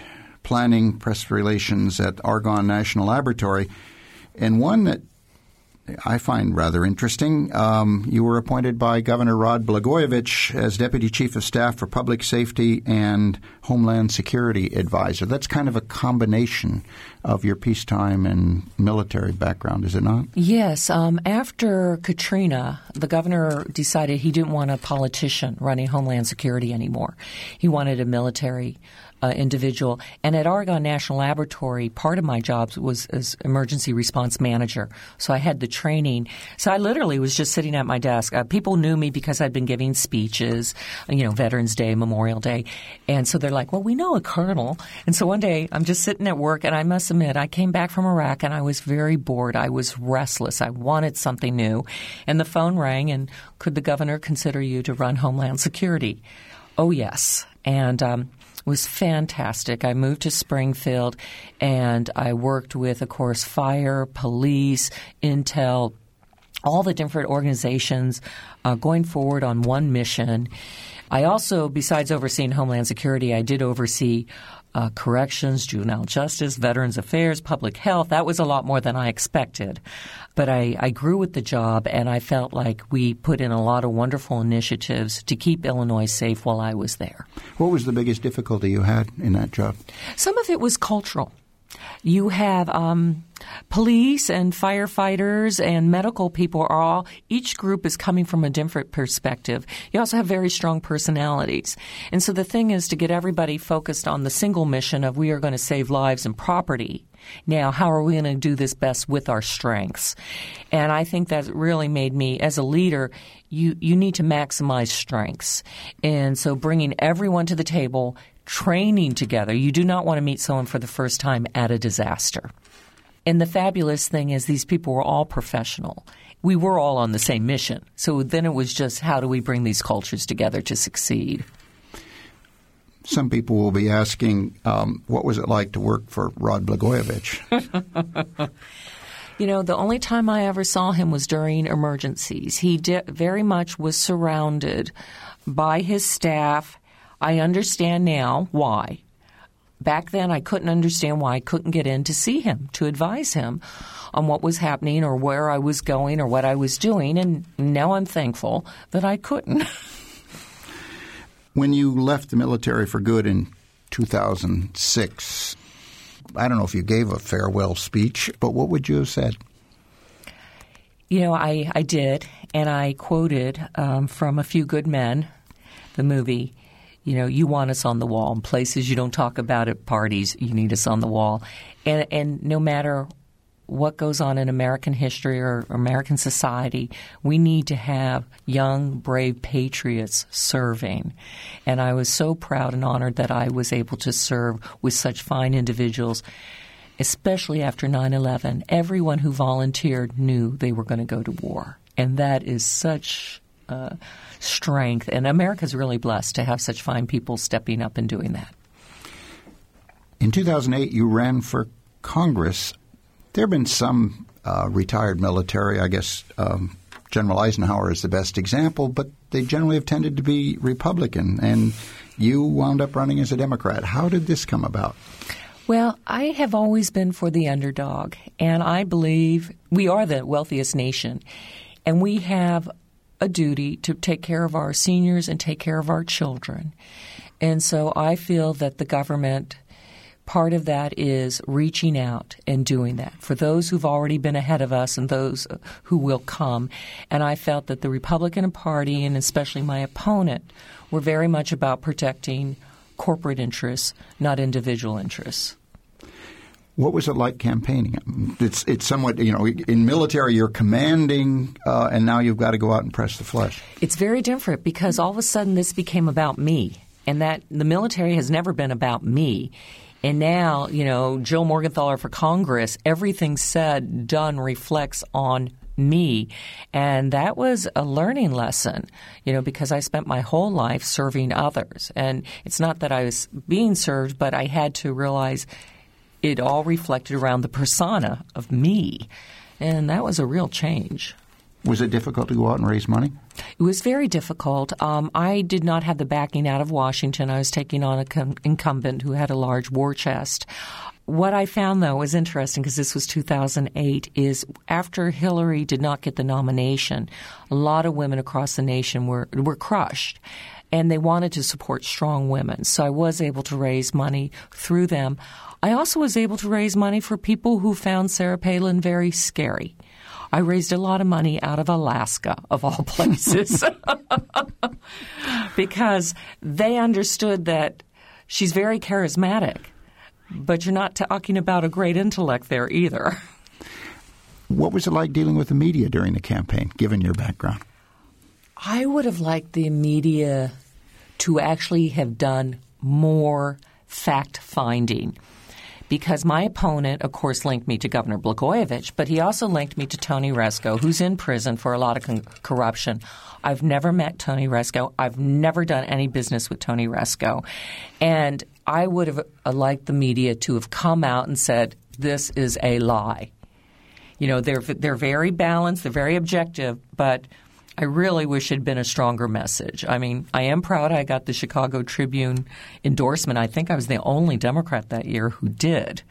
planning, 0.43 0.97
press 0.97 1.29
relations 1.31 1.99
at 1.99 2.23
Argonne 2.23 2.67
National 2.67 3.07
Laboratory, 3.07 3.67
and 4.35 4.59
one 4.59 4.83
that 4.85 5.01
I 6.05 6.17
find 6.17 6.55
rather 6.55 6.85
interesting. 6.85 7.53
Um, 7.55 8.05
you 8.09 8.23
were 8.23 8.37
appointed 8.37 8.77
by 8.77 9.01
Governor 9.01 9.37
Rod 9.37 9.65
Blagojevich 9.65 10.53
as 10.53 10.77
Deputy 10.77 11.09
Chief 11.09 11.35
of 11.35 11.43
Staff 11.43 11.77
for 11.77 11.87
Public 11.87 12.23
Safety 12.23 12.83
and 12.85 13.39
Homeland 13.61 14.11
Security 14.11 14.67
Advisor. 14.75 15.25
That's 15.25 15.47
kind 15.47 15.67
of 15.67 15.75
a 15.75 15.81
combination 15.81 16.83
of 17.23 17.43
your 17.43 17.55
peacetime 17.55 18.25
and 18.25 18.69
military 18.77 19.31
background, 19.31 19.85
is 19.85 19.95
it 19.95 20.03
not? 20.03 20.25
Yes. 20.33 20.89
Um, 20.89 21.19
after 21.25 21.97
Katrina, 21.97 22.81
the 22.93 23.07
governor 23.07 23.65
decided 23.71 24.19
he 24.19 24.31
didn't 24.31 24.51
want 24.51 24.71
a 24.71 24.77
politician 24.77 25.57
running 25.59 25.87
Homeland 25.87 26.27
Security 26.27 26.73
anymore. 26.73 27.15
He 27.57 27.67
wanted 27.67 27.99
a 27.99 28.05
military 28.05 28.77
uh, 29.21 29.29
individual. 29.35 29.99
And 30.23 30.35
at 30.35 30.47
Argonne 30.47 30.83
National 30.83 31.19
Laboratory, 31.19 31.89
part 31.89 32.19
of 32.19 32.25
my 32.25 32.39
job 32.39 32.75
was 32.77 33.05
as 33.07 33.35
emergency 33.43 33.93
response 33.93 34.39
manager. 34.39 34.89
So 35.17 35.33
I 35.33 35.37
had 35.37 35.59
the 35.59 35.67
training. 35.67 36.27
So 36.57 36.71
I 36.71 36.77
literally 36.77 37.19
was 37.19 37.35
just 37.35 37.51
sitting 37.51 37.75
at 37.75 37.85
my 37.85 37.97
desk. 37.97 38.33
Uh, 38.33 38.43
people 38.43 38.77
knew 38.77 38.95
me 38.95 39.09
because 39.09 39.41
I'd 39.41 39.53
been 39.53 39.65
giving 39.65 39.93
speeches, 39.93 40.75
you 41.09 41.23
know, 41.23 41.31
Veterans 41.31 41.75
Day, 41.75 41.95
Memorial 41.95 42.39
Day. 42.39 42.65
And 43.07 43.27
so 43.27 43.37
they're 43.37 43.51
like, 43.51 43.71
well, 43.71 43.83
we 43.83 43.95
know 43.95 44.15
a 44.15 44.21
colonel. 44.21 44.77
And 45.05 45.15
so 45.15 45.25
one 45.25 45.39
day 45.39 45.67
I'm 45.71 45.83
just 45.83 46.03
sitting 46.03 46.27
at 46.27 46.37
work 46.37 46.63
and 46.63 46.75
I 46.75 46.83
must 46.83 47.09
admit, 47.11 47.37
I 47.37 47.47
came 47.47 47.71
back 47.71 47.91
from 47.91 48.05
Iraq 48.05 48.43
and 48.43 48.53
I 48.53 48.61
was 48.61 48.81
very 48.81 49.15
bored. 49.15 49.55
I 49.55 49.69
was 49.69 49.97
restless. 49.97 50.61
I 50.61 50.69
wanted 50.69 51.17
something 51.17 51.55
new. 51.55 51.85
And 52.27 52.39
the 52.39 52.45
phone 52.45 52.77
rang 52.77 53.11
and 53.11 53.29
could 53.59 53.75
the 53.75 53.81
governor 53.81 54.19
consider 54.19 54.61
you 54.61 54.83
to 54.83 54.93
run 54.93 55.15
Homeland 55.15 55.59
Security? 55.59 56.21
Oh, 56.77 56.91
yes. 56.91 57.45
And 57.65 58.01
um, 58.03 58.29
was 58.67 58.85
fantastic. 58.85 59.85
I 59.85 59.93
moved 59.93 60.23
to 60.23 60.31
Springfield 60.31 61.15
and 61.61 62.09
I 62.17 62.33
worked 62.33 62.75
with, 62.75 63.01
of 63.01 63.07
course, 63.07 63.45
fire, 63.45 64.05
police, 64.05 64.91
intel, 65.23 65.93
all 66.65 66.83
the 66.83 66.93
different 66.93 67.29
organizations 67.29 68.19
uh, 68.65 68.75
going 68.75 69.05
forward 69.05 69.45
on 69.45 69.61
one 69.61 69.93
mission. 69.93 70.49
I 71.09 71.23
also, 71.23 71.69
besides 71.69 72.11
overseeing 72.11 72.51
Homeland 72.51 72.87
Security, 72.87 73.33
I 73.33 73.41
did 73.41 73.61
oversee 73.61 74.25
uh, 74.77 74.91
corrections, 74.93 75.65
juvenile 75.65 76.05
justice, 76.05 76.55
veterans 76.55 76.99
affairs, 76.99 77.41
public 77.41 77.77
health. 77.77 78.09
That 78.09 78.27
was 78.27 78.37
a 78.37 78.45
lot 78.45 78.63
more 78.63 78.79
than 78.79 78.95
I 78.95 79.07
expected. 79.07 79.79
But 80.35 80.49
I, 80.49 80.75
I 80.79 80.91
grew 80.91 81.17
with 81.17 81.33
the 81.33 81.41
job 81.41 81.87
and 81.87 82.07
I 82.07 82.19
felt 82.19 82.53
like 82.53 82.83
we 82.91 83.15
put 83.15 83.41
in 83.41 83.51
a 83.51 83.63
lot 83.63 83.83
of 83.83 83.89
wonderful 83.89 84.39
initiatives 84.39 85.23
to 85.23 85.35
keep 85.35 85.65
Illinois 85.65 86.05
safe 86.05 86.45
while 86.45 86.59
I 86.59 86.75
was 86.75 86.97
there. 86.97 87.25
What 87.57 87.71
was 87.71 87.85
the 87.85 87.91
biggest 87.91 88.21
difficulty 88.21 88.69
you 88.69 88.83
had 88.83 89.09
in 89.17 89.33
that 89.33 89.51
job? 89.51 89.75
Some 90.15 90.37
of 90.37 90.47
it 90.47 90.59
was 90.59 90.77
cultural. 90.77 91.31
You 92.03 92.29
have 92.29 92.69
um, 92.69 93.23
police 93.69 94.29
and 94.29 94.53
firefighters 94.53 95.63
and 95.63 95.91
medical 95.91 96.29
people 96.29 96.61
are 96.61 96.71
all, 96.71 97.07
each 97.29 97.57
group 97.57 97.85
is 97.85 97.97
coming 97.97 98.25
from 98.25 98.43
a 98.43 98.49
different 98.49 98.91
perspective. 98.91 99.65
You 99.91 99.99
also 99.99 100.17
have 100.17 100.25
very 100.25 100.49
strong 100.49 100.81
personalities. 100.81 101.75
And 102.11 102.21
so 102.23 102.33
the 102.33 102.43
thing 102.43 102.71
is 102.71 102.87
to 102.89 102.95
get 102.95 103.11
everybody 103.11 103.57
focused 103.57 104.07
on 104.07 104.23
the 104.23 104.29
single 104.29 104.65
mission 104.65 105.03
of 105.03 105.17
we 105.17 105.31
are 105.31 105.39
going 105.39 105.53
to 105.53 105.57
save 105.57 105.89
lives 105.89 106.25
and 106.25 106.37
property. 106.37 107.05
Now, 107.45 107.71
how 107.71 107.91
are 107.91 108.03
we 108.03 108.13
going 108.13 108.23
to 108.25 108.35
do 108.35 108.55
this 108.55 108.73
best 108.73 109.09
with 109.09 109.27
our 109.27 109.41
strengths? 109.41 110.15
And 110.71 110.91
I 110.91 111.03
think 111.03 111.29
that 111.29 111.47
really 111.47 111.87
made 111.87 112.13
me, 112.13 112.39
as 112.39 112.57
a 112.57 112.63
leader, 112.63 113.11
you, 113.49 113.75
you 113.79 113.95
need 113.95 114.15
to 114.15 114.23
maximize 114.23 114.89
strengths. 114.89 115.63
And 116.03 116.37
so 116.37 116.55
bringing 116.55 116.95
everyone 116.99 117.47
to 117.47 117.55
the 117.55 117.63
table, 117.63 118.15
training 118.47 119.13
together. 119.13 119.53
You 119.53 119.71
do 119.71 119.83
not 119.83 120.05
want 120.05 120.17
to 120.17 120.23
meet 120.23 120.39
someone 120.39 120.65
for 120.65 120.79
the 120.79 120.87
first 120.87 121.19
time 121.19 121.45
at 121.53 121.69
a 121.69 121.77
disaster. 121.77 122.49
And 123.25 123.39
the 123.39 123.45
fabulous 123.45 124.07
thing 124.07 124.31
is, 124.31 124.45
these 124.45 124.65
people 124.65 124.93
were 124.93 125.03
all 125.03 125.25
professional. 125.25 126.07
We 126.41 126.55
were 126.55 126.79
all 126.79 126.97
on 126.97 127.11
the 127.11 127.19
same 127.19 127.45
mission. 127.45 127.85
So 127.95 128.23
then 128.23 128.45
it 128.45 128.53
was 128.53 128.73
just 128.73 129.01
how 129.01 129.19
do 129.19 129.27
we 129.27 129.41
bring 129.41 129.63
these 129.63 129.81
cultures 129.81 130.25
together 130.25 130.61
to 130.63 130.75
succeed? 130.75 131.43
some 133.07 133.29
people 133.29 133.55
will 133.55 133.71
be 133.71 133.89
asking, 133.89 134.59
um, 134.65 135.01
what 135.07 135.23
was 135.23 135.37
it 135.37 135.47
like 135.47 135.71
to 135.71 135.79
work 135.79 136.09
for 136.09 136.33
Rod 136.35 136.65
Blagojevich? 136.65 138.49
you 139.37 139.47
know, 139.47 139.63
the 139.63 139.77
only 139.77 139.97
time 139.97 140.29
I 140.29 140.45
ever 140.45 140.65
saw 140.65 140.91
him 140.91 141.09
was 141.09 141.25
during 141.25 141.67
emergencies. 141.67 142.57
He 142.57 142.75
did, 142.75 143.07
very 143.07 143.43
much 143.43 143.79
was 143.79 143.95
surrounded 143.95 144.91
by 145.45 145.79
his 145.79 146.05
staff. 146.05 146.76
I 147.19 147.39
understand 147.39 148.05
now 148.05 148.47
why. 148.51 149.01
Back 149.79 150.09
then, 150.11 150.31
I 150.31 150.39
couldn't 150.39 150.69
understand 150.69 151.21
why 151.21 151.35
I 151.35 151.39
couldn't 151.39 151.71
get 151.71 151.85
in 151.85 152.03
to 152.05 152.13
see 152.13 152.39
him, 152.39 152.69
to 152.73 152.85
advise 152.85 153.33
him 153.33 153.61
on 154.13 154.27
what 154.27 154.41
was 154.41 154.57
happening 154.57 155.03
or 155.03 155.15
where 155.15 155.49
I 155.49 155.59
was 155.59 155.81
going 155.81 156.19
or 156.19 156.27
what 156.27 156.45
I 156.45 156.55
was 156.55 156.77
doing. 156.77 157.17
And 157.17 157.45
now 157.57 157.93
I'm 157.93 158.05
thankful 158.05 158.65
that 158.91 159.05
I 159.05 159.17
couldn't. 159.17 159.63
when 161.53 161.73
you 161.73 161.91
left 161.91 162.31
the 162.31 162.35
military 162.35 162.87
for 162.87 162.99
good 162.99 163.27
in 163.27 163.47
2006, 163.91 165.55
I 166.35 166.47
don't 166.47 166.57
know 166.57 166.63
if 166.63 166.75
you 166.75 166.83
gave 166.83 167.11
a 167.11 167.19
farewell 167.19 167.75
speech, 167.75 168.31
but 168.39 168.53
what 168.53 168.69
would 168.69 168.89
you 168.89 168.97
have 168.97 169.09
said? 169.09 169.35
You 171.07 171.21
know, 171.21 171.33
I, 171.33 171.71
I 171.73 171.83
did, 171.83 172.25
and 172.53 172.69
I 172.69 172.93
quoted 172.93 173.65
um, 173.75 174.07
from 174.07 174.39
A 174.39 174.43
Few 174.43 174.65
Good 174.65 174.87
Men, 174.87 175.27
the 175.95 176.03
movie. 176.03 176.53
You 177.07 177.15
know, 177.15 177.25
you 177.25 177.47
want 177.47 177.71
us 177.71 177.85
on 177.85 177.99
the 177.99 178.05
wall. 178.05 178.33
In 178.33 178.41
places 178.41 178.89
you 178.89 178.97
don't 178.97 179.13
talk 179.13 179.37
about 179.37 179.69
at 179.69 179.85
parties, 179.85 180.35
you 180.39 180.53
need 180.53 180.73
us 180.73 180.87
on 180.87 180.99
the 180.99 181.07
wall. 181.07 181.41
And, 181.85 182.05
and 182.11 182.43
no 182.43 182.59
matter 182.59 183.07
what 183.65 183.95
goes 183.95 184.19
on 184.19 184.37
in 184.37 184.49
American 184.49 184.91
history 184.91 185.39
or 185.39 185.65
American 185.69 186.17
society, 186.17 186.91
we 187.23 187.37
need 187.37 187.67
to 187.67 187.77
have 187.77 188.25
young, 188.45 188.95
brave 188.97 189.41
patriots 189.41 190.25
serving. 190.31 191.13
And 191.65 191.79
I 191.79 191.93
was 191.93 192.09
so 192.09 192.35
proud 192.35 192.73
and 192.73 192.83
honored 192.83 193.15
that 193.15 193.31
I 193.31 193.47
was 193.47 193.71
able 193.71 193.95
to 193.99 194.11
serve 194.11 194.59
with 194.81 194.93
such 194.93 195.21
fine 195.21 195.53
individuals, 195.53 196.23
especially 196.99 197.63
after 197.63 197.87
9 197.87 198.11
11. 198.11 198.65
Everyone 198.67 199.19
who 199.19 199.31
volunteered 199.31 200.19
knew 200.19 200.57
they 200.57 200.73
were 200.73 200.83
going 200.83 200.99
to 200.99 201.05
go 201.05 201.23
to 201.23 201.31
war. 201.31 201.77
And 201.95 202.17
that 202.17 202.43
is 202.43 202.65
such 202.65 203.41
uh, 203.69 203.95
strength. 204.39 205.09
And 205.11 205.27
America's 205.27 205.75
really 205.75 205.97
blessed 205.97 206.35
to 206.35 206.43
have 206.43 206.61
such 206.61 206.81
fine 206.81 207.07
people 207.07 207.37
stepping 207.37 207.81
up 207.81 207.97
and 207.97 208.07
doing 208.07 208.33
that. 208.33 208.53
In 210.19 210.31
2008, 210.31 210.91
you 210.91 211.07
ran 211.07 211.41
for 211.41 211.67
Congress 212.01 212.73
there 213.37 213.43
have 213.43 213.51
been 213.51 213.67
some 213.67 214.25
uh, 214.45 214.67
retired 214.71 215.21
military, 215.21 215.79
I 215.79 215.89
guess 215.89 216.23
um, 216.39 216.75
General 217.11 217.37
Eisenhower 217.37 217.91
is 217.91 218.01
the 218.01 218.07
best 218.07 218.39
example, 218.39 218.87
but 218.87 219.11
they 219.29 219.43
generally 219.43 219.75
have 219.75 219.85
tended 219.85 220.17
to 220.17 220.23
be 220.23 220.57
Republican, 220.59 221.39
and 221.39 221.73
you 222.17 222.41
wound 222.41 222.81
up 222.81 222.95
running 222.95 223.19
as 223.19 223.31
a 223.31 223.37
Democrat. 223.37 223.83
How 223.83 224.09
did 224.09 224.25
this 224.25 224.43
come 224.43 224.63
about? 224.63 224.95
Well, 225.67 225.99
I 226.07 226.29
have 226.29 226.55
always 226.55 226.89
been 226.89 227.11
for 227.11 227.29
the 227.29 227.47
underdog, 227.47 228.15
and 228.39 228.63
I 228.63 228.85
believe 228.85 229.51
we 229.69 229.87
are 229.87 230.07
the 230.07 230.25
wealthiest 230.25 230.75
nation, 230.75 231.21
and 231.85 232.01
we 232.01 232.17
have 232.17 232.67
a 233.19 233.27
duty 233.27 233.77
to 233.77 233.93
take 233.93 234.21
care 234.21 234.43
of 234.43 234.55
our 234.55 234.73
seniors 234.73 235.27
and 235.27 235.39
take 235.39 235.59
care 235.59 235.79
of 235.79 235.89
our 235.89 236.03
children. 236.03 236.73
And 237.41 237.61
so 237.61 237.93
I 237.95 238.15
feel 238.15 238.53
that 238.55 238.77
the 238.77 238.85
government 238.85 239.57
part 240.25 240.53
of 240.53 240.65
that 240.65 240.97
is 240.99 241.41
reaching 241.47 241.97
out 241.97 242.35
and 242.45 242.65
doing 242.65 242.97
that 242.97 243.13
for 243.19 243.33
those 243.33 243.69
who've 243.69 243.85
already 243.85 244.17
been 244.17 244.35
ahead 244.35 244.61
of 244.61 244.73
us 244.73 244.97
and 244.97 245.09
those 245.09 245.47
uh, 245.47 245.57
who 245.83 245.97
will 245.97 246.19
come. 246.19 246.69
And 247.09 247.23
I 247.23 247.35
felt 247.35 247.67
that 247.67 247.81
the 247.81 247.89
Republican 247.89 248.51
Party 248.51 249.05
and 249.05 249.17
especially 249.17 249.61
my 249.61 249.79
opponent 249.79 250.51
were 250.91 250.99
very 250.99 251.27
much 251.27 251.51
about 251.51 251.81
protecting 251.81 252.57
corporate 252.97 253.39
interests, 253.39 253.93
not 254.19 254.39
individual 254.39 254.97
interests. 254.97 255.55
What 256.77 256.93
was 256.93 257.07
it 257.07 257.13
like 257.13 257.39
campaigning? 257.39 258.37
It's 258.39 258.63
it's 258.67 258.85
somewhat 258.85 259.17
you 259.17 259.31
know 259.31 259.47
in 259.47 259.87
military 259.87 260.35
you're 260.35 260.47
commanding, 260.47 261.57
uh, 261.65 261.89
and 261.91 262.05
now 262.05 262.19
you've 262.19 262.37
got 262.37 262.51
to 262.51 262.59
go 262.59 262.71
out 262.71 262.83
and 262.83 262.93
press 262.93 263.17
the 263.17 263.23
flesh. 263.23 263.61
It's 263.81 263.95
very 263.95 264.21
different 264.21 264.63
because 264.63 264.99
all 264.99 265.09
of 265.09 265.17
a 265.17 265.23
sudden 265.23 265.55
this 265.55 265.73
became 265.73 266.07
about 266.07 266.37
me, 266.37 266.75
and 267.07 267.19
that 267.23 267.41
the 267.49 267.65
military 267.65 268.13
has 268.13 268.29
never 268.29 268.53
been 268.53 268.69
about 268.69 269.03
me. 269.03 269.49
And 270.03 270.19
now, 270.19 270.67
you 270.67 270.85
know, 270.85 271.17
Joe 271.17 271.43
Morgenthaler 271.43 271.97
for 271.97 272.09
Congress, 272.09 272.77
everything 272.85 273.37
said, 273.37 274.05
done 274.05 274.39
reflects 274.39 275.03
on 275.15 275.49
me. 275.75 276.29
And 276.73 277.11
that 277.13 277.37
was 277.37 277.67
a 277.75 277.83
learning 277.83 278.31
lesson, 278.31 278.85
you 279.23 279.33
know, 279.33 279.41
because 279.41 279.71
I 279.71 279.79
spent 279.79 280.05
my 280.05 280.21
whole 280.21 280.51
life 280.51 280.83
serving 280.83 281.33
others. 281.33 281.91
And 281.95 282.23
it's 282.45 282.59
not 282.59 282.79
that 282.79 282.91
I 282.91 283.05
was 283.05 283.27
being 283.47 283.73
served, 283.73 284.19
but 284.19 284.35
I 284.35 284.45
had 284.45 284.75
to 284.75 284.93
realize 284.93 285.47
it 286.21 286.39
all 286.39 286.63
reflected 286.63 287.15
around 287.15 287.41
the 287.41 287.49
persona 287.49 288.25
of 288.35 288.51
me. 288.51 289.07
And 289.59 289.89
that 289.89 290.03
was 290.03 290.19
a 290.19 290.25
real 290.25 290.47
change. 290.47 291.15
Was 291.63 291.81
it 291.81 291.89
difficult 291.89 292.29
to 292.29 292.35
go 292.35 292.47
out 292.47 292.59
and 292.59 292.67
raise 292.67 292.87
money? 292.87 293.11
It 293.59 293.63
was 293.63 293.81
very 293.81 294.07
difficult. 294.07 294.79
Um, 294.81 295.11
I 295.13 295.41
did 295.41 295.63
not 295.63 295.83
have 295.83 295.97
the 295.97 296.05
backing 296.05 296.47
out 296.47 296.61
of 296.61 296.71
Washington. 296.71 297.29
I 297.29 297.39
was 297.39 297.51
taking 297.51 297.83
on 297.83 297.99
an 297.99 298.05
com- 298.05 298.35
incumbent 298.43 299.01
who 299.01 299.11
had 299.11 299.29
a 299.29 299.35
large 299.35 299.69
war 299.69 299.93
chest. 299.93 300.45
What 301.05 301.33
I 301.33 301.45
found, 301.45 301.81
though, 301.81 301.95
was 301.95 302.13
interesting 302.13 302.63
because 302.63 302.75
this 302.75 302.93
was 302.93 303.07
2008, 303.07 304.11
is 304.15 304.45
after 304.67 305.09
Hillary 305.09 305.65
did 305.65 305.81
not 305.81 306.01
get 306.01 306.17
the 306.17 306.23
nomination, 306.23 307.09
a 307.49 307.55
lot 307.55 307.85
of 307.85 307.95
women 307.95 308.19
across 308.19 308.55
the 308.55 308.61
nation 308.61 309.07
were, 309.07 309.27
were 309.33 309.55
crushed 309.55 310.19
and 310.71 310.91
they 310.91 310.97
wanted 310.97 311.31
to 311.33 311.43
support 311.43 311.85
strong 311.85 312.29
women. 312.29 312.63
So 312.63 312.83
I 312.83 312.89
was 312.89 313.21
able 313.21 313.43
to 313.43 313.55
raise 313.55 313.93
money 313.93 314.31
through 314.51 314.87
them. 314.87 315.17
I 315.67 315.73
also 315.73 315.99
was 315.99 316.15
able 316.15 316.37
to 316.37 316.47
raise 316.47 316.77
money 316.77 317.01
for 317.01 317.17
people 317.17 317.59
who 317.59 317.75
found 317.75 318.09
Sarah 318.09 318.37
Palin 318.37 318.79
very 318.79 319.11
scary. 319.11 319.75
I 320.31 320.39
raised 320.39 320.71
a 320.71 320.77
lot 320.77 321.01
of 321.01 321.07
money 321.07 321.43
out 321.43 321.59
of 321.59 321.67
Alaska, 321.67 322.37
of 322.49 322.63
all 322.63 322.83
places, 322.87 323.65
because 325.57 326.15
they 326.41 326.77
understood 326.77 327.43
that 327.45 327.83
she's 328.27 328.53
very 328.53 328.79
charismatic, 328.79 329.57
but 330.31 330.65
you're 330.65 330.71
not 330.71 330.95
talking 330.95 331.35
about 331.37 331.65
a 331.65 331.69
great 331.69 331.97
intellect 331.97 332.47
there 332.47 332.69
either. 332.69 333.21
What 334.47 334.71
was 334.71 334.87
it 334.87 334.91
like 334.91 335.11
dealing 335.11 335.35
with 335.35 335.49
the 335.49 335.55
media 335.55 335.89
during 335.89 336.13
the 336.13 336.21
campaign, 336.21 336.71
given 336.77 337.01
your 337.01 337.13
background? 337.13 337.61
I 338.55 338.85
would 338.85 339.03
have 339.03 339.19
liked 339.19 339.51
the 339.51 339.69
media 339.69 340.53
to 341.17 341.41
actually 341.41 341.89
have 341.89 342.17
done 342.17 342.61
more 342.81 343.59
fact 343.85 344.37
finding 344.37 345.17
because 345.89 346.25
my 346.25 346.43
opponent, 346.43 347.01
of 347.01 347.11
course, 347.11 347.45
linked 347.45 347.67
me 347.67 347.77
to 347.77 347.87
Governor 347.87 348.17
Blagojevich, 348.17 348.93
but 348.95 349.07
he 349.07 349.19
also 349.19 349.47
linked 349.47 349.77
me 349.77 349.85
to 349.85 349.97
Tony 349.97 350.31
Rezko, 350.31 350.79
who's 350.79 351.01
in 351.01 351.17
prison 351.17 351.57
for 351.57 351.73
a 351.73 351.79
lot 351.79 351.97
of 351.97 352.03
con- 352.03 352.23
corruption. 352.43 353.01
I've 353.43 353.63
never 353.63 353.93
met 353.93 354.19
Tony 354.19 354.47
Rezko. 354.47 354.93
I've 354.99 355.17
never 355.17 355.63
done 355.65 355.85
any 355.85 356.07
business 356.07 356.49
with 356.49 356.59
Tony 356.59 356.87
Rezko. 356.87 357.45
And 358.01 358.43
I 358.65 358.87
would 358.87 359.07
have 359.07 359.21
uh, 359.45 359.51
liked 359.51 359.85
the 359.85 359.93
media 359.93 360.35
to 360.35 360.55
have 360.55 360.69
come 360.69 361.03
out 361.03 361.27
and 361.27 361.37
said, 361.37 361.75
this 361.97 362.29
is 362.31 362.59
a 362.61 362.79
lie. 362.79 363.31
You 364.19 364.27
know, 364.27 364.41
they're, 364.41 364.61
they're 364.61 364.95
very 364.95 365.31
balanced, 365.31 365.83
they're 365.83 365.91
very 365.91 366.15
objective, 366.15 366.79
but– 366.95 367.25
I 367.79 367.83
really 367.83 368.25
wish 368.25 368.51
it 368.51 368.55
had 368.55 368.63
been 368.65 368.79
a 368.79 368.83
stronger 368.83 369.27
message. 369.27 369.85
I 369.87 369.99
mean, 369.99 370.25
I 370.33 370.43
am 370.43 370.63
proud 370.63 370.91
I 370.91 371.03
got 371.03 371.25
the 371.25 371.33
Chicago 371.33 371.83
Tribune 371.83 372.47
endorsement. 372.83 373.37
I 373.37 373.45
think 373.45 373.69
I 373.69 373.75
was 373.75 373.85
the 373.85 374.01
only 374.01 374.35
Democrat 374.35 374.89
that 374.89 375.05
year 375.05 375.29
who 375.29 375.49
did. 375.49 376.01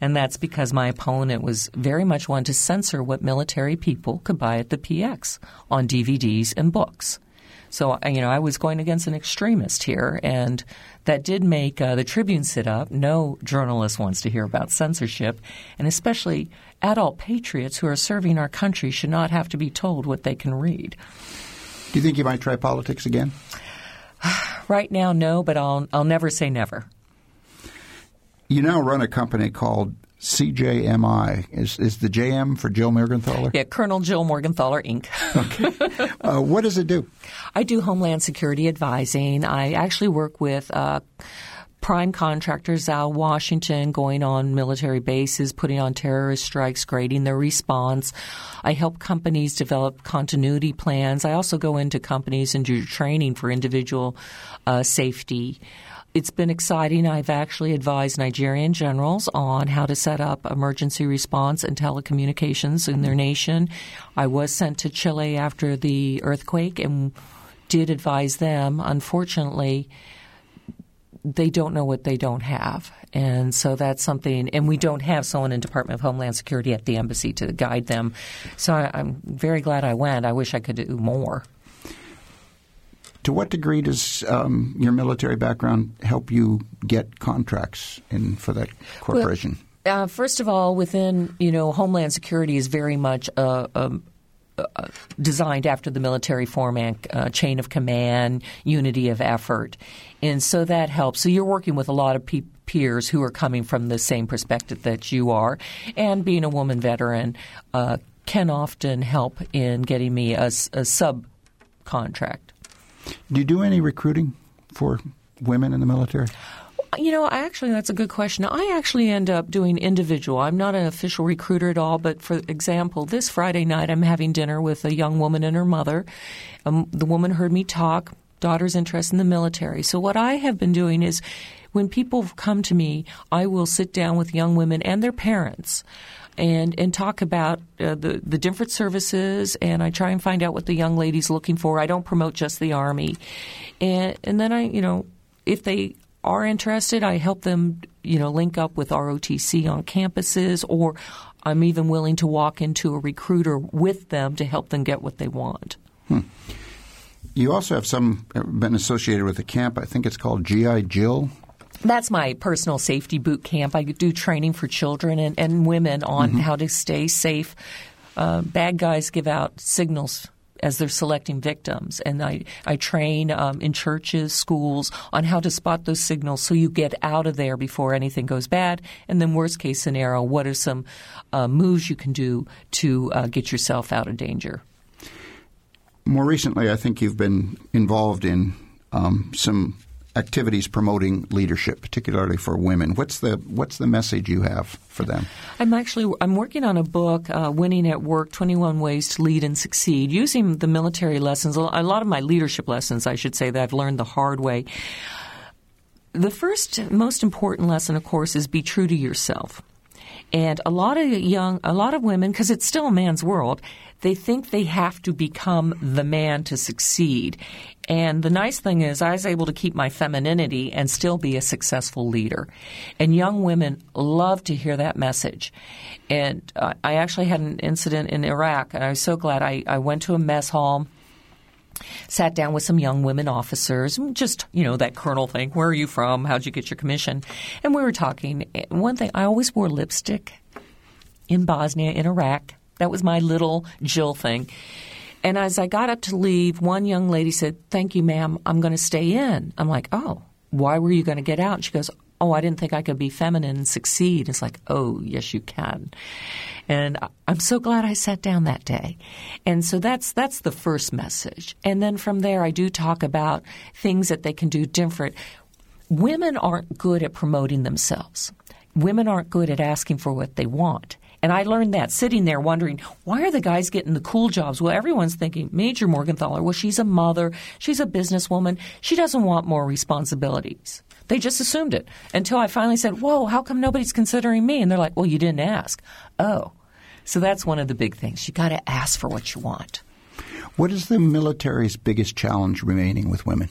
And 0.00 0.16
that's 0.16 0.36
because 0.36 0.72
my 0.72 0.88
opponent 0.88 1.44
was 1.44 1.70
very 1.74 2.04
much 2.04 2.28
one 2.28 2.42
to 2.44 2.52
censor 2.52 3.04
what 3.04 3.22
military 3.22 3.76
people 3.76 4.20
could 4.24 4.36
buy 4.36 4.58
at 4.58 4.70
the 4.70 4.78
PX 4.78 5.38
on 5.70 5.86
DVDs 5.86 6.52
and 6.56 6.72
books. 6.72 7.20
So, 7.70 7.98
you 8.04 8.20
know, 8.20 8.30
I 8.30 8.38
was 8.38 8.58
going 8.58 8.80
against 8.80 9.06
an 9.06 9.14
extremist 9.14 9.82
here, 9.82 10.20
and 10.22 10.62
that 11.04 11.24
did 11.24 11.44
make 11.44 11.80
uh, 11.80 11.94
the 11.94 12.04
Tribune 12.04 12.44
sit 12.44 12.66
up. 12.66 12.90
No 12.90 13.38
journalist 13.44 13.98
wants 13.98 14.20
to 14.22 14.30
hear 14.30 14.44
about 14.44 14.70
censorship, 14.70 15.40
and 15.78 15.86
especially 15.86 16.50
adult 16.82 17.18
patriots 17.18 17.78
who 17.78 17.86
are 17.86 17.96
serving 17.96 18.38
our 18.38 18.48
country 18.48 18.90
should 18.90 19.10
not 19.10 19.30
have 19.30 19.48
to 19.50 19.56
be 19.56 19.70
told 19.70 20.06
what 20.06 20.22
they 20.22 20.34
can 20.34 20.54
read. 20.54 20.96
Do 21.92 21.98
you 21.98 22.02
think 22.02 22.18
you 22.18 22.24
might 22.24 22.40
try 22.40 22.56
politics 22.56 23.06
again? 23.06 23.32
right 24.68 24.90
now, 24.90 25.12
no, 25.12 25.42
but 25.42 25.56
I'll 25.56 25.86
I'll 25.92 26.04
never 26.04 26.30
say 26.30 26.50
never. 26.50 26.86
You 28.48 28.62
now 28.62 28.80
run 28.80 29.00
a 29.00 29.08
company 29.08 29.50
called 29.50 29.94
CJMI. 30.20 31.46
Is 31.52 31.78
is 31.78 31.98
the 31.98 32.08
JM 32.08 32.58
for 32.58 32.70
Jill 32.70 32.90
Morgenthaler? 32.90 33.50
Yeah, 33.54 33.64
Colonel 33.64 34.00
Jill 34.00 34.24
Morgenthaler 34.24 34.84
Inc. 34.84 35.06
okay. 35.96 36.10
Uh, 36.20 36.40
what 36.40 36.62
does 36.62 36.78
it 36.78 36.86
do? 36.86 37.08
I 37.54 37.62
do 37.62 37.80
homeland 37.80 38.22
security 38.22 38.68
advising. 38.68 39.44
I 39.44 39.72
actually 39.72 40.08
work 40.08 40.40
with. 40.40 40.70
Uh, 40.70 41.00
prime 41.86 42.10
contractors 42.10 42.88
out 42.88 43.10
Washington 43.10 43.92
going 43.92 44.24
on 44.24 44.56
military 44.56 44.98
bases, 44.98 45.52
putting 45.52 45.78
on 45.78 45.94
terrorist 45.94 46.44
strikes, 46.44 46.84
grading 46.84 47.22
their 47.22 47.38
response. 47.38 48.12
I 48.64 48.72
help 48.72 48.98
companies 48.98 49.54
develop 49.54 50.02
continuity 50.02 50.72
plans. 50.72 51.24
I 51.24 51.34
also 51.34 51.58
go 51.58 51.76
into 51.76 52.00
companies 52.00 52.56
and 52.56 52.64
do 52.64 52.84
training 52.84 53.36
for 53.36 53.52
individual 53.52 54.16
uh, 54.66 54.82
safety 54.82 55.60
it's 56.12 56.30
been 56.30 56.48
exciting. 56.48 57.06
I've 57.06 57.28
actually 57.28 57.74
advised 57.74 58.16
Nigerian 58.16 58.72
generals 58.72 59.28
on 59.34 59.66
how 59.68 59.84
to 59.84 59.94
set 59.94 60.18
up 60.18 60.46
emergency 60.50 61.04
response 61.04 61.62
and 61.62 61.76
telecommunications 61.76 62.90
in 62.90 63.02
their 63.02 63.14
nation. 63.14 63.68
I 64.16 64.26
was 64.26 64.50
sent 64.50 64.78
to 64.78 64.88
Chile 64.88 65.36
after 65.36 65.76
the 65.76 66.22
earthquake 66.24 66.78
and 66.78 67.12
did 67.68 67.90
advise 67.90 68.38
them. 68.38 68.80
Unfortunately, 68.82 69.90
they 71.34 71.50
don't 71.50 71.74
know 71.74 71.84
what 71.84 72.04
they 72.04 72.16
don't 72.16 72.42
have. 72.42 72.92
And 73.12 73.54
so 73.54 73.74
that's 73.74 74.02
something, 74.02 74.48
and 74.50 74.68
we 74.68 74.76
don't 74.76 75.02
have 75.02 75.26
someone 75.26 75.50
in 75.50 75.60
Department 75.60 75.94
of 75.96 76.00
Homeland 76.00 76.36
Security 76.36 76.72
at 76.72 76.84
the 76.84 76.96
embassy 76.96 77.32
to 77.34 77.52
guide 77.52 77.86
them. 77.86 78.14
So 78.56 78.72
I, 78.72 78.90
am 78.94 79.20
very 79.24 79.60
glad 79.60 79.84
I 79.84 79.94
went. 79.94 80.24
I 80.24 80.32
wish 80.32 80.54
I 80.54 80.60
could 80.60 80.76
do 80.76 80.96
more. 80.96 81.42
To 83.24 83.32
what 83.32 83.50
degree 83.50 83.82
does 83.82 84.22
um, 84.28 84.76
your 84.78 84.92
military 84.92 85.34
background 85.34 85.92
help 86.02 86.30
you 86.30 86.60
get 86.86 87.18
contracts 87.18 88.00
in 88.10 88.36
for 88.36 88.52
that 88.52 88.68
corporation? 89.00 89.58
Well, 89.84 90.04
uh, 90.04 90.06
first 90.06 90.38
of 90.38 90.48
all, 90.48 90.76
within 90.76 91.34
you 91.40 91.50
know 91.50 91.72
Homeland 91.72 92.12
Security 92.12 92.56
is 92.56 92.68
very 92.68 92.96
much 92.96 93.28
a, 93.36 93.68
a 93.74 93.92
designed 95.20 95.66
after 95.66 95.90
the 95.90 96.00
military 96.00 96.46
format, 96.46 96.96
uh, 97.12 97.28
chain 97.28 97.58
of 97.58 97.68
command, 97.68 98.42
unity 98.64 99.08
of 99.08 99.20
effort. 99.20 99.76
And 100.22 100.42
so 100.42 100.64
that 100.64 100.90
helps. 100.90 101.20
So 101.20 101.28
you're 101.28 101.44
working 101.44 101.74
with 101.74 101.88
a 101.88 101.92
lot 101.92 102.16
of 102.16 102.24
pe- 102.24 102.42
peers 102.66 103.08
who 103.08 103.22
are 103.22 103.30
coming 103.30 103.62
from 103.62 103.88
the 103.88 103.98
same 103.98 104.26
perspective 104.26 104.82
that 104.82 105.12
you 105.12 105.30
are. 105.30 105.58
And 105.96 106.24
being 106.24 106.44
a 106.44 106.48
woman 106.48 106.80
veteran 106.80 107.36
uh, 107.74 107.98
can 108.24 108.50
often 108.50 109.02
help 109.02 109.38
in 109.52 109.82
getting 109.82 110.12
me 110.12 110.34
a, 110.34 110.46
a 110.46 110.84
subcontract. 110.84 112.38
Do 113.30 113.40
you 113.40 113.44
do 113.44 113.62
any 113.62 113.80
recruiting 113.80 114.34
for 114.72 115.00
women 115.40 115.72
in 115.72 115.80
the 115.80 115.86
military? 115.86 116.26
You 116.98 117.10
know, 117.10 117.28
actually, 117.28 117.72
that's 117.72 117.90
a 117.90 117.94
good 117.94 118.08
question. 118.08 118.44
I 118.44 118.74
actually 118.76 119.10
end 119.10 119.28
up 119.28 119.50
doing 119.50 119.78
individual. 119.78 120.38
I'm 120.38 120.56
not 120.56 120.74
an 120.74 120.86
official 120.86 121.24
recruiter 121.24 121.68
at 121.68 121.78
all, 121.78 121.98
but 121.98 122.22
for 122.22 122.40
example, 122.48 123.04
this 123.04 123.28
Friday 123.28 123.64
night, 123.64 123.90
I'm 123.90 124.02
having 124.02 124.32
dinner 124.32 124.60
with 124.60 124.84
a 124.84 124.94
young 124.94 125.18
woman 125.18 125.44
and 125.44 125.56
her 125.56 125.64
mother. 125.64 126.04
Um, 126.64 126.88
the 126.92 127.06
woman 127.06 127.32
heard 127.32 127.52
me 127.52 127.64
talk, 127.64 128.12
daughter's 128.40 128.74
interest 128.74 129.12
in 129.12 129.18
the 129.18 129.24
military. 129.24 129.82
So, 129.82 129.98
what 130.00 130.16
I 130.16 130.34
have 130.34 130.58
been 130.58 130.72
doing 130.72 131.02
is 131.02 131.20
when 131.72 131.88
people 131.88 132.26
come 132.36 132.62
to 132.62 132.74
me, 132.74 133.04
I 133.30 133.46
will 133.46 133.66
sit 133.66 133.92
down 133.92 134.16
with 134.16 134.34
young 134.34 134.56
women 134.56 134.82
and 134.82 135.02
their 135.02 135.12
parents 135.12 135.84
and 136.38 136.74
and 136.78 136.92
talk 136.92 137.22
about 137.22 137.60
uh, 137.80 137.94
the 137.94 138.20
the 138.24 138.38
different 138.38 138.72
services, 138.72 139.56
and 139.62 139.82
I 139.82 139.90
try 139.90 140.10
and 140.10 140.22
find 140.22 140.42
out 140.42 140.54
what 140.54 140.66
the 140.66 140.74
young 140.74 140.96
lady's 140.96 141.30
looking 141.30 141.56
for. 141.56 141.78
I 141.78 141.86
don't 141.86 142.04
promote 142.04 142.34
just 142.34 142.60
the 142.60 142.72
army, 142.72 143.16
and 143.80 144.16
and 144.24 144.40
then 144.40 144.52
I 144.52 144.62
you 144.62 144.82
know 144.82 145.06
if 145.44 145.62
they 145.62 145.94
are 146.26 146.44
interested, 146.44 147.02
I 147.02 147.16
help 147.16 147.42
them 147.42 147.80
you 148.02 148.18
know 148.18 148.30
link 148.30 148.58
up 148.58 148.76
with 148.76 148.90
ROTC 148.90 149.70
on 149.70 149.82
campuses, 149.84 150.64
or 150.68 150.96
I'm 151.42 151.64
even 151.64 151.88
willing 151.88 152.16
to 152.16 152.26
walk 152.26 152.60
into 152.60 152.94
a 152.94 152.98
recruiter 152.98 153.56
with 153.58 154.10
them 154.10 154.36
to 154.36 154.44
help 154.44 154.68
them 154.68 154.84
get 154.84 155.00
what 155.00 155.18
they 155.18 155.28
want. 155.28 155.76
Hmm. 156.08 156.20
You 157.34 157.52
also 157.52 157.74
have 157.74 157.86
some 157.86 158.26
uh, 158.34 158.42
been 158.42 158.74
associated 158.74 159.24
with 159.24 159.38
a 159.38 159.44
camp. 159.44 159.78
I 159.78 159.84
think 159.84 160.06
it's 160.06 160.16
called 160.16 160.44
GI 160.44 160.82
Jill 160.82 161.30
that's 161.82 162.10
my 162.10 162.34
personal 162.34 162.78
safety 162.78 163.18
boot 163.18 163.44
camp. 163.44 163.76
I 163.76 163.82
do 163.82 164.12
training 164.12 164.54
for 164.54 164.66
children 164.66 165.18
and, 165.18 165.38
and 165.38 165.66
women 165.66 166.02
on 166.04 166.30
mm-hmm. 166.30 166.38
how 166.38 166.56
to 166.56 166.68
stay 166.68 167.06
safe. 167.06 167.54
Uh, 168.16 168.40
bad 168.42 168.78
guys 168.78 169.10
give 169.10 169.26
out 169.26 169.60
signals 169.60 170.28
as 170.62 170.78
they're 170.78 170.88
selecting 170.88 171.40
victims. 171.40 172.00
And 172.00 172.22
I, 172.22 172.44
I 172.64 172.76
train 172.76 173.30
um, 173.30 173.60
in 173.60 173.72
churches, 173.72 174.32
schools 174.32 174.90
on 175.12 175.24
how 175.24 175.40
to 175.40 175.50
spot 175.50 175.84
those 175.84 176.00
signals 176.00 176.42
so 176.42 176.54
you 176.54 176.70
get 176.70 176.94
out 177.02 177.26
of 177.26 177.36
there 177.36 177.56
before 177.56 177.94
anything 177.94 178.26
goes 178.26 178.46
bad. 178.46 178.82
And 179.08 179.20
then, 179.20 179.34
worst 179.34 179.58
case 179.58 179.80
scenario, 179.80 180.22
what 180.22 180.46
are 180.46 180.54
some 180.54 180.84
uh, 181.32 181.48
moves 181.48 181.90
you 181.90 181.96
can 181.96 182.12
do 182.12 182.46
to 182.72 183.12
uh, 183.12 183.26
get 183.26 183.52
yourself 183.52 183.92
out 183.92 184.06
of 184.06 184.16
danger? 184.16 184.62
More 186.04 186.24
recently, 186.24 186.70
I 186.70 186.76
think 186.76 187.02
you've 187.02 187.16
been 187.16 187.58
involved 187.72 188.24
in 188.24 188.54
um, 188.92 189.32
some 189.34 189.76
activities 190.16 190.66
promoting 190.66 191.26
leadership, 191.30 191.80
particularly 191.80 192.36
for 192.36 192.56
women. 192.56 192.94
What's 192.94 193.20
the 193.20 193.36
what's 193.46 193.78
the 193.78 193.86
message 193.86 194.28
you 194.28 194.42
have 194.42 194.66
for 194.66 195.04
them? 195.04 195.26
I'm 195.60 195.72
actually 195.74 196.12
I'm 196.20 196.34
working 196.34 196.64
on 196.64 196.76
a 196.76 196.82
book, 196.82 197.28
uh, 197.30 197.52
"Winning 197.54 197.88
at 197.88 198.02
Work: 198.02 198.32
21 198.32 198.80
Ways 198.80 199.08
to 199.10 199.22
Lead 199.22 199.44
and 199.44 199.56
Succeed," 199.56 200.10
using 200.10 200.56
the 200.56 200.66
military 200.66 201.20
lessons. 201.20 201.56
A 201.56 201.60
lot 201.60 202.02
of 202.02 202.08
my 202.08 202.20
leadership 202.20 202.68
lessons, 202.68 203.06
I 203.06 203.14
should 203.14 203.34
say, 203.34 203.50
that 203.50 203.62
I've 203.62 203.72
learned 203.72 203.98
the 203.98 204.04
hard 204.04 204.40
way. 204.40 204.64
The 206.12 206.30
first 206.30 206.90
most 206.90 207.22
important 207.22 207.68
lesson, 207.68 207.94
of 207.94 208.04
course, 208.04 208.34
is 208.34 208.46
be 208.46 208.62
true 208.62 208.86
to 208.86 208.96
yourself. 208.96 209.60
And 210.32 210.60
a 210.66 210.70
lot 210.70 210.98
of 210.98 211.08
young, 211.08 211.60
a 211.62 211.72
lot 211.72 211.94
of 211.94 212.02
women, 212.02 212.32
because 212.32 212.50
it's 212.50 212.66
still 212.66 212.86
a 212.86 212.92
man's 212.92 213.22
world, 213.22 213.62
they 214.00 214.14
think 214.14 214.50
they 214.50 214.64
have 214.64 215.00
to 215.02 215.12
become 215.12 215.74
the 215.80 216.04
man 216.04 216.44
to 216.44 216.56
succeed. 216.56 217.38
And 217.88 218.22
the 218.22 218.30
nice 218.30 218.60
thing 218.60 218.82
is, 218.82 219.00
I 219.00 219.12
was 219.12 219.24
able 219.24 219.46
to 219.46 219.52
keep 219.52 219.74
my 219.74 219.88
femininity 219.88 220.72
and 220.72 220.90
still 220.90 221.18
be 221.18 221.36
a 221.36 221.40
successful 221.40 222.08
leader. 222.08 222.48
And 222.98 223.14
young 223.14 223.42
women 223.42 223.82
love 223.94 224.42
to 224.44 224.54
hear 224.54 224.76
that 224.76 224.96
message. 224.96 225.52
And 226.10 226.42
uh, 226.56 226.74
I 226.82 226.94
actually 226.94 227.26
had 227.26 227.40
an 227.40 227.60
incident 227.60 228.10
in 228.10 228.24
Iraq, 228.24 228.74
and 228.74 228.82
I 228.82 228.88
was 228.88 229.00
so 229.00 229.16
glad 229.16 229.42
I, 229.42 229.62
I 229.66 229.78
went 229.78 230.02
to 230.02 230.14
a 230.14 230.18
mess 230.18 230.48
hall 230.48 230.86
sat 232.08 232.34
down 232.34 232.52
with 232.52 232.62
some 232.62 232.78
young 232.78 233.02
women 233.02 233.28
officers, 233.28 233.98
just, 234.12 234.46
you 234.52 234.64
know, 234.64 234.76
that 234.76 234.94
colonel 234.94 235.26
thing. 235.26 235.50
Where 235.50 235.68
are 235.68 235.74
you 235.74 235.86
from? 235.86 236.24
How'd 236.24 236.46
you 236.46 236.52
get 236.52 236.70
your 236.70 236.76
commission? 236.76 237.22
And 237.62 237.74
we 237.74 237.82
were 237.82 237.92
talking. 237.92 238.50
One 238.68 238.96
thing, 238.96 239.10
I 239.14 239.24
always 239.24 239.54
wore 239.54 239.68
lipstick 239.68 240.32
in 241.28 241.44
Bosnia, 241.44 241.92
in 241.92 242.06
Iraq. 242.06 242.54
That 242.78 242.90
was 242.90 243.02
my 243.02 243.18
little 243.20 243.64
Jill 243.82 244.14
thing. 244.14 244.48
And 245.22 245.36
as 245.36 245.58
I 245.58 245.66
got 245.66 245.90
up 245.90 246.02
to 246.02 246.16
leave, 246.16 246.60
one 246.60 246.84
young 246.84 247.08
lady 247.08 247.30
said, 247.30 247.68
Thank 247.70 247.94
you, 247.94 248.02
ma'am. 248.02 248.38
I'm 248.46 248.60
going 248.60 248.72
to 248.72 248.78
stay 248.78 249.12
in. 249.12 249.52
I'm 249.58 249.68
like, 249.68 249.88
Oh, 249.92 250.22
why 250.50 250.78
were 250.78 250.92
you 250.92 251.02
going 251.02 251.16
to 251.16 251.22
get 251.22 251.40
out? 251.40 251.54
And 251.54 251.64
she 251.64 251.72
goes, 251.72 251.90
Oh, 252.20 252.32
I 252.32 252.40
didn't 252.40 252.58
think 252.58 252.72
I 252.72 252.82
could 252.82 252.98
be 252.98 253.10
feminine 253.10 253.56
and 253.56 253.68
succeed. 253.68 254.28
It's 254.28 254.42
like, 254.42 254.60
Oh, 254.68 255.00
yes, 255.02 255.34
you 255.34 255.40
can. 255.40 255.90
And 256.68 256.98
I'm 257.28 257.40
so 257.40 257.60
glad 257.60 257.84
I 257.84 257.92
sat 257.92 258.22
down 258.22 258.44
that 258.44 258.64
day. 258.64 258.96
And 259.44 259.64
so 259.64 259.78
that's 259.78 260.12
that's 260.12 260.40
the 260.40 260.52
first 260.52 260.92
message. 260.92 261.56
And 261.64 261.82
then 261.82 261.96
from 261.96 262.20
there 262.20 262.42
I 262.42 262.50
do 262.50 262.68
talk 262.68 263.02
about 263.02 263.42
things 263.74 264.08
that 264.08 264.22
they 264.22 264.32
can 264.32 264.48
do 264.48 264.66
different. 264.66 265.14
Women 265.88 266.36
aren't 266.36 266.76
good 266.76 267.02
at 267.02 267.12
promoting 267.12 267.62
themselves. 267.62 268.32
Women 268.74 269.08
aren't 269.08 269.30
good 269.30 269.48
at 269.50 269.60
asking 269.60 269.98
for 269.98 270.12
what 270.12 270.36
they 270.36 270.46
want. 270.46 270.96
And 271.22 271.32
I 271.32 271.44
learned 271.44 271.74
that 271.74 271.90
sitting 271.90 272.24
there 272.24 272.40
wondering, 272.40 272.80
why 273.04 273.22
are 273.22 273.30
the 273.30 273.40
guys 273.40 273.70
getting 273.70 273.94
the 273.94 274.00
cool 274.00 274.28
jobs? 274.28 274.60
Well, 274.60 274.76
everyone's 274.76 275.14
thinking 275.14 275.48
Major 275.52 275.88
Morgenthaler, 275.88 276.42
well, 276.42 276.52
she's 276.52 276.78
a 276.78 276.84
mother, 276.84 277.32
she's 277.58 277.80
a 277.80 277.86
businesswoman, 277.86 278.58
she 278.80 278.96
doesn't 278.96 279.24
want 279.24 279.46
more 279.46 279.66
responsibilities. 279.66 280.82
They 281.08 281.18
just 281.18 281.40
assumed 281.40 281.74
it 281.74 281.88
until 282.12 282.38
I 282.38 282.46
finally 282.46 282.76
said, 282.76 283.00
Whoa, 283.00 283.26
how 283.26 283.42
come 283.42 283.60
nobody's 283.60 283.92
considering 283.92 284.44
me? 284.44 284.60
And 284.60 284.70
they're 284.70 284.78
like, 284.78 284.96
Well, 284.96 285.06
you 285.06 285.18
didn't 285.18 285.40
ask. 285.40 285.82
Oh. 286.18 286.52
So 287.04 287.20
that's 287.20 287.46
one 287.46 287.60
of 287.60 287.68
the 287.68 287.74
big 287.76 287.94
things. 287.94 288.26
You 288.26 288.34
got 288.34 288.48
to 288.48 288.68
ask 288.68 288.98
for 288.98 289.08
what 289.08 289.34
you 289.34 289.40
want. 289.40 289.82
What 290.56 290.72
is 290.72 290.88
the 290.88 290.98
military's 290.98 291.76
biggest 291.76 292.16
challenge 292.16 292.64
remaining 292.64 293.10
with 293.10 293.24
women? 293.24 293.50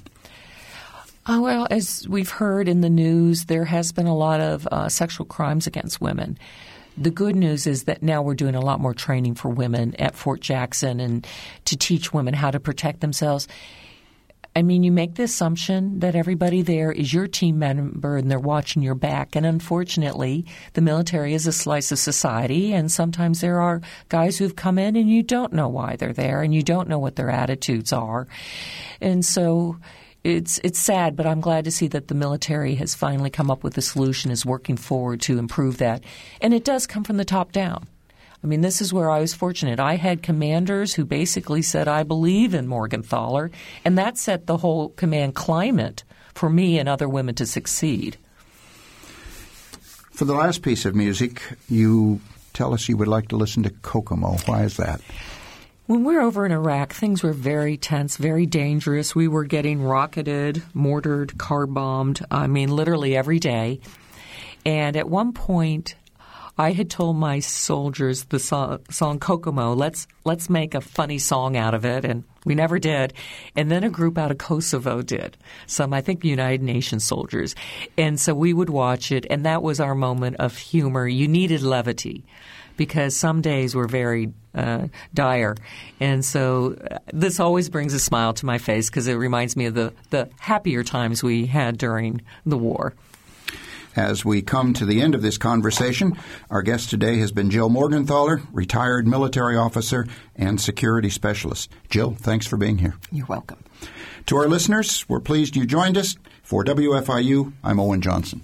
Uh, 1.26 1.40
well, 1.42 1.68
as 1.72 2.06
we've 2.08 2.30
heard 2.30 2.68
in 2.68 2.82
the 2.82 2.90
news, 2.90 3.46
there 3.46 3.66
has 3.66 3.92
been 3.92 4.08
a 4.08 4.16
lot 4.16 4.42
of 4.42 4.68
uh, 4.68 4.90
sexual 4.90 5.26
crimes 5.26 5.66
against 5.66 6.02
women. 6.02 6.38
The 6.98 7.10
good 7.10 7.36
news 7.36 7.66
is 7.66 7.86
that 7.86 8.04
now 8.04 8.22
we're 8.22 8.36
doing 8.36 8.56
a 8.56 8.62
lot 8.62 8.80
more 8.80 8.94
training 8.94 9.36
for 9.36 9.50
women 9.50 9.96
at 9.96 10.16
Fort 10.16 10.40
Jackson 10.40 11.00
and 11.00 11.26
to 11.66 11.76
teach 11.76 12.14
women 12.14 12.34
how 12.34 12.52
to 12.52 12.60
protect 12.60 13.02
themselves. 13.02 13.48
I 14.58 14.62
mean, 14.62 14.84
you 14.84 14.92
make 14.92 15.16
the 15.16 15.24
assumption 15.24 16.00
that 16.00 16.16
everybody 16.16 16.62
there 16.62 16.90
is 16.90 17.14
your 17.14 17.28
team 17.28 17.60
member 17.60 18.16
and 18.16 18.32
they're 18.32 18.40
watching 18.40 18.82
your 18.82 18.96
back. 18.96 19.36
And 19.36 19.46
unfortunately, 19.46 20.46
the 20.74 20.82
military 20.82 21.34
is 21.34 21.46
a 21.46 21.52
slice 21.52 21.92
of 21.92 22.00
society. 22.00 22.74
And 22.74 22.90
sometimes 22.90 23.42
there 23.42 23.60
are 23.60 23.82
guys 24.08 24.38
who've 24.38 24.56
come 24.56 24.78
in 24.78 24.96
and 24.96 25.10
you 25.10 25.24
don't 25.24 25.52
know 25.52 25.68
why 25.68 25.98
they're 25.98 26.14
there 26.14 26.42
and 26.42 26.56
you 26.56 26.64
don't 26.64 26.88
know 26.88 27.00
what 27.00 27.18
their 27.18 27.30
attitudes 27.30 27.92
are. 27.92 28.28
And 29.02 29.26
so 29.26 29.78
it's 30.24 30.60
it's 30.64 30.80
sad, 30.80 31.18
but 31.18 31.28
I'm 31.28 31.42
glad 31.42 31.66
to 31.66 31.72
see 31.72 31.88
that 31.90 32.08
the 32.08 32.16
military 32.16 32.76
has 32.76 32.96
finally 32.96 33.30
come 33.30 33.52
up 33.52 33.62
with 33.62 33.78
a 33.78 33.82
solution, 33.82 34.32
is 34.32 34.46
working 34.46 34.78
forward 34.78 35.20
to 35.22 35.38
improve 35.38 35.80
that. 35.80 36.04
And 36.42 36.54
it 36.54 36.64
does 36.64 36.88
come 36.88 37.04
from 37.04 37.18
the 37.18 37.26
top 37.26 37.52
down. 37.52 37.88
I 38.46 38.48
mean, 38.48 38.62
this 38.62 38.80
is 38.80 38.94
where 38.94 39.10
I 39.10 39.22
was 39.22 39.34
fortunate. 39.34 39.80
I 39.80 39.96
had 39.96 40.22
commanders 40.22 40.94
who 40.94 41.04
basically 41.04 41.64
said, 41.64 41.88
I 41.88 42.04
believe 42.04 42.54
in 42.54 42.68
Morgenthaler, 42.68 43.50
and 43.84 43.98
that 43.98 44.20
set 44.20 44.46
the 44.46 44.58
whole 44.58 44.90
command 44.90 45.34
climate 45.34 46.04
for 46.36 46.48
me 46.48 46.78
and 46.78 46.88
other 46.88 47.10
women 47.10 47.34
to 47.36 47.48
succeed. 47.48 48.18
For 50.12 50.26
the 50.26 50.36
last 50.36 50.62
piece 50.62 50.86
of 50.86 50.94
music, 50.94 51.42
you 51.68 52.22
tell 52.54 52.76
us 52.76 52.88
you 52.88 52.98
would 52.98 53.08
like 53.08 53.30
to 53.30 53.36
listen 53.36 53.64
to 53.64 53.72
Kokomo. 53.72 54.38
Why 54.46 54.62
is 54.62 54.78
that? 54.78 55.02
When 55.88 56.04
we 56.04 56.14
were 56.14 56.22
over 56.22 56.46
in 56.46 56.52
Iraq, 56.52 56.94
things 56.94 57.24
were 57.24 57.34
very 57.34 57.78
tense, 57.78 58.18
very 58.18 58.46
dangerous. 58.46 59.16
We 59.16 59.28
were 59.28 59.46
getting 59.46 59.82
rocketed, 59.82 60.62
mortared, 60.76 61.36
car 61.40 61.66
bombed, 61.66 62.24
I 62.30 62.46
mean, 62.46 62.70
literally 62.70 63.18
every 63.18 63.40
day. 63.40 63.80
And 64.68 64.96
at 64.96 65.10
one 65.10 65.34
point, 65.34 65.96
I 66.58 66.72
had 66.72 66.90
told 66.90 67.18
my 67.18 67.40
soldiers 67.40 68.26
the 68.26 68.40
song, 68.40 68.80
song 68.90 69.20
Kokomo, 69.20 69.74
let's, 69.74 70.08
let's 70.24 70.50
make 70.50 70.74
a 70.74 70.82
funny 70.82 71.20
song 71.20 71.58
out 71.58 71.74
of 71.74 71.84
it. 71.84 72.06
And 72.06 72.24
we 72.46 72.56
never 72.56 72.80
did. 72.80 73.14
And 73.56 73.70
then 73.70 73.84
a 73.84 73.90
group 73.90 74.18
out 74.18 74.32
of 74.32 74.38
Kosovo 74.38 75.02
did. 75.02 75.36
Some, 75.68 75.94
I 75.94 76.02
think, 76.02 76.24
United 76.24 76.62
Nations 76.62 77.04
soldiers. 77.04 77.56
And 77.98 78.20
so 78.20 78.34
we 78.34 78.54
would 78.54 78.70
watch 78.70 79.12
it, 79.12 79.26
and 79.30 79.46
that 79.46 79.64
was 79.64 79.80
our 79.80 79.96
moment 79.96 80.38
of 80.38 80.58
humor. 80.58 81.08
You 81.08 81.28
needed 81.28 81.62
levity 81.62 82.24
because 82.78 83.16
some 83.16 83.42
days 83.42 83.76
were 83.76 83.88
very 83.88 84.32
uh, 84.54 84.88
dire. 85.14 85.56
And 86.00 86.24
so 86.24 86.78
uh, 86.90 87.00
this 87.12 87.40
always 87.40 87.70
brings 87.70 87.94
a 87.94 88.00
smile 88.00 88.34
to 88.34 88.46
my 88.46 88.58
face 88.58 88.90
because 88.90 89.08
it 89.08 89.16
reminds 89.16 89.56
me 89.56 89.66
of 89.66 89.74
the, 89.74 89.94
the 90.10 90.30
happier 90.40 90.84
times 90.84 91.24
we 91.24 91.46
had 91.46 91.78
during 91.78 92.22
the 92.46 92.58
war. 92.58 92.94
As 93.96 94.26
we 94.26 94.42
come 94.42 94.74
to 94.74 94.86
the 94.86 95.02
end 95.02 95.16
of 95.16 95.22
this 95.22 95.38
conversation, 95.38 96.18
our 96.50 96.62
guest 96.62 96.90
today 96.90 97.20
has 97.20 97.32
been 97.32 97.50
Jill 97.50 97.70
Morgenthaler, 97.70 98.46
retired 98.52 99.08
military 99.08 99.56
officer 99.56 100.06
and 100.36 100.60
security 100.60 101.10
specialist. 101.10 101.72
Jill, 101.90 102.12
thanks 102.20 102.46
for 102.46 102.58
being 102.58 102.80
here. 102.80 102.96
You're 103.10 103.26
welcome. 103.28 103.64
To 104.26 104.38
our 104.38 104.48
listeners, 104.48 105.06
we're 105.08 105.22
pleased 105.22 105.56
you 105.56 105.66
joined 105.66 105.98
us. 105.98 106.18
For 106.44 106.66
WFIU, 106.66 107.54
I'm 107.64 107.80
Owen 107.80 108.02
Johnson. 108.02 108.44